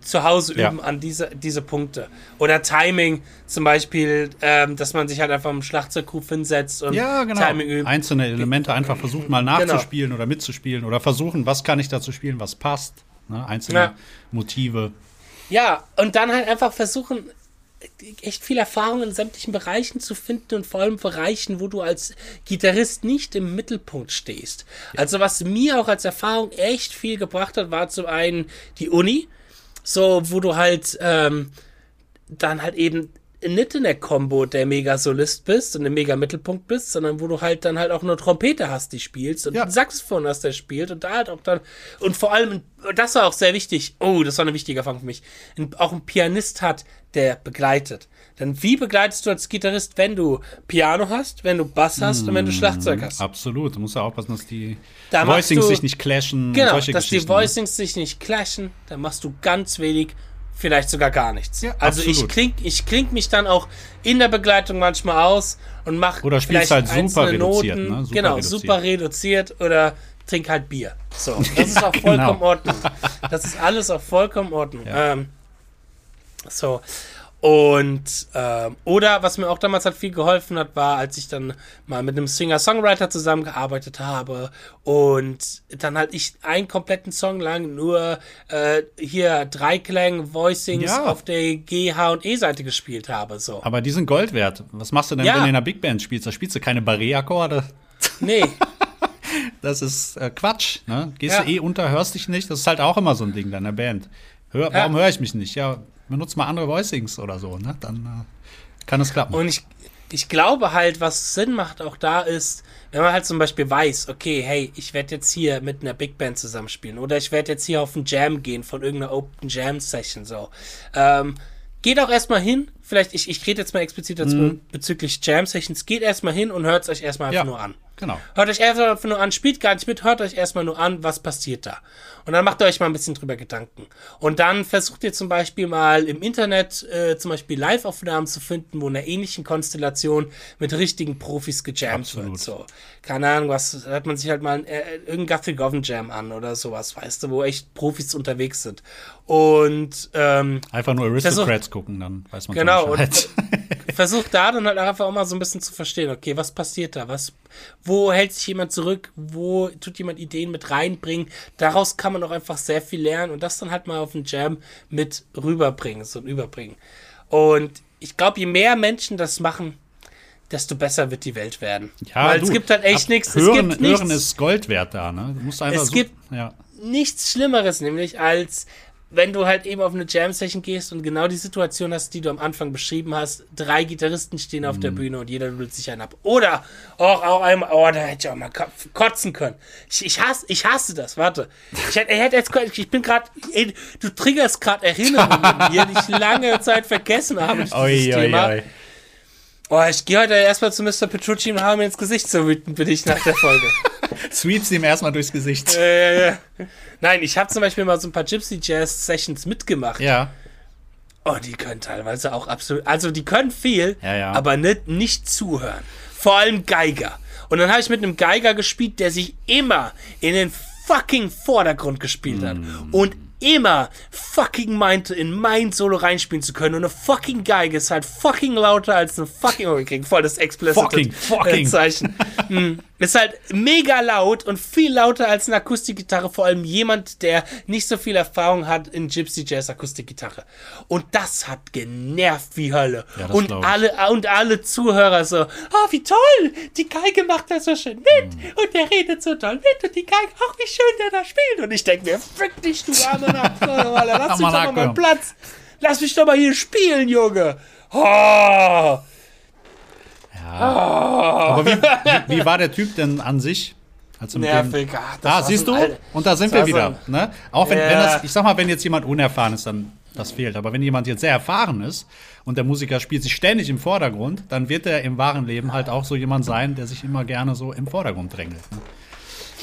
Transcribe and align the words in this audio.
Zuhause 0.00 0.58
Ja. 0.58 0.68
üben 0.70 0.80
an 0.80 1.00
diese, 1.00 1.28
diese 1.34 1.60
Punkte. 1.60 2.08
Oder 2.38 2.62
Timing 2.62 3.22
zum 3.46 3.64
Beispiel, 3.64 4.30
ähm, 4.40 4.74
dass 4.76 4.94
man 4.94 5.06
sich 5.06 5.20
halt 5.20 5.30
einfach 5.30 5.50
im 5.50 5.60
Schlagzeuggruf 5.62 6.28
hinsetzt 6.30 6.82
und 6.82 6.94
Ja, 6.94 7.24
genau. 7.24 7.40
Timing 7.40 7.68
übt. 7.68 7.86
Einzelne 7.86 8.26
Elemente 8.26 8.72
einfach 8.72 8.96
versuchen 8.96 9.30
mal 9.30 9.42
nachzuspielen 9.42 10.12
oder 10.12 10.24
mitzuspielen 10.26 10.84
oder 10.84 10.98
versuchen, 11.00 11.44
was 11.44 11.62
kann 11.62 11.78
ich 11.78 11.88
dazu 11.88 12.10
spielen, 12.10 12.40
was 12.40 12.54
passt. 12.54 13.04
Ne? 13.28 13.46
Einzelne 13.46 13.78
Ja. 13.78 13.94
Motive. 14.30 14.92
Ja, 15.50 15.84
und 15.96 16.16
dann 16.16 16.32
halt 16.32 16.48
einfach 16.48 16.72
versuchen, 16.72 17.24
echt 18.22 18.44
viel 18.44 18.58
Erfahrung 18.58 19.02
in 19.02 19.12
sämtlichen 19.12 19.52
Bereichen 19.52 20.00
zu 20.00 20.14
finden 20.14 20.54
und 20.56 20.66
vor 20.66 20.80
allem 20.80 20.96
Bereichen, 20.96 21.60
wo 21.60 21.68
du 21.68 21.80
als 21.80 22.14
Gitarrist 22.44 23.04
nicht 23.04 23.34
im 23.34 23.54
Mittelpunkt 23.54 24.12
stehst. 24.12 24.64
Also 24.96 25.20
was 25.20 25.42
mir 25.44 25.80
auch 25.80 25.88
als 25.88 26.04
Erfahrung 26.04 26.50
echt 26.52 26.92
viel 26.92 27.18
gebracht 27.18 27.56
hat, 27.56 27.70
war 27.70 27.88
zum 27.88 28.06
einen 28.06 28.50
die 28.78 28.88
Uni, 28.88 29.28
so 29.82 30.22
wo 30.24 30.40
du 30.40 30.56
halt 30.56 30.98
ähm, 31.00 31.52
dann 32.28 32.62
halt 32.62 32.74
eben 32.74 33.12
nicht 33.48 33.74
in 33.74 33.82
der 33.82 33.94
Combo 33.98 34.46
der 34.46 34.66
Mega-Solist 34.66 35.44
bist 35.44 35.74
und 35.76 35.84
im 35.86 35.94
Mega-Mittelpunkt 35.94 36.66
bist, 36.68 36.92
sondern 36.92 37.20
wo 37.20 37.26
du 37.26 37.40
halt 37.40 37.64
dann 37.64 37.78
halt 37.78 37.90
auch 37.90 38.02
eine 38.02 38.16
Trompete 38.16 38.70
hast, 38.70 38.92
die 38.92 39.00
spielst 39.00 39.46
und 39.46 39.54
Ja. 39.54 39.62
einen 39.62 39.70
Saxophon 39.70 40.26
hast, 40.26 40.40
der 40.44 40.52
spielt 40.52 40.90
und 40.90 41.04
da 41.04 41.10
halt 41.16 41.30
auch 41.30 41.40
dann 41.42 41.60
und 42.00 42.16
vor 42.16 42.32
allem, 42.32 42.62
das 42.94 43.14
war 43.14 43.26
auch 43.26 43.32
sehr 43.32 43.54
wichtig, 43.54 43.96
oh, 44.00 44.22
das 44.22 44.38
war 44.38 44.44
eine 44.44 44.54
wichtige 44.54 44.78
Erfahrung 44.78 45.00
für 45.00 45.06
mich, 45.06 45.22
ein, 45.58 45.74
auch 45.78 45.92
ein 45.92 46.02
Pianist 46.06 46.62
hat, 46.62 46.84
der 47.14 47.36
begleitet. 47.36 48.08
Denn 48.40 48.62
wie 48.62 48.76
begleitest 48.76 49.26
du 49.26 49.30
als 49.30 49.48
Gitarrist, 49.50 49.98
wenn 49.98 50.16
du 50.16 50.40
Piano 50.66 51.08
hast, 51.10 51.44
wenn 51.44 51.58
du 51.58 51.64
Bass 51.66 52.00
hast 52.00 52.26
und 52.26 52.34
wenn 52.34 52.46
du 52.46 52.52
Schlagzeug 52.52 53.02
hast? 53.02 53.20
Absolut. 53.20 53.74
Du 53.76 53.80
musst 53.80 53.94
ja 53.96 54.00
aufpassen, 54.02 54.32
dass 54.32 54.46
die 54.46 54.78
Da 55.10 55.26
Voicings 55.26 55.60
du- 55.60 55.68
sich 55.68 55.82
nicht 55.82 55.98
clashen. 55.98 56.54
Genau, 56.54 56.80
dass 56.80 57.08
die 57.08 57.20
ne? 57.20 57.28
Voicings 57.28 57.76
sich 57.76 57.96
nicht 57.96 58.18
clashen, 58.20 58.70
dann 58.88 59.02
machst 59.02 59.24
du 59.24 59.34
ganz 59.42 59.78
wenig, 59.78 60.14
vielleicht 60.54 60.90
sogar 60.90 61.10
gar 61.10 61.32
nichts. 61.32 61.62
Ja, 61.62 61.74
also 61.78 62.02
ich 62.02 62.08
absolut. 62.10 62.30
kling, 62.30 62.54
ich 62.62 62.86
kling 62.86 63.08
mich 63.12 63.28
dann 63.28 63.46
auch 63.46 63.68
in 64.02 64.18
der 64.18 64.28
Begleitung 64.28 64.78
manchmal 64.78 65.22
aus 65.24 65.58
und 65.84 65.96
mach 65.96 66.22
Oder 66.22 66.40
spielst 66.40 66.68
vielleicht 66.68 66.70
halt 66.70 66.88
super 66.88 67.00
einzelne 67.00 67.32
reduziert, 67.32 67.76
Noten, 67.78 67.90
ne? 67.90 68.04
Super 68.04 68.14
genau, 68.14 68.34
reduziert. 68.34 68.60
super 68.60 68.82
reduziert 68.82 69.60
oder 69.60 69.96
trink 70.26 70.48
halt 70.48 70.68
Bier. 70.68 70.94
So, 71.16 71.42
das 71.56 71.68
ist 71.68 71.82
auch 71.82 71.94
vollkommen 71.94 72.38
genau. 72.38 72.40
Ordnung. 72.40 72.76
Das 73.30 73.44
ist 73.44 73.60
alles 73.60 73.90
auch 73.90 74.00
vollkommen 74.00 74.52
Ordnung. 74.52 74.86
Ja. 74.86 75.12
Ähm, 75.12 75.28
so. 76.48 76.80
Und, 77.42 78.28
ähm, 78.36 78.76
oder 78.84 79.24
was 79.24 79.36
mir 79.36 79.50
auch 79.50 79.58
damals 79.58 79.84
halt 79.84 79.96
viel 79.96 80.12
geholfen 80.12 80.56
hat, 80.60 80.76
war, 80.76 80.96
als 80.98 81.18
ich 81.18 81.26
dann 81.26 81.54
mal 81.88 82.04
mit 82.04 82.16
einem 82.16 82.28
Singer-Songwriter 82.28 83.10
zusammengearbeitet 83.10 83.98
habe 83.98 84.52
und 84.84 85.62
dann 85.76 85.98
halt 85.98 86.14
ich 86.14 86.34
einen 86.42 86.68
kompletten 86.68 87.10
Song 87.10 87.40
lang 87.40 87.74
nur 87.74 88.20
äh, 88.46 88.82
hier 88.96 89.44
Dreiklang 89.46 90.32
Voicings 90.32 90.84
Ja. 90.92 91.06
auf 91.06 91.24
der 91.24 91.56
G, 91.56 91.92
H 91.92 92.12
und 92.12 92.24
E-Seite 92.24 92.62
gespielt 92.62 93.08
habe. 93.08 93.40
So. 93.40 93.60
Aber 93.64 93.80
die 93.80 93.90
sind 93.90 94.06
Gold 94.06 94.32
wert. 94.34 94.62
Was 94.70 94.92
machst 94.92 95.10
du 95.10 95.16
denn, 95.16 95.26
Ja. 95.26 95.32
wenn 95.34 95.40
du 95.42 95.48
in 95.48 95.56
einer 95.56 95.62
Big 95.62 95.80
Band 95.80 96.00
spielst? 96.00 96.24
Da 96.28 96.30
spielst 96.30 96.54
du 96.54 96.60
keine 96.60 96.80
Barré-Akkorde. 96.80 97.64
Nee, 98.20 98.44
Das 99.62 99.82
ist 99.82 100.16
äh, 100.16 100.30
Quatsch. 100.30 100.78
Ne? 100.86 101.12
Gehst 101.18 101.36
Ja. 101.38 101.42
du 101.42 101.50
eh 101.50 101.58
unter, 101.58 101.90
hörst 101.90 102.14
dich 102.14 102.28
nicht. 102.28 102.48
Das 102.50 102.60
ist 102.60 102.66
halt 102.68 102.80
auch 102.80 102.96
immer 102.96 103.16
so 103.16 103.24
ein 103.24 103.32
Ding 103.32 103.50
deiner 103.50 103.72
Band. 103.72 104.08
Hör, 104.50 104.72
warum 104.72 104.94
höre 104.94 105.08
ich 105.08 105.18
mich 105.18 105.34
nicht? 105.34 105.56
Ja, 105.56 105.78
benutzt 106.12 106.36
mal 106.36 106.46
andere 106.46 106.68
Voicings 106.68 107.18
oder 107.18 107.38
so. 107.38 107.58
Ne? 107.58 107.76
Dann 107.80 107.96
äh, 108.06 108.86
kann 108.86 109.00
es 109.00 109.12
klappen. 109.12 109.34
Und 109.34 109.48
ich, 109.48 109.64
ich 110.12 110.28
glaube 110.28 110.72
halt, 110.72 111.00
was 111.00 111.34
Sinn 111.34 111.52
macht 111.52 111.82
auch 111.82 111.96
da 111.96 112.20
ist, 112.20 112.62
wenn 112.92 113.00
man 113.02 113.12
halt 113.12 113.26
zum 113.26 113.38
Beispiel 113.38 113.68
weiß, 113.68 114.08
okay, 114.08 114.42
hey, 114.42 114.70
ich 114.76 114.94
werde 114.94 115.14
jetzt 115.14 115.32
hier 115.32 115.60
mit 115.62 115.82
einer 115.82 115.94
Big 115.94 116.18
Band 116.18 116.38
zusammenspielen 116.38 116.98
oder 116.98 117.16
ich 117.16 117.32
werde 117.32 117.52
jetzt 117.52 117.64
hier 117.64 117.80
auf 117.80 117.96
einen 117.96 118.04
Jam 118.04 118.42
gehen 118.42 118.62
von 118.62 118.82
irgendeiner 118.82 119.12
Open 119.12 119.48
Jam 119.48 119.80
Session 119.80 120.24
so. 120.24 120.50
Ähm, 120.94 121.34
geht 121.80 121.98
auch 121.98 122.10
erstmal 122.10 122.40
hin, 122.40 122.70
vielleicht, 122.80 123.14
ich, 123.14 123.28
ich 123.28 123.46
rede 123.46 123.62
jetzt 123.62 123.72
mal 123.74 123.80
explizit 123.80 124.18
dazu 124.18 124.60
bezüglich 124.70 125.18
Jam 125.22 125.46
Sessions, 125.46 125.86
geht 125.86 126.02
erstmal 126.02 126.34
hin 126.34 126.50
und 126.50 126.64
hört 126.66 126.82
es 126.84 126.88
euch 126.90 127.02
erstmal 127.02 127.28
einfach 127.30 127.44
Ja. 127.44 127.44
nur 127.44 127.60
an. 127.60 127.74
Genau. 127.96 128.18
Hört 128.34 128.48
euch 128.48 128.62
einfach 128.62 129.02
nur 129.04 129.18
an, 129.18 129.32
spielt 129.32 129.60
gar 129.60 129.74
nicht 129.74 129.86
mit, 129.86 130.04
hört 130.04 130.20
euch 130.20 130.34
erstmal 130.34 130.64
nur 130.64 130.78
an, 130.78 131.02
was 131.02 131.20
passiert 131.20 131.66
da. 131.66 131.78
Und 132.24 132.34
dann 132.34 132.44
macht 132.44 132.60
ihr 132.60 132.66
euch 132.66 132.78
mal 132.78 132.86
ein 132.86 132.92
bisschen 132.92 133.14
drüber 133.14 133.36
Gedanken. 133.36 133.86
Und 134.20 134.38
dann 134.38 134.64
versucht 134.64 135.02
ihr 135.02 135.12
zum 135.12 135.28
Beispiel 135.28 135.66
mal 135.66 136.04
im 136.04 136.22
Internet 136.22 136.84
äh, 136.84 137.18
zum 137.18 137.30
Beispiel 137.30 137.58
Live-Aufnahmen 137.58 138.26
zu 138.26 138.40
finden, 138.40 138.80
wo 138.80 138.88
in 138.88 138.96
einer 138.96 139.06
ähnlichen 139.06 139.42
Konstellation 139.42 140.30
mit 140.58 140.72
richtigen 140.72 141.18
Profis 141.18 141.64
gejammt 141.64 142.06
Absolut. 142.06 142.32
wird. 142.32 142.40
So. 142.40 142.66
Keine 143.02 143.28
Ahnung, 143.28 143.48
was 143.48 143.86
hört 143.86 144.06
man 144.06 144.16
sich 144.16 144.30
halt 144.30 144.42
mal 144.42 144.64
äh, 144.66 144.96
irgendein 145.06 145.38
Guthrie 145.38 145.54
Govan 145.54 145.82
Jam 145.82 146.10
an 146.10 146.30
oder 146.30 146.54
sowas, 146.54 146.96
weißt 146.96 147.24
du, 147.24 147.30
wo 147.30 147.42
echt 147.42 147.74
Profis 147.74 148.14
unterwegs 148.14 148.62
sind. 148.62 148.82
Und 149.26 150.10
ähm, 150.14 150.60
Einfach 150.70 150.94
nur 150.94 151.06
Aristocrats 151.06 151.70
gucken, 151.70 152.00
dann 152.00 152.24
weiß 152.30 152.48
man 152.48 152.56
Genau, 152.56 152.94
versucht 153.94 154.32
da 154.32 154.52
dann 154.52 154.66
halt 154.66 154.78
einfach 154.78 155.06
auch 155.06 155.12
mal 155.12 155.24
so 155.24 155.36
ein 155.36 155.38
bisschen 155.38 155.60
zu 155.60 155.72
verstehen, 155.72 156.10
okay, 156.10 156.36
was 156.36 156.52
passiert 156.52 156.96
da? 156.96 157.08
Was, 157.08 157.32
wo 157.84 158.12
hält 158.12 158.32
sich 158.32 158.46
jemand 158.46 158.72
zurück? 158.72 159.12
Wo 159.16 159.68
tut 159.80 159.98
jemand 159.98 160.18
Ideen 160.18 160.50
mit 160.50 160.70
reinbringen? 160.70 161.26
Daraus 161.56 161.96
kann 161.96 162.12
man 162.12 162.22
auch 162.22 162.30
einfach 162.30 162.56
sehr 162.58 162.80
viel 162.82 163.02
lernen 163.02 163.32
und 163.32 163.42
das 163.42 163.58
dann 163.58 163.70
halt 163.70 163.86
mal 163.86 163.98
auf 163.98 164.12
den 164.12 164.24
Jam 164.24 164.58
mit 164.88 165.24
rüberbringen, 165.36 166.04
so 166.04 166.20
überbringen. 166.20 166.76
Und 167.28 167.70
ich 167.98 168.16
glaube, 168.16 168.38
je 168.40 168.46
mehr 168.46 168.76
Menschen 168.76 169.16
das 169.16 169.40
machen, 169.40 169.76
desto 170.50 170.74
besser 170.74 171.10
wird 171.10 171.24
die 171.24 171.34
Welt 171.34 171.60
werden. 171.60 171.90
Ja, 172.14 172.26
Weil 172.28 172.40
du, 172.40 172.46
es 172.46 172.52
gibt 172.52 172.68
halt 172.70 172.84
echt 172.84 173.08
nichts. 173.08 173.28
Es 173.34 173.42
Hören, 173.42 173.68
nichts. 173.68 173.82
hören 173.82 174.10
ist 174.10 174.36
Gold 174.36 174.68
wert 174.68 174.92
da, 174.94 175.10
ne? 175.10 175.34
Du 175.36 175.44
musst 175.44 175.62
einfach 175.62 175.80
Es 175.82 175.88
so, 175.88 175.94
gibt- 175.94 176.12
ja. 176.30 176.52
nichts 176.82 177.32
Schlimmeres, 177.32 177.80
nämlich 177.80 178.20
als 178.20 178.66
wenn 179.14 179.32
du 179.32 179.46
halt 179.46 179.66
eben 179.66 179.82
auf 179.82 179.94
eine 179.94 180.06
Jam-Session 180.08 180.62
gehst 180.62 180.90
und 180.92 181.02
genau 181.02 181.28
die 181.28 181.36
Situation 181.36 181.92
hast, 181.92 182.14
die 182.14 182.20
du 182.22 182.30
am 182.30 182.38
Anfang 182.38 182.72
beschrieben 182.72 183.14
hast. 183.14 183.44
Drei 183.54 183.84
Gitarristen 183.84 184.38
stehen 184.38 184.64
auf 184.64 184.80
der 184.80 184.90
Mhm. 184.90 184.94
Bühne 184.96 185.18
und 185.20 185.28
jeder 185.30 185.50
dudelt 185.50 185.74
sich 185.74 185.90
einen 185.90 186.00
ab. 186.00 186.16
Oder 186.22 186.64
auch, 186.96 187.22
auch 187.22 187.42
einmal, 187.42 187.68
oh, 187.72 187.90
da 187.92 188.00
hätte 188.00 188.26
ich 188.26 188.32
auch 188.32 188.36
mal 188.36 188.48
ko- 188.50 188.64
kotzen 188.94 189.32
können. 189.32 189.56
Ich, 189.90 190.04
ich, 190.06 190.20
hasse, 190.20 190.46
ich 190.48 190.64
hasse 190.64 190.94
das, 190.94 191.16
warte. 191.16 191.48
Ich, 191.90 191.96
hätte, 191.96 192.10
ich, 192.12 192.18
hätte 192.18 192.36
jetzt, 192.36 192.50
ich 192.78 192.88
bin 192.90 193.02
gerade, 193.02 193.26
du 194.00 194.08
triggerst 194.14 194.60
gerade 194.60 194.86
Erinnerungen 194.86 195.42
die 195.72 195.78
ich 195.78 196.08
lange 196.08 196.58
Zeit 196.60 196.86
vergessen 196.86 197.40
habe. 197.40 197.62
dieses 197.64 197.74
Oi, 197.74 198.12
oi, 198.14 198.22
Thema. 198.22 198.46
oi. 198.48 198.62
Oh, 199.74 199.82
ich 199.88 200.04
gehe 200.04 200.18
heute 200.18 200.34
erstmal 200.34 200.70
zu 200.70 200.82
Mr. 200.82 201.06
Petrucci 201.06 201.50
und 201.50 201.58
habe 201.62 201.78
mir 201.78 201.84
ins 201.86 201.96
Gesicht, 201.96 202.28
so 202.28 202.46
wütend 202.46 202.76
bin 202.76 202.88
ich 202.88 203.06
nach 203.06 203.22
der 203.24 203.34
Folge. 203.34 203.66
Sweeps 204.30 204.70
ihm 204.70 204.84
erstmal 204.84 205.12
durchs 205.12 205.32
Gesicht. 205.32 205.74
äh, 205.76 206.34
nein, 207.00 207.22
ich 207.22 207.38
habe 207.38 207.48
zum 207.48 207.62
Beispiel 207.62 207.86
mal 207.86 207.98
so 207.98 208.06
ein 208.06 208.12
paar 208.12 208.24
Gypsy 208.24 208.60
Jazz 208.62 209.06
Sessions 209.06 209.46
mitgemacht. 209.46 209.98
Ja. 209.98 210.30
Oh, 211.24 211.36
die 211.42 211.52
können 211.52 211.80
teilweise 211.80 212.34
auch 212.34 212.48
absolut. 212.48 212.86
Also, 212.86 213.10
die 213.10 213.24
können 213.24 213.50
viel, 213.50 213.96
Ja, 214.02 214.14
ja. 214.14 214.32
aber 214.32 214.58
nicht, 214.58 214.88
nicht 214.88 215.30
zuhören. 215.30 215.82
Vor 216.14 216.36
allem 216.36 216.66
Geiger. 216.66 217.18
Und 217.48 217.56
dann 217.56 217.70
habe 217.70 217.80
ich 217.80 217.88
mit 217.88 218.02
einem 218.02 218.18
Geiger 218.18 218.52
gespielt, 218.52 219.00
der 219.00 219.10
sich 219.10 219.34
immer 219.46 219.92
in 220.20 220.34
den 220.34 220.52
fucking 220.86 221.30
Vordergrund 221.30 221.98
gespielt 221.98 222.42
hat. 222.44 222.58
Mm. 222.58 222.88
Und 222.92 223.16
immer 223.42 223.90
fucking 224.10 224.74
meinte, 224.74 225.14
in 225.14 225.32
mein 225.32 225.72
Solo 225.72 225.96
reinspielen 225.96 226.42
zu 226.42 226.52
können. 226.52 226.76
Und 226.76 226.84
eine 226.84 226.90
fucking 226.90 227.44
Geige 227.44 227.76
ist 227.76 227.90
halt 227.90 228.04
fucking 228.04 228.54
lauter 228.54 228.96
als 228.96 229.18
eine 229.18 229.26
fucking. 229.26 229.66
Oh, 229.66 229.76
wir 229.76 229.84
kriegen 229.84 230.04
voll 230.04 230.22
das 230.22 230.38
explicit 230.38 230.82
Fucking, 230.82 231.12
fucking. 231.12 231.66
Zeichen. 231.66 232.14
Ist 233.02 233.14
halt 233.16 233.32
mega 233.52 234.00
laut 234.00 234.44
und 234.44 234.58
viel 234.58 234.92
lauter 234.92 235.28
als 235.28 235.48
eine 235.48 235.56
Akustikgitarre. 235.56 236.30
Vor 236.30 236.46
allem 236.46 236.64
jemand, 236.64 237.22
der 237.22 237.44
nicht 237.66 237.88
so 237.88 237.96
viel 237.96 238.16
Erfahrung 238.16 238.66
hat 238.66 238.88
in 238.88 239.08
Gypsy 239.08 239.44
Jazz 239.46 239.68
Akustikgitarre. 239.70 240.44
Und 240.88 241.04
das 241.10 241.48
hat 241.48 241.72
genervt 241.72 242.56
wie 242.56 242.72
Hölle. 242.72 243.04
Ja, 243.18 243.26
und 243.26 243.50
alle 243.52 243.92
und 244.10 244.26
alle 244.26 244.62
Zuhörer 244.62 245.24
so, 245.24 245.42
oh 245.44 245.86
wie 245.90 246.02
toll, 246.02 246.52
die 246.76 246.88
Geige 246.88 247.24
macht 247.24 247.50
das 247.50 247.64
so 247.64 247.74
schön 247.76 247.98
mit 247.98 248.34
Mhm. 248.34 248.52
und 248.56 248.74
der 248.74 248.90
redet 248.90 249.22
so 249.22 249.34
toll 249.34 249.56
mit 249.56 249.84
und 249.84 249.94
die 249.96 250.06
Geige, 250.06 250.32
ach 250.36 250.54
wie 250.58 250.68
schön 250.68 250.84
der 251.00 251.20
da 251.20 251.24
spielt. 251.24 251.64
Und 251.64 251.72
ich 251.72 251.84
denke 251.84 252.04
mir, 252.04 252.18
fick 252.18 252.60
dich, 252.62 252.84
du 252.84 252.92
arme 253.08 253.26
lass 254.06 254.38
mich 254.38 254.46
doch 254.48 254.52
mal 254.52 254.72
meinen 254.72 254.94
Platz. 254.94 255.34
Lass 255.80 256.00
mich 256.00 256.14
doch 256.14 256.26
mal 256.26 256.36
hier 256.36 256.54
spielen, 256.54 257.08
Junge. 257.08 257.58
Oh. 257.92 258.98
Aber 260.44 261.64
wie, 261.66 261.70
wie, 262.28 262.38
wie 262.38 262.44
war 262.44 262.58
der 262.58 262.70
Typ 262.72 262.94
denn 262.96 263.20
an 263.20 263.40
sich? 263.40 263.74
Als 264.18 264.32
du 264.34 264.38
mit 264.38 264.48
dem- 264.48 264.54
Nervig. 264.70 264.88
Ach, 264.94 265.18
war 265.24 265.42
siehst 265.42 265.66
so 265.66 265.72
du, 265.74 265.80
Alter. 265.80 265.96
und 266.12 266.24
da 266.26 266.36
sind 266.36 266.52
Das 266.52 266.60
wir 266.60 266.66
wieder. 266.66 266.98
Ne? 267.08 267.30
Auch 267.50 267.68
wenn, 267.68 267.78
wenn 267.78 267.90
Ja. 267.90 268.02
das, 268.14 268.24
ich 268.24 268.30
sag 268.30 268.44
mal, 268.44 268.56
wenn 268.56 268.68
jetzt 268.68 268.84
jemand 268.84 269.04
unerfahren 269.04 269.52
ist, 269.54 269.66
dann 269.66 269.90
das 270.14 270.30
fehlt. 270.30 270.54
Aber 270.56 270.72
wenn 270.72 270.82
jemand 270.82 271.06
jetzt 271.08 271.22
sehr 271.22 271.32
erfahren 271.32 271.82
ist 271.82 272.06
und 272.44 272.56
der 272.56 272.64
Musiker 272.64 273.00
spielt 273.00 273.22
sich 273.24 273.34
ständig 273.34 273.68
im 273.68 273.78
Vordergrund, 273.78 274.44
dann 274.48 274.68
wird 274.68 274.86
er 274.86 275.02
im 275.02 275.18
wahren 275.18 275.46
Leben 275.46 275.72
halt 275.72 275.88
auch 275.88 276.04
so 276.04 276.14
jemand 276.14 276.44
sein, 276.44 276.74
der 276.76 276.86
sich 276.86 277.02
immer 277.02 277.24
gerne 277.24 277.54
so 277.56 277.72
im 277.72 277.86
Vordergrund 277.88 278.36
drängelt. 278.36 278.60
Ne? 278.70 278.78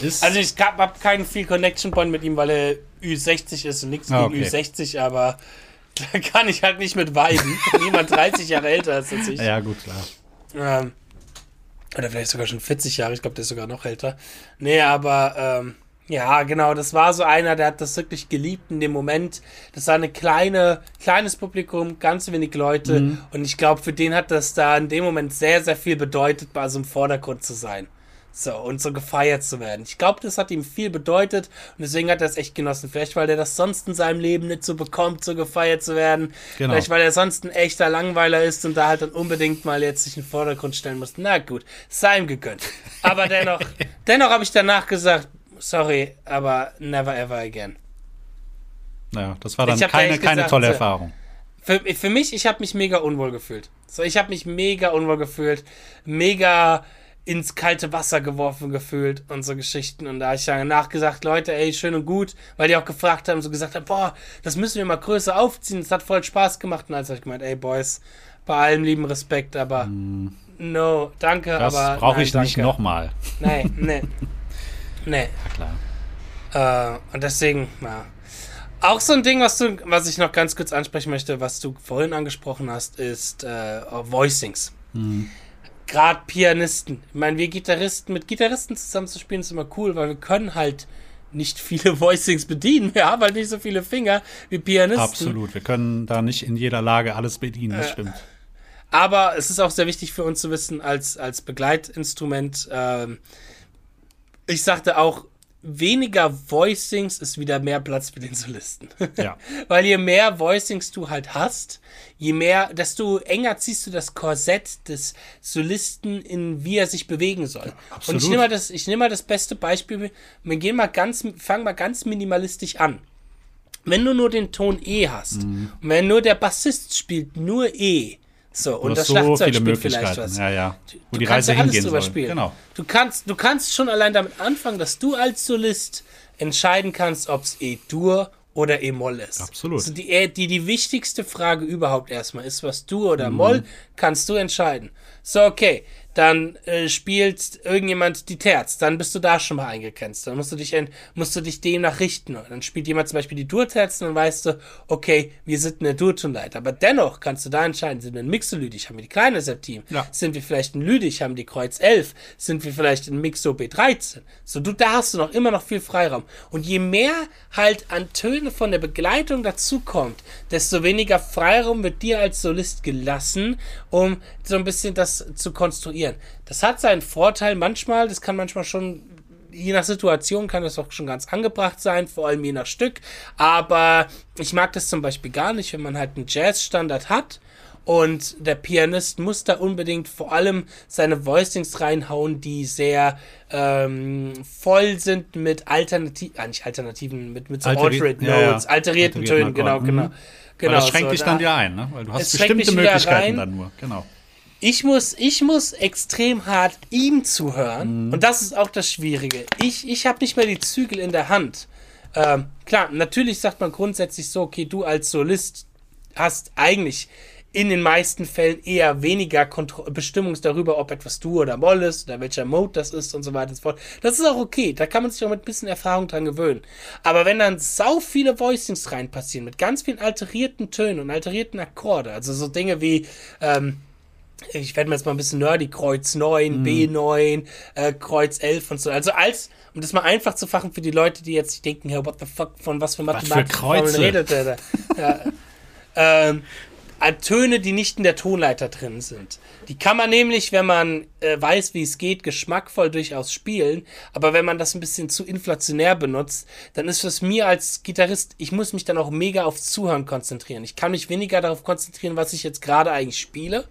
Ist, 0.08 0.24
Also 0.24 0.40
ich 0.40 0.54
habe 0.60 0.92
keinen 1.00 1.26
viel 1.26 1.46
Connection 1.46 1.92
Point 1.92 2.12
mit 2.12 2.24
ihm, 2.24 2.36
weil 2.36 2.50
er 2.50 2.76
Ü60 3.04 3.66
ist 3.66 3.84
und 3.84 3.92
nichts 3.92 4.12
Ah, 4.12 4.28
gegen 4.28 4.44
okay. 4.44 4.50
Ü60, 4.58 5.00
aber 5.00 5.38
da 6.14 6.20
kann 6.20 6.50
ich 6.50 6.64
halt 6.64 6.80
nicht 6.80 6.96
mit 6.98 7.16
weiden. 7.16 7.58
wenn 7.72 7.84
jemand 7.84 8.12
30 8.12 8.50
Jahre 8.50 8.68
älter 8.70 9.00
ist 9.00 9.14
als 9.14 9.28
ich. 9.30 9.40
ja, 9.40 9.60
gut, 9.62 9.82
klar. 9.84 9.96
Ähm, 10.56 10.93
oder 11.97 12.10
vielleicht 12.10 12.32
sogar 12.32 12.47
schon 12.47 12.60
40 12.60 12.97
Jahre, 12.97 13.14
ich 13.14 13.22
glaube, 13.22 13.36
der 13.36 13.43
ist 13.43 13.50
sogar 13.50 13.68
noch 13.68 13.86
älter. 13.86 14.18
Nee, 14.60 14.82
aber 14.82 15.36
ähm, 15.38 15.76
ja, 16.08 16.41
genau, 16.43 16.74
das 16.74 16.93
war 16.93 17.14
so 17.14 17.24
einer, 17.24 17.56
der 17.56 17.68
hat 17.68 17.82
das 17.82 17.95
wirklich 17.95 18.30
geliebt 18.30 18.72
in 18.72 18.80
dem 18.80 18.91
Moment. 18.91 19.41
Das 19.74 19.88
war 19.88 19.95
eine 19.95 20.10
kleine, 20.10 20.82
kleines 21.00 21.36
Publikum, 21.36 22.00
ganz 22.00 22.32
wenig 22.32 22.54
Leute. 22.56 23.00
Mhm. 23.00 23.18
Und 23.32 23.45
ich 23.45 23.58
glaube, 23.58 23.82
für 23.82 23.93
den 23.93 24.16
hat 24.16 24.32
das 24.32 24.56
da 24.56 24.76
in 24.76 24.89
dem 24.89 25.04
Moment 25.04 25.34
sehr, 25.34 25.64
sehr 25.64 25.76
viel 25.76 25.95
bedeutet, 25.95 26.52
bei 26.52 26.68
so 26.68 26.80
im 26.80 26.86
Vordergrund 26.86 27.43
zu 27.43 27.54
sein. 27.54 27.88
So, 28.32 28.56
und 28.56 28.80
so 28.80 28.94
gefeiert 28.94 29.44
zu 29.44 29.60
werden. 29.60 29.84
Ich 29.84 29.98
glaube, 29.98 30.20
das 30.22 30.38
hat 30.38 30.52
ihm 30.52 30.64
viel 30.64 30.90
bedeutet 30.90 31.48
und 31.78 31.82
deswegen 31.82 32.10
hat 32.10 32.22
er 32.22 32.28
es 32.28 32.38
echt 32.38 32.56
genossen. 32.56 32.90
Vielleicht, 32.90 33.16
weil 33.16 33.30
er 33.30 33.36
das 33.36 33.56
sonst 33.56 33.88
in 33.88 33.96
seinem 33.96 34.20
Leben 34.20 34.48
nicht 34.48 34.64
so 34.64 34.76
bekommt, 34.76 35.24
so 35.26 35.36
gefeiert 35.36 35.84
zu 35.84 35.96
werden. 35.96 36.34
Genau. 36.58 36.74
Vielleicht, 36.74 36.90
weil 36.90 37.02
er 37.02 37.12
sonst 37.12 37.44
ein 37.44 37.50
echter 37.50 37.90
Langweiler 37.90 38.44
ist 38.44 38.64
und 38.66 38.78
da 38.78 38.88
halt 38.88 39.02
dann 39.02 39.10
unbedingt 39.10 39.66
mal 39.66 39.82
jetzt 39.82 40.04
sich 40.04 40.16
in 40.16 40.24
den 40.24 40.30
Vordergrund 40.30 40.76
stellen 40.76 41.00
muss. 41.00 41.14
Na 41.18 41.40
gut, 41.40 41.66
sei 41.90 42.20
ihm 42.20 42.28
gegönnt. 42.28 42.64
Aber 43.02 43.28
dennoch, 43.28 43.60
dennoch 44.08 44.30
habe 44.30 44.44
ich 44.44 44.52
danach 44.52 44.88
gesagt, 44.88 45.28
sorry, 45.58 46.16
aber 46.26 46.74
never 46.80 47.18
ever 47.18 47.38
again. 47.38 47.78
Naja, 49.12 49.36
das 49.40 49.58
war 49.58 49.66
dann 49.66 49.80
keine, 49.80 50.20
keine 50.20 50.36
gesagt, 50.36 50.50
tolle 50.50 50.68
Erfahrung. 50.68 51.12
Für, 51.62 51.80
für 51.80 52.10
mich, 52.10 52.34
ich 52.34 52.46
habe 52.46 52.60
mich 52.60 52.74
mega 52.74 52.98
unwohl 52.98 53.32
gefühlt. 53.32 53.70
So, 53.88 54.04
ich 54.04 54.18
habe 54.18 54.30
mich 54.30 54.46
mega 54.46 54.90
unwohl 54.90 55.18
gefühlt, 55.18 55.64
mega 56.06 56.86
ins 57.30 57.54
kalte 57.54 57.94
Wasser 57.94 58.22
geworfen 58.22 58.72
gefühlt 58.72 59.22
und 59.28 59.44
so 59.44 59.56
Geschichten. 59.56 60.08
Und 60.08 60.20
da 60.20 60.28
habe 60.28 60.38
ich 60.38 60.46
dann 60.46 60.68
nachgesagt, 60.68 61.24
Leute, 61.24 61.54
ey, 61.54 61.72
schön 61.74 61.94
und 61.94 62.08
gut, 62.08 62.34
weil 62.58 62.70
die 62.70 62.76
auch 62.76 62.86
gefragt 62.86 63.30
haben, 63.30 63.40
so 63.44 63.52
gesagt 63.52 63.76
haben, 63.76 63.86
boah, 63.86 64.16
das 64.42 64.56
müssen 64.56 64.80
wir 64.80 64.86
mal 64.86 64.96
größer 64.96 65.40
aufziehen, 65.40 65.80
das 65.80 65.92
hat 65.92 66.02
voll 66.02 66.24
Spaß 66.24 66.58
gemacht. 66.58 66.86
Und 66.90 66.96
als 66.96 67.10
habe 67.10 67.18
ich 67.18 67.22
gemeint, 67.22 67.44
ey, 67.44 67.56
Boys, 67.56 68.02
bei 68.48 68.56
allem 68.56 68.84
lieben 68.84 69.06
Respekt, 69.06 69.56
aber 69.56 69.86
mm. 69.86 70.36
no, 70.58 71.12
danke, 71.20 71.52
das 71.52 71.76
aber. 71.76 71.90
Das 71.92 72.00
brauche 72.00 72.24
ich 72.24 72.32
danke. 72.32 72.48
nicht 72.48 72.58
nochmal. 72.58 73.12
Nee, 73.40 73.70
nee. 73.78 74.02
nee. 75.06 75.30
Ja, 75.54 75.70
klar. 76.52 76.96
Äh, 76.96 77.14
und 77.14 77.22
deswegen, 77.22 77.68
ja. 77.82 78.06
Auch 78.82 79.02
so 79.02 79.14
ein 79.14 79.22
Ding, 79.22 79.40
was 79.40 79.60
du, 79.60 79.78
was 79.86 80.10
ich 80.10 80.18
noch 80.18 80.32
ganz 80.32 80.56
kurz 80.56 80.74
ansprechen 80.74 81.12
möchte, 81.12 81.40
was 81.40 81.60
du 81.60 81.76
vorhin 81.80 82.12
angesprochen 82.12 82.72
hast, 82.72 82.98
ist 82.98 83.44
äh, 83.44 83.82
Voicings. 83.92 84.74
Mhm. 84.94 85.30
Gerade 85.90 86.22
Pianisten. 86.28 87.02
Ich 87.10 87.16
meine, 87.16 87.38
wir 87.38 87.48
Gitarristen, 87.48 88.14
mit 88.14 88.28
Gitarristen 88.28 88.78
zusammen 88.78 89.08
zu 89.08 89.18
spielen, 89.18 89.42
ist 89.42 89.52
immer 89.52 89.68
cool, 89.76 89.96
weil 89.96 90.10
wir 90.10 90.16
können 90.16 90.54
halt 90.54 90.88
nicht 91.32 91.58
viele 91.60 92.00
Voicings 92.00 92.46
bedienen. 92.46 92.92
Ja, 92.94 93.20
weil 93.20 93.32
nicht 93.32 93.50
so 93.50 93.58
viele 93.58 93.82
Finger 93.82 94.22
wie 94.50 94.60
Pianisten. 94.60 95.04
Absolut. 95.04 95.54
Wir 95.54 95.62
können 95.62 96.06
da 96.06 96.22
nicht 96.22 96.44
in 96.44 96.56
jeder 96.56 96.82
Lage 96.82 97.16
alles 97.16 97.40
bedienen, 97.40 97.78
das 97.78 97.88
äh, 97.88 97.94
stimmt. 97.94 98.14
Aber 98.92 99.36
es 99.38 99.50
ist 99.50 99.60
auch 99.60 99.72
sehr 99.72 99.88
wichtig 99.88 100.14
für 100.14 100.24
uns 100.24 100.42
zu 100.42 100.52
wissen, 100.52 100.82
als, 100.82 101.18
als 101.18 101.42
Begleitinstrument, 101.42 102.68
äh, 102.72 103.08
ich 104.48 104.64
sagte 104.64 104.98
auch, 104.98 105.26
weniger 105.62 106.34
Voicings 106.49 107.20
ist 107.20 107.38
wieder 107.38 107.60
mehr 107.60 107.80
Platz 107.82 108.12
für 108.12 108.20
den 108.20 108.34
Solisten. 108.34 108.89
Ja. 109.18 109.38
Weil 109.68 109.86
je 109.86 109.97
mehr 109.97 110.39
Voicings 110.39 110.91
du 110.91 111.10
halt 111.10 111.34
hast, 111.34 111.82
je 112.18 112.34
mehr, 112.34 112.74
desto 112.74 113.18
enger 113.20 113.57
ziehst 113.57 113.86
du 113.88 113.91
das 113.91 114.14
Korsett 114.14 114.88
des 114.88 115.14
Solisten 115.41 116.22
in, 116.22 116.64
wie 116.64 116.78
er 116.78 116.88
sich 116.88 117.07
bewegen 117.07 117.47
soll. 117.47 117.68
Ja, 117.68 117.99
Und 118.07 118.18
ich 118.18 118.30
nehme 118.30 118.43
mal 118.43 118.49
das, 118.49 118.70
ich 118.70 118.88
nehme 118.88 118.99
mal 118.99 119.10
das 119.10 119.24
beste 119.24 119.55
Beispiel. 119.55 120.12
Wir 120.43 120.57
gehen 120.57 120.78
mal 120.78 120.88
ganz, 120.88 121.26
fangen 121.38 121.66
mal 121.66 121.74
ganz 121.74 122.05
minimalistisch 122.05 122.78
an. 122.78 122.99
Wenn 123.84 124.05
du 124.05 124.14
nur 124.14 124.30
den 124.30 124.51
Ton 124.51 124.80
E 124.84 125.10
hast 125.10 125.43
mhm. 125.43 125.72
und 125.82 125.89
wenn 125.89 126.07
nur 126.07 126.22
der 126.22 126.36
Bassist 126.36 126.95
spielt 126.95 127.36
nur 127.38 127.74
E, 127.74 128.18
so, 128.52 128.78
und 128.78 128.97
das 128.97 129.08
so 129.08 129.16
Schlagzeug 129.16 129.78
vielleicht 129.78 130.18
was. 130.18 130.38
Ja, 130.38 130.50
ja. 130.50 130.76
Wo 130.91 131.00
du 131.14 131.20
die 131.20 131.26
Reise 131.26 131.54
ja 131.54 131.62
hingehen 131.62 131.84
soll. 131.84 132.02
Spielen. 132.02 132.30
Genau. 132.30 132.54
Du 132.74 132.84
kannst, 132.84 133.30
du 133.30 133.36
kannst 133.36 133.74
schon 133.74 133.89
allein 133.89 134.14
damit 134.14 134.39
anfangen, 134.39 134.80
dass 134.80 134.97
du 135.00 135.16
als 135.16 135.45
Solist 135.45 136.04
entscheiden 136.38 136.91
kannst, 136.91 137.30
ob 137.30 137.43
es 137.43 137.58
E-Dur 137.60 138.32
oder 138.54 138.82
E-Moll 138.82 139.20
ist. 139.20 139.41
Absolut. 139.41 139.80
Also 139.80 139.93
die, 139.93 140.34
die, 140.34 140.47
die 140.47 140.66
wichtigste 140.66 141.24
Frage 141.24 141.66
überhaupt 141.66 142.10
erstmal 142.10 142.45
ist, 142.45 142.64
was 142.64 142.86
Dur 142.86 143.12
oder 143.12 143.30
mhm. 143.30 143.36
Moll, 143.38 143.64
kannst 143.95 144.28
du 144.30 144.34
entscheiden. 144.34 144.89
So, 145.22 145.43
okay 145.43 145.86
dann 146.16 146.55
äh, 146.66 146.89
spielt 146.89 147.60
irgendjemand 147.64 148.30
die 148.30 148.39
Terz, 148.39 148.78
dann 148.78 148.97
bist 148.97 149.14
du 149.14 149.20
da 149.20 149.39
schon 149.39 149.57
mal 149.57 149.68
eingegrenzt. 149.68 150.26
Dann 150.26 150.38
musst 150.38 150.51
du 150.51 150.55
dich, 150.55 150.76
musst 151.14 151.36
du 151.36 151.41
dich 151.41 151.62
demnach 151.62 151.99
richten. 151.99 152.38
Dann 152.49 152.62
spielt 152.62 152.88
jemand 152.88 153.10
zum 153.10 153.18
Beispiel 153.18 153.36
die 153.36 153.47
Dur-Terzen 153.47 154.07
und 154.07 154.16
weißt 154.16 154.47
du, 154.47 154.60
okay, 154.88 155.32
wir 155.45 155.60
sind 155.60 155.82
eine 155.82 155.93
Dur-Tonleiter. 155.93 156.57
Aber 156.57 156.72
dennoch 156.72 157.20
kannst 157.20 157.45
du 157.45 157.49
da 157.49 157.64
entscheiden, 157.64 158.01
sind 158.01 158.16
wir 158.16 158.24
ein 158.24 158.30
Mixo-Lydig, 158.30 158.89
haben 158.89 158.97
wir 158.97 159.03
die 159.03 159.10
kleine 159.10 159.41
Septim? 159.41 159.84
Ja. 159.89 160.07
Sind 160.12 160.34
wir 160.34 160.41
vielleicht 160.41 160.76
ein 160.76 160.82
Lydig, 160.82 161.22
haben 161.22 161.36
die 161.36 161.45
Kreuz 161.45 161.80
11? 161.80 162.16
Sind 162.38 162.64
wir 162.66 162.74
vielleicht 162.74 163.07
ein 163.07 163.22
Mixo 163.22 163.51
B13? 163.51 164.22
So, 164.43 164.60
du, 164.60 164.74
da 164.74 164.93
hast 164.93 165.14
du 165.14 165.20
noch 165.20 165.32
immer 165.32 165.51
noch 165.51 165.62
viel 165.62 165.80
Freiraum. 165.80 166.24
Und 166.49 166.66
je 166.66 166.80
mehr 166.80 167.14
halt 167.51 167.86
an 167.89 168.12
Töne 168.14 168.49
von 168.49 168.72
der 168.72 168.80
Begleitung 168.80 169.43
dazukommt, 169.43 170.24
desto 170.49 170.82
weniger 170.82 171.20
Freiraum 171.20 171.84
wird 171.84 172.01
dir 172.01 172.20
als 172.20 172.41
Solist 172.41 172.82
gelassen, 172.82 173.60
um 173.91 174.22
so 174.43 174.55
ein 174.55 174.64
bisschen 174.64 174.95
das 174.95 175.26
zu 175.36 175.53
konstruieren 175.53 175.99
funktionieren. 176.00 176.16
Das 176.45 176.64
hat 176.64 176.80
seinen 176.80 177.02
Vorteil 177.02 177.56
manchmal, 177.56 178.08
das 178.08 178.22
kann 178.22 178.36
manchmal 178.36 178.64
schon 178.64 179.02
je 179.52 179.74
nach 179.74 179.84
Situation 179.84 180.47
kann 180.47 180.62
das 180.62 180.78
auch 180.78 180.91
schon 180.91 181.08
ganz 181.08 181.28
angebracht 181.28 181.82
sein, 181.82 182.08
vor 182.08 182.28
allem 182.28 182.43
je 182.45 182.52
nach 182.52 182.68
Stück. 182.68 183.02
Aber 183.36 184.06
ich 184.38 184.54
mag 184.54 184.74
das 184.74 184.89
zum 184.89 185.02
Beispiel 185.02 185.32
gar 185.32 185.54
nicht, 185.54 185.74
wenn 185.74 185.82
man 185.82 185.97
halt 185.97 186.12
einen 186.16 186.26
Jazzstandard 186.28 187.10
hat 187.10 187.39
und 187.84 188.36
der 188.45 188.54
Pianist 188.54 189.18
muss 189.18 189.45
da 189.45 189.56
unbedingt 189.56 190.08
vor 190.08 190.32
allem 190.32 190.66
seine 190.88 191.26
Voicings 191.26 191.82
reinhauen, 191.82 192.41
die 192.41 192.66
sehr 192.66 193.18
ähm, 193.50 194.34
voll 194.45 195.00
sind 195.00 195.36
mit 195.36 195.68
Alternativen, 195.68 196.36
ah, 196.38 196.45
nicht 196.45 196.68
Alternativen, 196.68 197.34
mit, 197.34 197.50
mit 197.50 197.64
so 197.64 197.70
Alteri 197.70 198.00
Alternate 198.02 198.24
Notes, 198.24 198.30
ja, 198.30 198.52
ja. 198.52 198.68
alterierten 198.68 199.26
Tönen, 199.26 199.54
genau, 199.56 199.80
genau. 199.80 200.04
Mhm. 200.04 200.12
genau. 200.60 200.74
das 200.74 200.89
schränkt 200.89 201.10
so, 201.10 201.12
dich 201.14 201.24
dann 201.24 201.39
ja 201.39 201.56
ein, 201.56 201.76
ne? 201.76 201.89
Weil 201.91 202.06
du 202.06 202.14
hast 202.14 202.38
bestimmte 202.38 202.72
Möglichkeiten 202.72 203.38
dann 203.38 203.56
nur, 203.56 203.72
genau 203.80 204.06
ich 204.60 204.84
muss, 204.84 205.16
ich 205.18 205.41
muss 205.41 205.74
extrem 205.74 206.45
hart 206.45 206.78
ihm 206.89 207.24
zuhören. 207.24 208.07
Mhm. 208.07 208.14
Und 208.14 208.24
das 208.24 208.41
ist 208.41 208.57
auch 208.57 208.70
das 208.70 208.91
Schwierige. 208.91 209.45
Ich, 209.62 209.88
ich 209.88 210.05
habe 210.05 210.20
nicht 210.22 210.36
mehr 210.36 210.45
die 210.45 210.60
Zügel 210.60 210.99
in 210.99 211.12
der 211.12 211.30
Hand. 211.30 211.68
Ähm, 212.16 212.45
klar, 212.66 212.89
natürlich 212.91 213.39
sagt 213.39 213.60
man 213.60 213.72
grundsätzlich 213.72 214.30
so, 214.30 214.41
okay, 214.41 214.66
du 214.66 214.84
als 214.84 215.12
Solist 215.12 215.68
hast 216.16 216.51
eigentlich 216.55 217.07
in 217.51 217.70
den 217.70 217.82
meisten 217.82 218.26
Fällen 218.26 218.62
eher 218.64 219.01
weniger 219.01 219.45
Kontro 219.45 219.84
Bestimmung 219.89 220.39
darüber, 220.39 220.78
ob 220.78 220.91
etwas 220.91 221.20
du 221.20 221.41
oder 221.41 221.57
Moll 221.57 221.82
ist 221.82 222.07
oder 222.07 222.20
welcher 222.20 222.45
Mode 222.45 222.74
das 222.74 222.91
ist 222.91 223.16
und 223.16 223.24
so 223.24 223.34
weiter 223.34 223.49
und 223.49 223.55
so 223.55 223.62
fort. 223.64 223.80
Das 224.01 224.20
ist 224.20 224.26
auch 224.26 224.38
okay. 224.38 224.74
Da 224.74 224.86
kann 224.86 225.01
man 225.01 225.12
sich 225.12 225.24
auch 225.26 225.30
mit 225.30 225.41
ein 225.41 225.45
bisschen 225.45 225.68
Erfahrung 225.68 226.07
dran 226.07 226.26
gewöhnen. 226.26 226.62
Aber 227.01 227.26
wenn 227.26 227.39
dann 227.39 227.57
sau 227.57 227.99
viele 227.99 228.39
Voicings 228.39 228.91
rein 228.91 229.10
passieren, 229.10 229.45
mit 229.45 229.57
ganz 229.57 229.82
vielen 229.82 229.99
alterierten 229.99 230.70
Tönen 230.70 230.99
und 230.99 231.10
alterierten 231.10 231.60
Akkorde, 231.60 232.12
also 232.12 232.34
so 232.34 232.47
Dinge 232.47 232.82
wie, 232.82 233.07
ähm, 233.41 233.78
ich 234.54 234.76
werde 234.76 234.90
mir 234.90 234.96
jetzt 234.96 235.06
mal 235.06 235.12
ein 235.12 235.18
bisschen 235.18 235.40
nerdy, 235.40 235.68
Kreuz 235.68 236.16
9, 236.16 236.62
mm. 236.62 236.66
B9, 236.66 237.46
äh, 237.76 237.94
Kreuz 237.94 238.42
11 238.42 238.72
und 238.72 238.82
so. 238.82 238.92
Also 238.92 239.12
als, 239.12 239.50
um 239.74 239.82
das 239.82 239.94
mal 239.94 240.02
einfach 240.02 240.36
zu 240.36 240.48
fachen 240.48 240.72
für 240.72 240.82
die 240.82 240.92
Leute, 240.92 241.24
die 241.24 241.34
jetzt 241.34 241.64
denken, 241.66 241.90
hey, 241.90 242.06
what 242.06 242.20
the 242.20 242.26
fuck, 242.26 242.54
von 242.60 242.80
was 242.82 242.96
für 242.96 243.04
Mathematik 243.04 243.62
redet 243.64 244.30
der 244.30 244.44
da? 244.44 244.56
ja, 244.98 245.22
ähm, 245.96 246.44
Töne, 247.22 247.60
die 247.60 247.72
nicht 247.72 247.98
in 247.98 248.04
der 248.04 248.16
Tonleiter 248.16 248.70
drin 248.70 249.02
sind. 249.02 249.40
Die 249.68 249.78
kann 249.78 249.98
man 249.98 250.10
nämlich, 250.10 250.52
wenn 250.52 250.66
man 250.66 251.08
äh, 251.22 251.40
weiß, 251.40 251.74
wie 251.74 251.82
es 251.82 251.98
geht, 251.98 252.24
geschmackvoll 252.24 252.90
durchaus 252.92 253.32
spielen. 253.32 253.86
Aber 254.14 254.34
wenn 254.34 254.46
man 254.46 254.58
das 254.58 254.76
ein 254.76 254.82
bisschen 254.82 255.10
zu 255.10 255.24
inflationär 255.24 255.96
benutzt, 255.96 256.48
dann 256.74 256.88
ist 256.88 257.04
es 257.04 257.22
mir 257.22 257.48
als 257.48 257.84
Gitarrist, 257.84 258.36
ich 258.38 258.52
muss 258.52 258.74
mich 258.74 258.84
dann 258.84 258.98
auch 258.98 259.12
mega 259.12 259.46
aufs 259.46 259.72
Zuhören 259.72 260.06
konzentrieren. 260.06 260.64
Ich 260.64 260.76
kann 260.76 260.92
mich 260.92 261.10
weniger 261.10 261.40
darauf 261.42 261.64
konzentrieren, 261.64 262.18
was 262.18 262.34
ich 262.34 262.44
jetzt 262.44 262.62
gerade 262.62 262.92
eigentlich 262.92 263.20
spiele, 263.20 263.66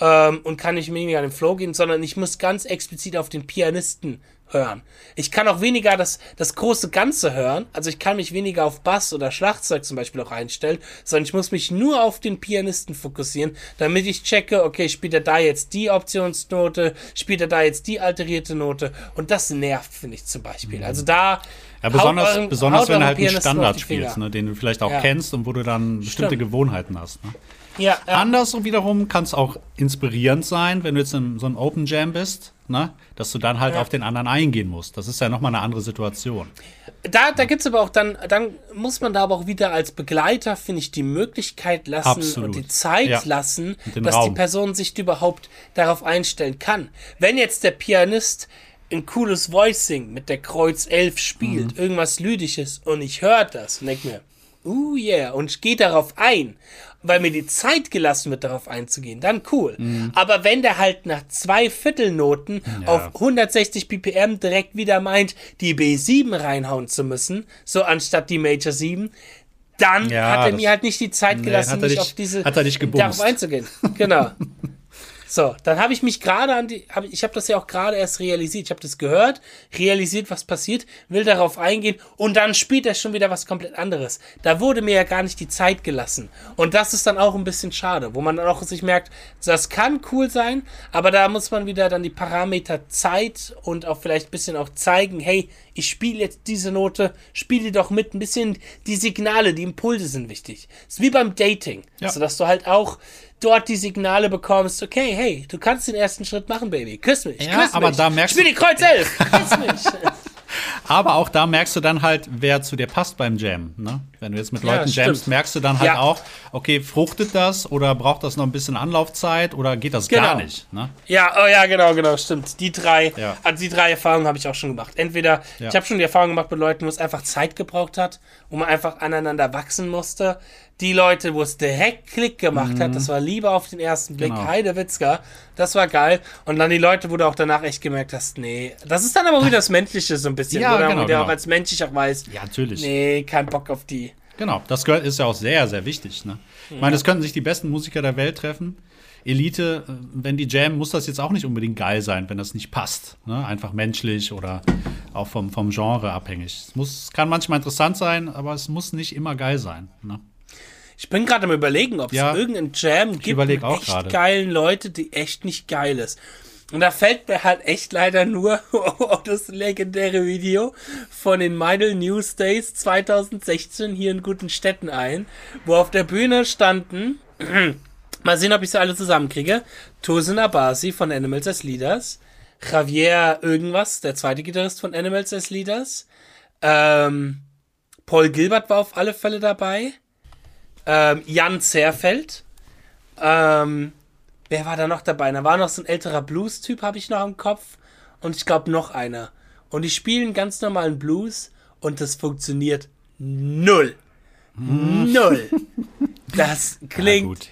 ähm, 0.00 0.40
und 0.42 0.56
kann 0.56 0.74
nicht 0.74 0.92
weniger 0.92 1.18
an 1.18 1.24
den 1.24 1.32
Flow 1.32 1.56
gehen, 1.56 1.74
sondern 1.74 2.02
ich 2.02 2.16
muss 2.16 2.38
ganz 2.38 2.64
explizit 2.64 3.16
auf 3.16 3.28
den 3.28 3.46
Pianisten 3.46 4.20
hören. 4.52 4.82
Ich 5.14 5.30
kann 5.30 5.48
auch 5.48 5.60
weniger 5.60 5.96
das, 5.96 6.18
das 6.36 6.54
große 6.54 6.90
Ganze 6.90 7.34
hören, 7.34 7.66
also 7.72 7.90
ich 7.90 7.98
kann 7.98 8.16
mich 8.16 8.32
weniger 8.32 8.64
auf 8.64 8.80
Bass 8.80 9.12
oder 9.12 9.30
Schlagzeug 9.30 9.84
zum 9.84 9.96
Beispiel 9.96 10.20
auch 10.20 10.30
einstellen, 10.30 10.78
sondern 11.04 11.24
ich 11.24 11.34
muss 11.34 11.52
mich 11.52 11.70
nur 11.70 12.02
auf 12.02 12.20
den 12.20 12.40
Pianisten 12.40 12.94
fokussieren, 12.94 13.56
damit 13.78 14.06
ich 14.06 14.22
checke, 14.22 14.64
okay, 14.64 14.88
spielt 14.88 15.14
er 15.14 15.20
da 15.20 15.38
jetzt 15.38 15.72
die 15.72 15.90
Optionsnote, 15.90 16.94
spielt 17.14 17.40
er 17.40 17.46
da 17.46 17.62
jetzt 17.62 17.86
die 17.86 18.00
alterierte 18.00 18.54
Note 18.54 18.92
und 19.14 19.30
das 19.30 19.50
nervt, 19.50 19.92
finde 19.92 20.16
ich 20.16 20.24
zum 20.24 20.42
Beispiel. 20.42 20.82
Also 20.84 21.04
da 21.04 21.40
ja, 21.82 21.88
besonders, 21.88 22.36
euren, 22.36 22.48
besonders 22.48 22.88
wenn 22.88 23.00
du 23.00 23.06
halt 23.06 23.18
einen 23.18 23.40
Standard 23.40 23.80
spielst, 23.80 24.18
ne, 24.18 24.30
den 24.30 24.46
du 24.46 24.54
vielleicht 24.54 24.82
auch 24.82 24.90
ja. 24.90 25.00
kennst 25.00 25.32
und 25.32 25.46
wo 25.46 25.52
du 25.52 25.62
dann 25.62 26.00
bestimmte 26.00 26.34
Stimmt. 26.34 26.50
Gewohnheiten 26.50 27.00
hast. 27.00 27.24
Ne? 27.24 27.32
Ja, 27.80 27.98
ja. 28.06 28.14
Andersrum 28.14 28.64
wiederum 28.64 29.08
kann 29.08 29.24
es 29.24 29.34
auch 29.34 29.56
inspirierend 29.76 30.44
sein, 30.44 30.84
wenn 30.84 30.94
du 30.94 31.00
jetzt 31.00 31.14
in 31.14 31.38
so 31.38 31.46
einem 31.46 31.56
Open 31.56 31.86
Jam 31.86 32.12
bist, 32.12 32.52
ne? 32.68 32.92
dass 33.16 33.32
du 33.32 33.38
dann 33.38 33.60
halt 33.60 33.74
ja. 33.74 33.80
auf 33.80 33.88
den 33.88 34.02
anderen 34.02 34.26
eingehen 34.26 34.68
musst. 34.68 34.96
Das 34.96 35.08
ist 35.08 35.20
ja 35.20 35.28
nochmal 35.28 35.54
eine 35.54 35.62
andere 35.62 35.80
Situation. 35.80 36.48
Da, 37.02 37.32
da 37.32 37.44
gibt 37.46 37.60
es 37.60 37.66
aber 37.66 37.80
auch 37.80 37.88
dann, 37.88 38.18
dann 38.28 38.54
muss 38.74 39.00
man 39.00 39.12
da 39.12 39.22
aber 39.22 39.34
auch 39.34 39.46
wieder 39.46 39.72
als 39.72 39.92
Begleiter, 39.92 40.56
finde 40.56 40.80
ich, 40.80 40.90
die 40.90 41.02
Möglichkeit 41.02 41.88
lassen 41.88 42.08
Absolut. 42.08 42.48
und 42.48 42.56
die 42.56 42.68
Zeit 42.68 43.08
ja. 43.08 43.22
lassen, 43.24 43.76
dass 43.96 44.14
Raum. 44.14 44.28
die 44.28 44.34
Person 44.34 44.74
sich 44.74 44.96
überhaupt 44.98 45.48
darauf 45.74 46.02
einstellen 46.02 46.58
kann. 46.58 46.90
Wenn 47.18 47.38
jetzt 47.38 47.64
der 47.64 47.70
Pianist 47.70 48.48
ein 48.92 49.06
cooles 49.06 49.52
Voicing 49.52 50.12
mit 50.12 50.28
der 50.28 50.38
Kreuz 50.38 50.86
11 50.86 51.18
spielt, 51.18 51.76
mhm. 51.76 51.82
irgendwas 51.82 52.20
Lydisches 52.20 52.80
und 52.84 53.00
ich 53.02 53.22
höre 53.22 53.44
das 53.44 53.80
und 53.80 53.86
denke 53.86 54.08
mir, 54.08 54.20
uh 54.64 54.96
yeah, 54.96 55.30
und 55.32 55.62
gehe 55.62 55.76
darauf 55.76 56.14
ein, 56.16 56.56
weil 57.02 57.20
mir 57.20 57.30
die 57.30 57.46
Zeit 57.46 57.90
gelassen 57.90 58.30
wird, 58.30 58.44
darauf 58.44 58.68
einzugehen, 58.68 59.20
dann 59.20 59.42
cool. 59.52 59.74
Mhm. 59.78 60.12
Aber 60.14 60.44
wenn 60.44 60.62
der 60.62 60.76
halt 60.78 61.06
nach 61.06 61.26
zwei 61.28 61.70
Viertelnoten 61.70 62.62
auf 62.86 63.14
160 63.14 63.88
ppm 63.88 64.38
direkt 64.40 64.76
wieder 64.76 65.00
meint, 65.00 65.34
die 65.60 65.74
B7 65.74 66.38
reinhauen 66.38 66.88
zu 66.88 67.04
müssen, 67.04 67.46
so 67.64 67.82
anstatt 67.82 68.28
die 68.30 68.38
Major 68.38 68.72
7, 68.72 69.10
dann 69.78 70.10
Ja, 70.10 70.30
hat 70.42 70.50
er 70.50 70.56
mir 70.56 70.68
halt 70.68 70.82
nicht 70.82 71.00
die 71.00 71.10
Zeit 71.10 71.38
Nee, 71.38 71.44
gelassen, 71.44 71.70
er 71.70 71.88
mich 71.88 71.92
dich- 71.92 72.00
auf 72.00 72.12
diese 72.12 72.42
darauf 73.16 73.20
einzugehen. 73.20 73.66
Genau. 73.96 74.30
So, 75.32 75.54
dann 75.62 75.78
habe 75.78 75.92
ich 75.92 76.02
mich 76.02 76.20
gerade 76.20 76.56
an 76.56 76.66
die, 76.66 76.84
hab, 76.92 77.04
ich 77.04 77.22
habe 77.22 77.32
das 77.34 77.46
ja 77.46 77.56
auch 77.56 77.68
gerade 77.68 77.96
erst 77.96 78.18
realisiert. 78.18 78.64
Ich 78.64 78.70
habe 78.72 78.80
das 78.80 78.98
gehört, 78.98 79.40
realisiert, 79.78 80.28
was 80.28 80.42
passiert, 80.42 80.86
will 81.08 81.22
darauf 81.22 81.56
eingehen 81.56 82.00
und 82.16 82.36
dann 82.36 82.52
spielt 82.52 82.84
er 82.84 82.94
schon 82.94 83.12
wieder 83.12 83.30
was 83.30 83.46
komplett 83.46 83.78
anderes. 83.78 84.18
Da 84.42 84.58
wurde 84.58 84.82
mir 84.82 84.94
ja 84.96 85.04
gar 85.04 85.22
nicht 85.22 85.38
die 85.38 85.46
Zeit 85.46 85.84
gelassen. 85.84 86.30
Und 86.56 86.74
das 86.74 86.94
ist 86.94 87.06
dann 87.06 87.16
auch 87.16 87.36
ein 87.36 87.44
bisschen 87.44 87.70
schade, 87.70 88.12
wo 88.16 88.20
man 88.20 88.34
dann 88.34 88.48
auch 88.48 88.60
sich 88.62 88.82
merkt, 88.82 89.12
das 89.44 89.68
kann 89.68 90.00
cool 90.10 90.28
sein, 90.28 90.64
aber 90.90 91.12
da 91.12 91.28
muss 91.28 91.52
man 91.52 91.64
wieder 91.64 91.88
dann 91.88 92.02
die 92.02 92.10
Parameter 92.10 92.88
Zeit 92.88 93.54
und 93.62 93.86
auch 93.86 94.00
vielleicht 94.00 94.26
ein 94.26 94.32
bisschen 94.32 94.56
auch 94.56 94.70
zeigen, 94.70 95.20
hey, 95.20 95.48
ich 95.74 95.88
spiele 95.88 96.18
jetzt 96.18 96.40
diese 96.48 96.72
Note, 96.72 97.14
spiele 97.32 97.70
doch 97.70 97.90
mit, 97.90 98.14
ein 98.14 98.18
bisschen 98.18 98.58
die 98.88 98.96
Signale, 98.96 99.54
die 99.54 99.62
Impulse 99.62 100.08
sind 100.08 100.28
wichtig. 100.28 100.68
ist 100.88 101.00
wie 101.00 101.10
beim 101.10 101.36
Dating, 101.36 101.82
Ja. 102.00 102.08
sodass 102.10 102.36
du 102.36 102.48
halt 102.48 102.66
auch 102.66 102.98
dort 103.40 103.68
die 103.68 103.76
Signale 103.76 104.28
bekommst, 104.28 104.82
okay, 104.82 105.12
hey, 105.14 105.46
du 105.48 105.58
kannst 105.58 105.88
den 105.88 105.94
ersten 105.94 106.24
Schritt 106.24 106.48
machen, 106.48 106.70
Baby. 106.70 106.98
Küss 106.98 107.24
mich. 107.24 107.40
Ja, 107.42 107.62
küss 107.62 107.74
aber 107.74 107.88
mich. 107.88 107.96
da 107.96 108.10
merkst 108.10 108.34
Spiel 108.38 108.48
die 108.48 108.54
Kreuz 108.54 108.80
11. 108.80 109.18
Küss 109.18 109.58
mich. 109.58 109.92
Aber 110.88 111.14
auch 111.14 111.28
da 111.28 111.46
merkst 111.46 111.76
du 111.76 111.80
dann 111.80 112.02
halt, 112.02 112.28
wer 112.28 112.60
zu 112.62 112.74
dir 112.74 112.88
passt 112.88 113.16
beim 113.16 113.36
Jam. 113.36 113.72
Ne? 113.76 114.00
Wenn 114.18 114.32
du 114.32 114.38
jetzt 114.38 114.52
mit 114.52 114.64
Ja, 114.64 114.74
Leuten 114.74 114.88
stimmt. 114.90 115.06
jamst, 115.06 115.28
merkst 115.28 115.54
du 115.54 115.60
dann 115.60 115.78
halt 115.78 115.86
Ja. 115.92 116.00
auch, 116.00 116.18
okay, 116.50 116.80
fruchtet 116.80 117.32
das 117.36 117.70
oder 117.70 117.94
braucht 117.94 118.24
das 118.24 118.36
noch 118.36 118.44
ein 118.44 118.50
bisschen 118.50 118.76
Anlaufzeit 118.76 119.54
oder 119.54 119.76
geht 119.76 119.94
das 119.94 120.08
Genau. 120.08 120.22
gar 120.22 120.34
nicht? 120.34 120.66
Ne? 120.72 120.88
Ja, 121.06 121.32
oh 121.40 121.46
ja, 121.46 121.66
genau, 121.66 121.94
genau, 121.94 122.16
stimmt. 122.16 122.58
Die 122.58 122.72
drei, 122.72 123.12
Ja. 123.16 123.36
also 123.44 123.60
die 123.62 123.68
drei 123.68 123.92
Erfahrungen 123.92 124.26
habe 124.26 124.38
ich 124.38 124.48
auch 124.48 124.54
schon 124.56 124.70
gemacht. 124.70 124.94
Entweder, 124.96 125.42
Ja. 125.60 125.68
ich 125.68 125.76
habe 125.76 125.86
schon 125.86 125.98
die 125.98 126.02
Erfahrung 126.04 126.30
gemacht 126.30 126.50
mit 126.50 126.58
Leuten, 126.58 126.84
wo 126.84 126.88
es 126.88 126.98
einfach 126.98 127.22
Zeit 127.22 127.54
gebraucht 127.54 127.96
hat, 127.96 128.18
wo 128.48 128.56
man 128.56 128.66
einfach 128.68 128.98
aneinander 129.00 129.52
wachsen 129.52 129.88
musste. 129.88 130.40
Die 130.80 130.92
Leute, 130.94 131.34
wo 131.34 131.42
es 131.42 131.56
direkt 131.58 132.06
Klick 132.08 132.38
gemacht 132.38 132.80
hat, 132.80 132.94
das 132.94 133.08
war 133.08 133.20
Liebe 133.20 133.50
auf 133.50 133.68
den 133.68 133.80
ersten 133.80 134.16
Blick, 134.16 134.30
Mhm. 134.32 134.36
Genau. 134.36 134.48
Heidewitzka, 134.48 135.20
das 135.56 135.74
war 135.74 135.86
geil. 135.88 136.20
Und 136.46 136.58
dann 136.58 136.70
die 136.70 136.78
Leute, 136.78 137.10
wo 137.10 137.16
du 137.18 137.26
auch 137.26 137.34
danach 137.34 137.62
echt 137.62 137.82
gemerkt 137.82 138.12
hast, 138.14 138.38
nee, 138.38 138.74
das 138.86 139.04
ist 139.04 139.14
dann 139.14 139.26
aber 139.26 139.40
wieder 139.44 139.56
das 139.58 139.68
Menschliche 139.68 140.16
so 140.16 140.28
ein 140.28 140.34
bisschen, 140.36 140.62
Ja, 140.62 140.72
wo 140.72 140.78
du 140.78 140.82
genau, 140.88 140.94
wieder 141.02 141.06
genau. 141.06 141.22
auch 141.24 141.28
als 141.28 141.46
Mensch 141.46 141.80
auch 141.82 141.94
weiß, 141.94 142.24
Ja, 142.32 142.42
natürlich. 142.42 142.80
nee, 142.80 143.22
kein 143.24 143.46
Bock 143.46 143.68
auf 143.68 143.84
die. 143.84 144.12
Genau, 144.38 144.62
das 144.68 144.84
gehört, 144.86 145.04
ist 145.04 145.18
ja 145.18 145.26
auch 145.26 145.34
sehr, 145.34 145.68
sehr 145.68 145.84
wichtig. 145.84 146.24
Ne? 146.24 146.38
Ich 146.70 146.80
meine, 146.80 146.96
es 146.96 147.04
könnten 147.04 147.20
sich 147.22 147.32
die 147.34 147.42
besten 147.42 147.68
Musiker 147.68 148.00
der 148.00 148.16
Welt 148.16 148.38
treffen. 148.38 148.78
Elite, 149.22 149.84
äh, 149.86 149.92
wenn 150.14 150.38
die 150.38 150.48
jammen, 150.48 150.78
muss 150.78 150.90
das 150.90 151.06
jetzt 151.06 151.20
auch 151.20 151.30
nicht 151.30 151.44
unbedingt 151.44 151.76
geil 151.76 152.00
sein, 152.00 152.30
wenn 152.30 152.38
das 152.38 152.54
nicht 152.54 152.70
passt. 152.70 153.18
Ne? 153.26 153.44
Einfach 153.44 153.74
menschlich 153.74 154.32
oder 154.32 154.62
auch 155.12 155.26
vom, 155.26 155.50
vom 155.50 155.68
Genre 155.68 156.10
abhängig. 156.12 156.68
Es 156.68 156.74
muss, 156.74 157.10
kann 157.12 157.28
manchmal 157.28 157.58
interessant 157.58 157.98
sein, 157.98 158.30
aber 158.30 158.54
es 158.54 158.70
muss 158.70 158.94
nicht 158.94 159.14
immer 159.14 159.34
geil 159.34 159.58
sein. 159.58 159.88
Ne? 160.02 160.20
Ich 161.02 161.08
bin 161.08 161.24
gerade 161.24 161.44
am 161.46 161.52
überlegen, 161.52 161.98
ob 161.98 162.12
es 162.12 162.18
Ja. 162.18 162.36
irgendeinen 162.36 162.72
Jam 162.74 163.18
gibt 163.18 163.38
mit 163.38 163.62
echt 163.62 163.86
gerade. 163.86 164.10
geilen 164.10 164.50
Leute, 164.50 164.90
die 164.90 165.14
echt 165.14 165.46
nicht 165.46 165.66
geil 165.66 165.98
ist. 165.98 166.18
Und 166.72 166.80
da 166.80 166.90
fällt 166.90 167.26
mir 167.26 167.42
halt 167.42 167.64
echt 167.64 167.94
leider 167.94 168.26
nur 168.26 168.60
das 169.24 169.48
legendäre 169.48 170.26
Video 170.26 170.74
von 171.08 171.40
den 171.40 171.56
Meidel 171.56 171.94
News 171.94 172.36
Days 172.36 172.74
2016 172.74 173.94
hier 173.94 174.10
in 174.10 174.22
guten 174.22 174.50
Städten 174.50 174.90
ein, 174.90 175.24
wo 175.64 175.74
auf 175.76 175.90
der 175.90 176.04
Bühne 176.04 176.44
standen, 176.44 177.18
mal 178.22 178.36
sehen, 178.36 178.52
ob 178.52 178.62
ich 178.62 178.68
sie 178.68 178.78
alle 178.78 178.94
zusammenkriege, 178.94 179.62
Tosin 180.02 180.38
Abasi 180.38 180.92
von 180.92 181.10
Animals 181.12 181.48
as 181.48 181.62
Leaders, 181.62 182.20
Javier 182.70 183.38
irgendwas, 183.40 184.02
der 184.02 184.14
zweite 184.16 184.42
Gitarrist 184.42 184.82
von 184.82 184.94
Animals 184.94 185.32
as 185.32 185.48
Leaders, 185.48 186.06
ähm, 186.60 187.40
Paul 188.04 188.28
Gilbert 188.28 188.68
war 188.68 188.78
auf 188.78 188.98
alle 188.98 189.14
Fälle 189.14 189.40
dabei, 189.40 189.94
ähm, 190.86 191.22
Jan 191.26 191.60
Zerfeld. 191.60 192.44
Ähm, 193.20 193.92
wer 194.48 194.64
war 194.64 194.76
da 194.76 194.86
noch 194.88 195.02
dabei? 195.02 195.30
Da 195.32 195.44
war 195.44 195.56
noch 195.56 195.68
so 195.68 195.82
ein 195.82 195.86
älterer 195.86 196.22
Blues-Typ, 196.22 196.82
habe 196.82 196.98
ich 196.98 197.08
noch 197.10 197.24
im 197.24 197.36
Kopf. 197.36 197.78
Und 198.20 198.36
ich 198.36 198.44
glaube 198.46 198.70
noch 198.70 198.90
einer. 198.90 199.30
Und 199.70 199.82
die 199.82 199.90
spielen 199.90 200.34
ganz 200.34 200.60
normalen 200.60 200.98
Blues 200.98 201.52
und 201.80 202.00
das 202.00 202.16
funktioniert 202.16 202.88
null. 203.18 203.94
Null. 204.56 205.48
Das 206.36 206.78
Ja, 206.80 206.86
klingt. 206.88 207.26
gut. 207.26 207.48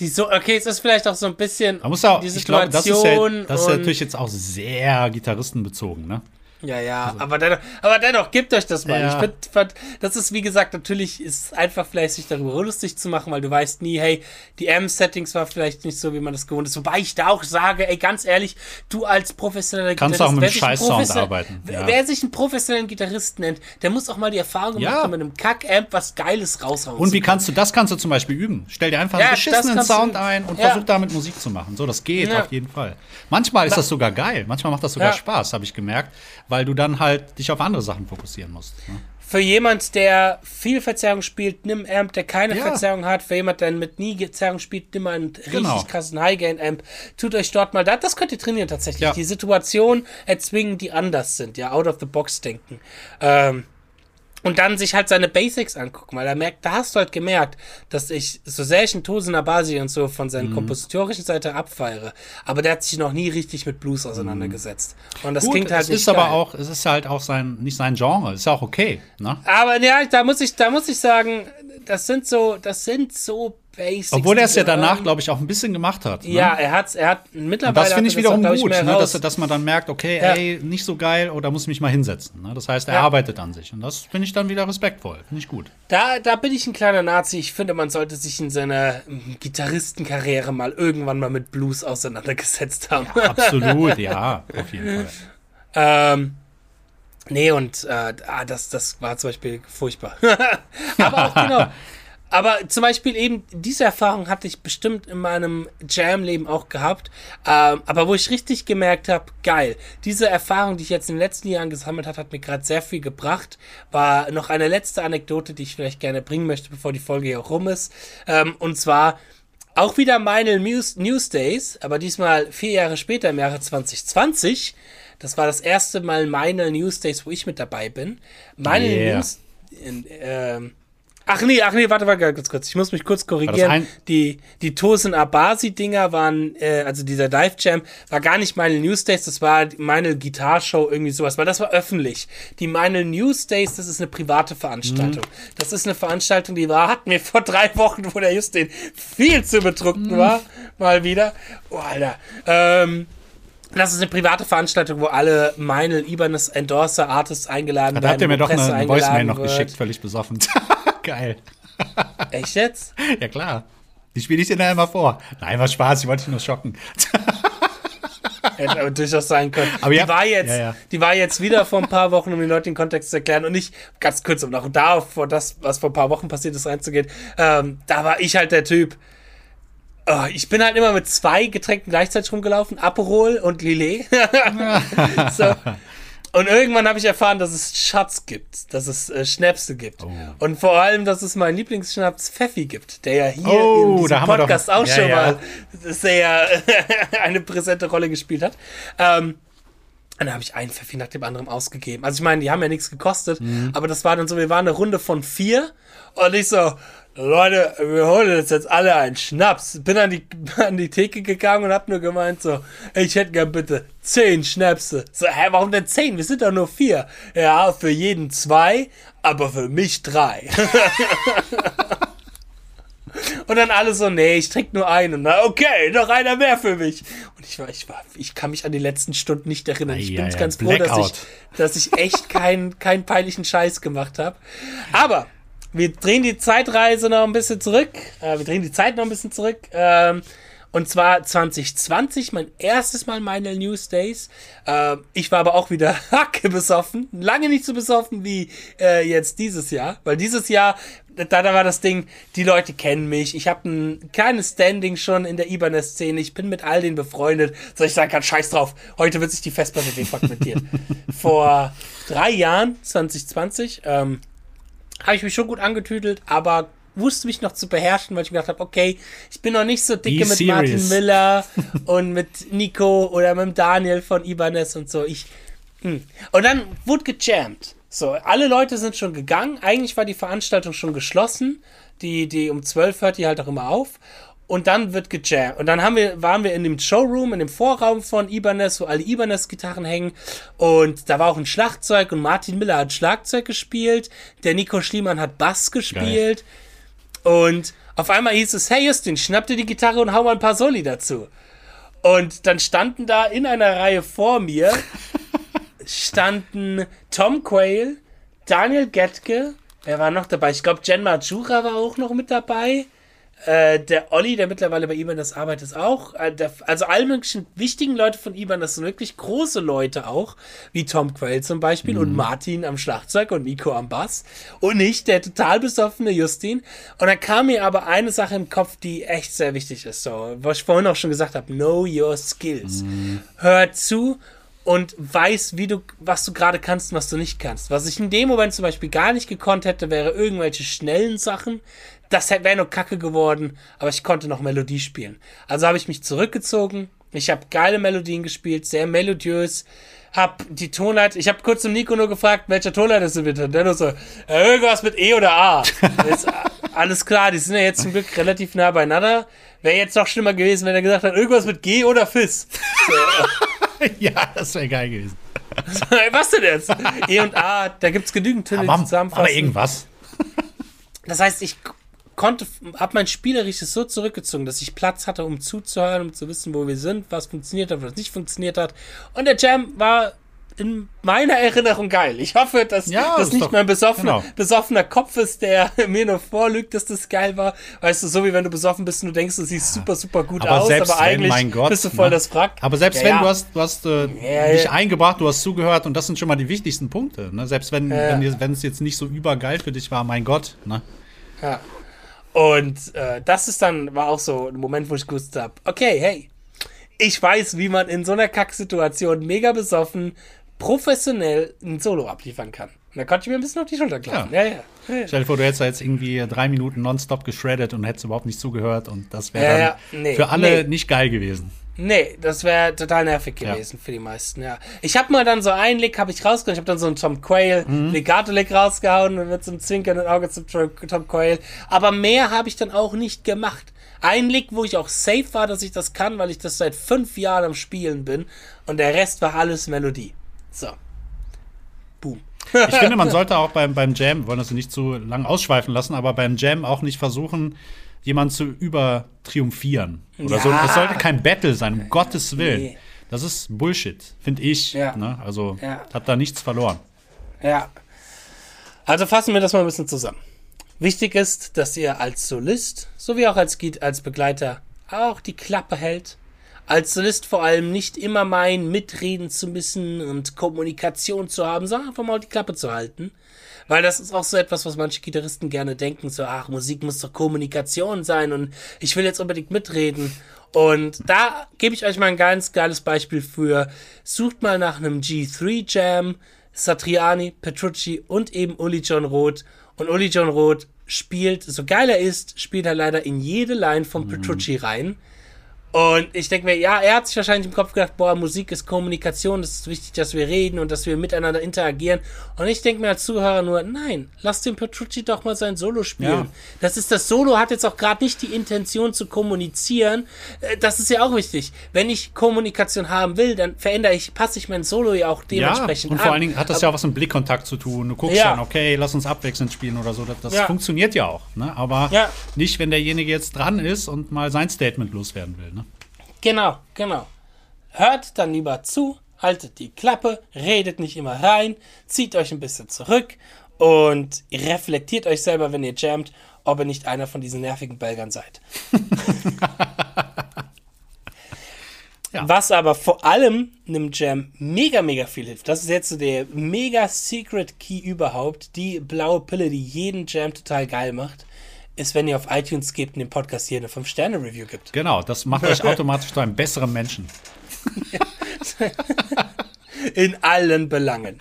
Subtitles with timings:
[0.00, 2.44] die so, okay, es ist vielleicht auch so ein bisschen Man muss auch, die ich
[2.44, 6.08] glaube, das ist, ja, Situation das ist ja natürlich jetzt auch sehr gitarristenbezogen.
[6.08, 6.20] Ne?
[6.62, 9.00] Ja, ja, aber dennoch, aber dennoch, gebt euch das mal.
[9.00, 9.22] Ja.
[9.22, 13.32] Ich find, das ist, wie gesagt, natürlich ist einfach vielleicht sich darüber lustig zu machen,
[13.32, 14.22] weil du weißt nie, hey,
[14.58, 16.76] die M-Settings war vielleicht nicht so, wie man das gewohnt ist.
[16.76, 18.56] Wobei ich da auch sage, ey, ganz ehrlich,
[18.88, 21.86] du als professioneller Kannst auch mit einem Scheiß-Sound arbeiten, Wer, ja.
[21.86, 25.02] wer sich einen professionellen Gitarrist nennt, der muss auch mal die Erfahrung Ja.
[25.02, 28.10] haben, mit einem Kack-Amp was Geiles raushauen Und wie kannst du, das kannst du zum
[28.10, 28.66] Beispiel üben.
[28.68, 31.76] Stell dir einfach Ja, einen beschissenen kannst Sound ein und versuch damit Musik zu machen.
[31.76, 32.96] So, das geht auf jeden Fall.
[33.30, 34.44] Manchmal ist das sogar geil.
[34.46, 35.10] Manchmal macht das sogar.
[35.12, 36.14] Spaß, habe ich gemerkt,
[36.50, 38.74] weil du dann halt dich auf andere Sachen fokussieren musst.
[38.88, 38.96] Ne?
[39.20, 42.62] Für jemand, der viel Verzerrung spielt, nimm Amp, der keine Ja.
[42.64, 43.22] Verzerrung hat.
[43.22, 45.84] Für jemand, der mit nie Verzerrung spielt, nimm einen richtig Genau.
[45.84, 46.82] krassen High-Gain-Amp.
[47.16, 49.02] Tut euch dort mal, das, das könnt ihr trainieren tatsächlich.
[49.02, 49.12] Ja.
[49.12, 52.80] Die Situation erzwingen, die anders sind, ja, out of the box denken.
[53.20, 53.64] Ähm,
[54.42, 57.58] und dann sich halt seine Basics angucken, weil er merkt, da hast du halt gemerkt,
[57.88, 60.30] dass ich, so sehr ich einen Tosen Abasi und so von Mhm.
[60.30, 62.12] seiner kompositorischen Seite abfeiere,
[62.44, 64.96] aber der hat sich noch nie richtig mit Blues auseinandergesetzt.
[65.22, 66.30] Und das Gut, klingt halt es nicht ist aber geil.
[66.32, 68.34] auch, es ist halt auch sein, nicht sein Genre.
[68.34, 69.00] Ist ja auch okay.
[69.18, 69.36] Ne?
[69.44, 71.46] Aber ja, da muss ich, da muss ich sagen,
[71.90, 74.12] das sind so, das sind so Basics.
[74.12, 76.24] Obwohl er es ja danach, ähm, glaube ich, auch ein bisschen gemacht hat.
[76.24, 76.30] Ne?
[76.30, 77.70] Ja, er hat, er hat mittlerweile.
[77.70, 80.18] Und das finde ich wiederum ich, gut, mehr ne, dass, dass man dann merkt, okay,
[80.18, 80.34] Ja.
[80.34, 82.42] ey, nicht so geil, oder muss mich mal hinsetzen.
[82.42, 82.52] Ne?
[82.54, 83.00] Das heißt, er Ja.
[83.00, 83.72] arbeitet an sich.
[83.72, 85.18] Und das finde ich dann wieder respektvoll.
[85.28, 85.66] Finde ich gut.
[85.88, 87.38] Da, da bin ich ein kleiner Nazi.
[87.38, 92.90] Ich finde, man sollte sich in seiner ähm, Gitarristenkarriere mal irgendwann mal mit Blues auseinandergesetzt
[92.90, 93.06] haben.
[93.08, 95.08] Absolut, ja, auf jeden Fall.
[95.74, 96.34] Ähm,
[97.28, 100.16] nee, und äh, ah, das, das war zum Beispiel furchtbar.
[100.98, 101.66] Aber auch genau.
[102.30, 107.10] Aber zum Beispiel eben, diese Erfahrung hatte ich bestimmt in meinem Jam-Leben auch gehabt.
[107.44, 111.20] Ähm, aber wo ich richtig gemerkt habe, geil, diese Erfahrung, die ich jetzt in den
[111.20, 113.58] letzten Jahren gesammelt habe, hat mir gerade sehr viel gebracht.
[113.90, 117.40] War noch eine letzte Anekdote, die ich vielleicht gerne bringen möchte, bevor die Folge hier
[117.40, 117.92] auch rum ist.
[118.28, 119.18] Ähm, und zwar
[119.74, 124.76] auch wieder meine News, News Days, aber diesmal vier Jahre später, im Jahre 2020.
[125.20, 128.18] Das war das erste Mal meine News Days, wo ich mit dabei bin.
[128.56, 129.16] Meine Yeah.
[129.16, 129.38] News,
[129.84, 130.72] in, ähm,
[131.32, 132.68] Ach nee, ach nee, warte, warte, kurz, kurz.
[132.68, 133.86] Ich muss mich kurz korrigieren.
[134.08, 139.04] Die, die Tosin Abasi-Dinger waren, äh, also dieser Dive Jam, war gar nicht meine News
[139.04, 142.26] Days, das war meine Gitarrshow, irgendwie sowas, weil das war öffentlich.
[142.58, 145.22] Die meine News Days, das ist eine private Veranstaltung.
[145.56, 149.44] Das ist eine Veranstaltung, die war, hatten wir vor drei Wochen, wo der Justin viel
[149.44, 150.40] zu betrunken war,
[150.78, 151.32] mal wieder.
[151.68, 152.18] Oh, Alter.
[152.46, 153.06] Ähm,
[153.74, 158.12] das ist eine private Veranstaltung, wo alle Meinl, Ibanez, Endorser, Artists eingeladen Da werden.
[158.12, 159.48] habt ihr mir doch Presse eine Voicemail noch wird.
[159.48, 160.38] geschickt, völlig besoffen.
[161.02, 161.36] Geil.
[162.30, 162.94] Echt jetzt?
[163.20, 163.64] Ja, klar.
[164.16, 165.18] Die spiele ich dir dann immer vor.
[165.40, 166.76] Nein, war Spaß, ich wollte dich nur schocken.
[168.56, 169.70] Hätte aber durchaus sein können.
[169.80, 170.76] Aber die, ja- war jetzt, ja, ja.
[170.90, 173.44] die war jetzt wieder vor ein paar Wochen, um den Leuten den Kontext zu erklären.
[173.44, 176.54] Und nicht ganz kurz, um auch da vor das, was vor ein paar Wochen passiert
[176.54, 177.06] ist, reinzugehen.
[177.38, 178.96] Ähm, da war ich halt der Typ.
[180.12, 184.06] Oh, ich bin halt immer mit zwei Getränken gleichzeitig rumgelaufen: Aperol und Lillet.
[185.36, 185.54] so.
[186.32, 190.04] Und irgendwann habe ich erfahren, dass es Schatz gibt, dass es äh, Schnäpse gibt.
[190.04, 190.10] Oh.
[190.38, 194.10] Und vor allem, dass es meinen Lieblingsschnaps Pfeffi gibt, der ja hier Oh, in diesem
[194.10, 195.16] wir doch- Podcast auch ja, schon ja.
[195.16, 195.38] mal
[195.72, 196.46] sehr
[197.22, 198.52] eine präsente Rolle gespielt hat.
[198.98, 199.38] Ähm,
[200.20, 202.04] und dann habe ich einen Pfeffi nach dem anderen ausgegeben.
[202.04, 203.70] Also ich meine, die haben ja nichts gekostet, Mhm.
[203.74, 205.70] aber das war dann so, wir waren eine Runde von vier
[206.14, 206.74] und ich so,
[207.16, 209.80] Leute, wir holen uns jetzt alle einen Schnaps.
[209.82, 210.24] Bin an die,
[210.56, 212.60] an die Theke gegangen und hab nur gemeint so,
[212.94, 215.04] ich hätte gern bitte zehn Schnäpse.
[215.10, 216.16] So, hä, warum denn zehn?
[216.16, 217.08] Wir sind doch nur vier.
[217.34, 218.90] Ja, für jeden zwei,
[219.22, 220.48] aber für mich drei.
[223.48, 225.14] Und dann alle so, nee, ich trinke nur einen.
[225.14, 227.02] Und dann, okay, noch einer mehr für mich.
[227.36, 229.98] Und ich war, ich war, ich kann mich an die letzten Stunden nicht erinnern.
[229.98, 231.12] Ich bin Eieiei, ganz froh, dass ich, Blackout.
[231.56, 234.36] dass ich echt keinen keinen peinlichen Scheiß gemacht habe.
[234.92, 235.26] Aber
[235.72, 237.90] wir drehen die Zeitreise noch ein bisschen zurück.
[238.20, 239.58] Äh, wir drehen die Zeit noch ein bisschen zurück.
[239.72, 240.22] Ähm,
[240.72, 244.28] und zwar 2020, mein erstes Mal meine News Days.
[244.66, 247.08] Äh, ich war aber auch wieder hacke besoffen.
[247.12, 248.50] Lange nicht so besoffen wie
[248.80, 249.98] äh, jetzt dieses Jahr.
[250.04, 250.76] Weil dieses Jahr,
[251.16, 252.06] da, da war das Ding,
[252.36, 253.34] die Leute kennen mich.
[253.34, 256.20] Ich habe ein kleines Standing schon in der Ibanez-Szene.
[256.20, 257.56] Ich bin mit all denen befreundet.
[257.74, 258.76] So ich sagen kann, scheiß drauf.
[258.96, 260.62] Heute wird sich die Festplatte defragmentiert.
[261.20, 261.72] Vor
[262.06, 264.20] drei Jahren, 2020, ähm,
[265.04, 268.38] habe ich mich schon gut angetüdelt, aber wusste mich noch zu beherrschen, weil ich mir
[268.38, 268.98] gedacht habe, okay,
[269.30, 270.88] ich bin noch nicht so dicke Be mit Martin.
[270.88, 271.44] Miller
[271.86, 275.04] und mit Nico oder mit Daniel von Ibanez und so.
[275.04, 275.26] Ich,
[275.82, 276.02] hm.
[276.32, 277.74] Und dann wurde gejammt.
[277.88, 279.58] So, alle Leute sind schon gegangen.
[279.62, 281.62] Eigentlich war die Veranstaltung schon geschlossen.
[282.02, 283.98] Die, die um 12 hört die halt auch immer auf.
[284.50, 285.60] Und dann wird gejammt.
[285.60, 288.84] Und dann haben wir, waren wir in dem Showroom, in dem Vorraum von Ibanez, wo
[288.84, 290.10] alle Ibanez-Gitarren hängen.
[290.56, 294.10] Und da war auch ein Schlagzeug und Martin Miller hat Schlagzeug gespielt.
[294.42, 296.42] Der Nico Schliemann hat Bass gespielt.
[297.22, 300.40] Und auf einmal hieß es, hey Justin, schnapp dir die Gitarre und hau mal ein
[300.40, 301.28] paar Soli dazu.
[302.02, 304.72] Und dann standen da in einer Reihe vor mir,
[305.86, 307.98] standen Tom Quayle,
[308.46, 310.50] Daniel Getke, wer war noch dabei?
[310.50, 312.86] Ich glaube, Jen Majura war auch noch mit dabei.
[313.46, 316.14] Äh, der Olli, der mittlerweile bei Iban das arbeitet, ist auch.
[316.14, 320.36] Äh, der, also alle möglichen wichtigen Leute von Iban, das sind wirklich große Leute auch,
[320.72, 324.24] wie Tom Quayle zum Beispiel und Martin am Schlagzeug und Nico am Bass.
[324.60, 326.62] Und ich, der total besoffene Justin.
[326.98, 330.02] Und dann kam mir aber eine Sache im Kopf, die echt sehr wichtig ist.
[330.02, 332.84] So, was ich vorhin auch schon gesagt habe: Know your skills.
[333.36, 334.18] Hör zu
[334.64, 337.70] und weiß, wie du, was du gerade kannst und was du nicht kannst.
[337.70, 341.60] Was ich in dem Moment zum Beispiel gar nicht gekonnt hätte, wäre irgendwelche schnellen Sachen.
[342.10, 345.20] Das wäre nur Kacke geworden, aber ich konnte noch Melodie spielen.
[345.48, 346.90] Also habe ich mich zurückgezogen.
[347.12, 349.64] Ich habe geile Melodien gespielt, sehr melodiös.
[350.12, 353.44] Hab die Tonheit, ich habe kurz zum Nico nur gefragt, welcher Tonheit ist denn bitte?
[353.44, 353.86] Und der nur so,
[354.26, 355.62] äh, irgendwas mit E oder A.
[356.10, 356.26] Ist
[356.74, 359.28] alles klar, die sind ja jetzt zum Glück relativ nah beieinander.
[359.62, 362.48] Wäre jetzt noch schlimmer gewesen, wenn er gesagt hat, irgendwas mit G oder Fis.
[364.00, 365.16] ja, das wäre geil gewesen.
[366.10, 366.70] Was denn jetzt?
[367.06, 369.20] E und A, da gibt's genügend Töne, die Aber, zusammenfassen.
[369.22, 369.86] aber irgendwas.
[371.06, 371.56] Das heißt, ich
[372.20, 372.46] konnte,
[372.76, 376.66] habe mein Spielerisches so zurückgezogen, dass ich Platz hatte, um zuzuhören, um zu wissen, wo
[376.66, 378.74] wir sind, was funktioniert hat, was nicht funktioniert hat.
[379.14, 380.12] Und der Jam war
[380.58, 382.20] in meiner Erinnerung geil.
[382.20, 384.32] Ich hoffe, dass Ja, das nicht doch- mein besoffener, genau.
[384.36, 387.54] besoffener Kopf ist, der mir nur vorlügt, dass das geil war.
[387.80, 390.22] Weißt du, so wie wenn du besoffen bist und du denkst, du siehst super, super
[390.22, 392.16] gut Aber aus, selbst aber wenn, eigentlich mein Gott, bist du voll ne?
[392.16, 392.58] das Wrack.
[392.60, 393.22] Aber selbst Ja, wenn ja.
[393.22, 394.70] du hast, du hast äh, Ja, dich ja.
[394.72, 397.34] eingebracht, du hast zugehört und das sind schon mal die wichtigsten Punkte.
[397.34, 397.46] Ne?
[397.46, 398.20] Selbst wenn Ja.
[398.20, 400.56] wenn wenn es jetzt nicht so übergeil für dich war, mein Gott.
[400.66, 400.82] Ne?
[401.40, 401.60] Ja.
[402.32, 405.98] Und äh, das ist dann, war auch so ein Moment, wo ich gewusst habe, okay,
[405.98, 406.28] hey,
[406.98, 410.12] ich weiß, wie man in so einer Kacksituation mega besoffen,
[410.58, 412.68] professionell ein Solo abliefern kann.
[412.68, 414.32] Und da konnte ich mir ein bisschen auf die Schulter klopfen.
[414.32, 414.62] Ja, ja.
[414.88, 415.06] ja.
[415.06, 418.26] Stell dir vor, du hättest da jetzt irgendwie drei Minuten nonstop geschreddet und hättest überhaupt
[418.26, 419.76] nicht zugehört und das wäre Ja, dann ja.
[419.92, 420.68] Nee, für alle nee.
[420.68, 421.50] nicht geil gewesen.
[421.82, 423.54] Nee, das wäre total nervig Ja.
[423.54, 424.58] gewesen für die meisten, ja.
[424.82, 426.54] Ich habe mal dann so einen Lick, habe ich rausgehauen.
[426.54, 427.92] Ich habe dann so einen Tom Quayle Mhm.
[427.92, 431.38] Legato-Lick rausgehauen und mit so einem zwinkernden Auge zum Tom Quayle.
[431.68, 433.72] Aber mehr habe ich dann auch nicht gemacht.
[434.02, 436.74] Ein Lick, wo ich auch safe war, dass ich das kann, weil ich das seit
[436.74, 438.26] fünf Jahren am Spielen bin.
[438.66, 440.12] Und der Rest war alles Melodie.
[440.50, 440.68] So.
[442.00, 442.20] Boom.
[442.68, 445.94] Ich finde, man sollte auch beim, beim Jam, wollen das nicht zu lang ausschweifen lassen,
[445.94, 447.56] aber beim Jam auch nicht versuchen,
[448.02, 450.02] jemanden zu übertriumphieren.
[450.18, 450.50] Oder so.
[450.50, 450.62] Ja.
[450.62, 452.60] Das sollte kein Battle sein, um Gottes Willen.
[452.62, 452.78] Nee.
[453.10, 454.72] Das ist Bullshit, finde ich.
[454.72, 454.96] Ja.
[454.96, 455.18] Ne?
[455.24, 455.84] Also Ja.
[455.92, 456.78] hat da nichts verloren.
[457.42, 457.68] Ja.
[458.86, 460.18] Also fassen wir das mal ein bisschen zusammen.
[460.78, 465.76] Wichtig ist, dass ihr als Solist sowie auch als, Git- als Begleiter auch die Klappe
[465.76, 466.16] hält.
[466.66, 471.88] Als Solist vor allem nicht immer meinen, mitreden zu müssen und Kommunikation zu haben, sondern
[471.90, 473.10] einfach mal die Klappe zu halten.
[473.70, 476.98] Weil das ist auch so etwas, was manche Gitarristen gerne denken, so, ach, Musik muss
[476.98, 480.10] doch Kommunikation sein und ich will jetzt unbedingt mitreden.
[480.52, 483.70] Und da gebe ich euch mal ein ganz geiles Beispiel für.
[484.02, 486.16] Sucht mal nach einem G3 Jam,
[486.52, 489.44] Satriani, Petrucci und eben Uli John Roth.
[489.76, 493.84] Und Uli John Roth spielt, so geil er ist, spielt er leider in jede Line
[493.84, 494.96] von Petrucci rein.
[495.72, 498.66] Und ich denke mir, ja, er hat sich wahrscheinlich im Kopf gedacht, boah, Musik ist
[498.66, 502.00] Kommunikation, es ist wichtig, dass wir reden und dass wir miteinander interagieren.
[502.36, 505.84] Und ich denke mir als Zuhörer nur, nein, lass den Petrucci doch mal sein Solo
[505.84, 506.10] spielen.
[506.10, 506.26] Ja.
[506.60, 510.06] Das ist das Solo, hat jetzt auch gerade nicht die Intention zu kommunizieren.
[510.40, 511.52] Äh, Das ist ja auch wichtig.
[511.72, 515.52] Wenn ich Kommunikation haben will, dann verändere ich, passe ich mein Solo ja auch Ja,
[515.52, 516.12] dementsprechend und vor an.
[516.14, 517.88] allen Dingen hat das ja auch was mit Blickkontakt zu tun.
[517.90, 518.30] Du guckst Ja.
[518.30, 520.04] dann, okay, lass uns abwechselnd spielen oder so.
[520.04, 520.46] Das, das Ja.
[520.46, 521.22] funktioniert ja auch.
[521.36, 521.56] Ne?
[521.56, 522.10] Aber Ja.
[522.34, 525.52] nicht, wenn derjenige jetzt dran ist und mal sein Statement loswerden will.
[525.52, 525.59] Ne?
[526.20, 527.06] Genau, genau.
[527.70, 531.56] Hört dann lieber zu, haltet die Klappe, redet nicht immer rein,
[531.86, 533.16] zieht euch ein bisschen zurück
[533.58, 536.12] und reflektiert euch selber, wenn ihr jammt,
[536.44, 538.40] ob ihr nicht einer von diesen nervigen Belgern seid.
[542.12, 542.28] Ja.
[542.28, 546.26] Was aber vor allem einem Jam mega, mega viel hilft, das ist jetzt so der
[546.26, 551.24] mega Secret Key überhaupt, die blaue Pille, die jeden Jam total geil macht,
[551.76, 554.72] ist, wenn ihr auf iTunes gebt und dem Podcast hier eine 5-Sterne-Review gibt.
[554.72, 557.06] Genau, das macht euch automatisch zu einem besseren Menschen.
[559.94, 561.18] In allen Belangen.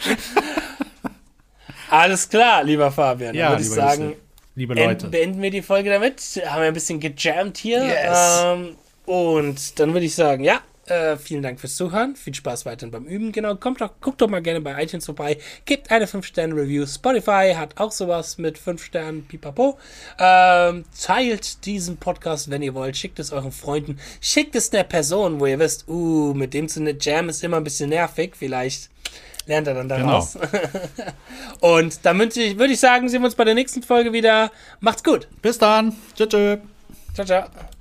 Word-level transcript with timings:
Alles 1.89 2.29
klar, 2.29 2.63
lieber 2.63 2.91
Fabian. 2.91 3.33
Ja, 3.35 3.49
würde 3.49 3.61
ich 3.61 3.69
lieber 3.69 3.81
sagen, 3.81 4.03
Justin, 4.03 4.21
liebe 4.55 4.73
Leute. 4.73 5.07
beenden 5.07 5.41
wir 5.41 5.51
die 5.51 5.61
Folge 5.61 5.89
damit. 5.89 6.21
Haben 6.45 6.61
wir 6.61 6.67
ein 6.67 6.73
bisschen 6.73 6.99
gejammt 6.99 7.57
hier. 7.57 7.85
Yes. 7.85 8.41
Ähm, 8.43 8.75
und 9.05 9.79
dann 9.79 9.93
würde 9.93 10.05
ich 10.05 10.13
sagen, 10.13 10.43
ja, 10.43 10.61
äh, 10.89 11.17
vielen 11.17 11.41
Dank 11.41 11.59
fürs 11.59 11.75
Zuhören. 11.75 12.15
Viel 12.15 12.33
Spaß 12.33 12.65
weiterhin 12.65 12.91
beim 12.91 13.05
Üben. 13.05 13.31
Genau, 13.31 13.55
kommt 13.55 13.81
doch, 13.81 13.91
guckt 14.01 14.21
doch 14.21 14.27
mal 14.27 14.41
gerne 14.41 14.61
bei 14.61 14.81
iTunes 14.83 15.05
vorbei. 15.05 15.37
Gebt 15.65 15.91
eine 15.91 16.05
5-Sterne-Review. 16.05 16.85
Spotify 16.85 17.53
hat 17.55 17.79
auch 17.79 17.91
sowas 17.91 18.37
mit 18.37 18.57
5 18.57 18.83
Sternen, 18.83 19.25
pipapo. 19.25 19.77
Ähm, 20.19 20.85
teilt 20.99 21.65
diesen 21.65 21.97
Podcast, 21.97 22.49
wenn 22.49 22.61
ihr 22.61 22.73
wollt. 22.73 22.97
Schickt 22.97 23.19
es 23.19 23.31
euren 23.31 23.51
Freunden. 23.51 23.99
Schickt 24.21 24.55
es 24.55 24.73
einer 24.73 24.83
Person, 24.83 25.39
wo 25.39 25.45
ihr 25.45 25.59
wisst, 25.59 25.87
uh, 25.87 26.33
mit 26.33 26.53
dem 26.53 26.67
zu 26.67 26.79
Jam 26.99 27.29
ist 27.29 27.43
immer 27.43 27.57
ein 27.57 27.63
bisschen 27.63 27.89
nervig. 27.89 28.33
Vielleicht 28.37 28.89
lernt 29.45 29.67
er 29.67 29.73
dann 29.73 29.89
daraus. 29.89 30.37
Und 31.59 32.05
dann 32.05 32.19
würde 32.19 32.41
ich, 32.41 32.57
würde 32.57 32.73
ich 32.73 32.79
sagen, 32.79 33.09
sehen 33.09 33.21
wir 33.21 33.25
uns 33.25 33.35
bei 33.35 33.43
der 33.45 33.55
nächsten 33.55 33.83
Folge 33.83 34.13
wieder. 34.13 34.51
Macht's 34.79 35.03
gut. 35.03 35.27
Bis 35.41 35.57
dann. 35.57 35.95
Tschüss. 36.15 36.29
tschüss. 36.29 36.59
Ciao, 37.13 37.25
ciao. 37.25 37.78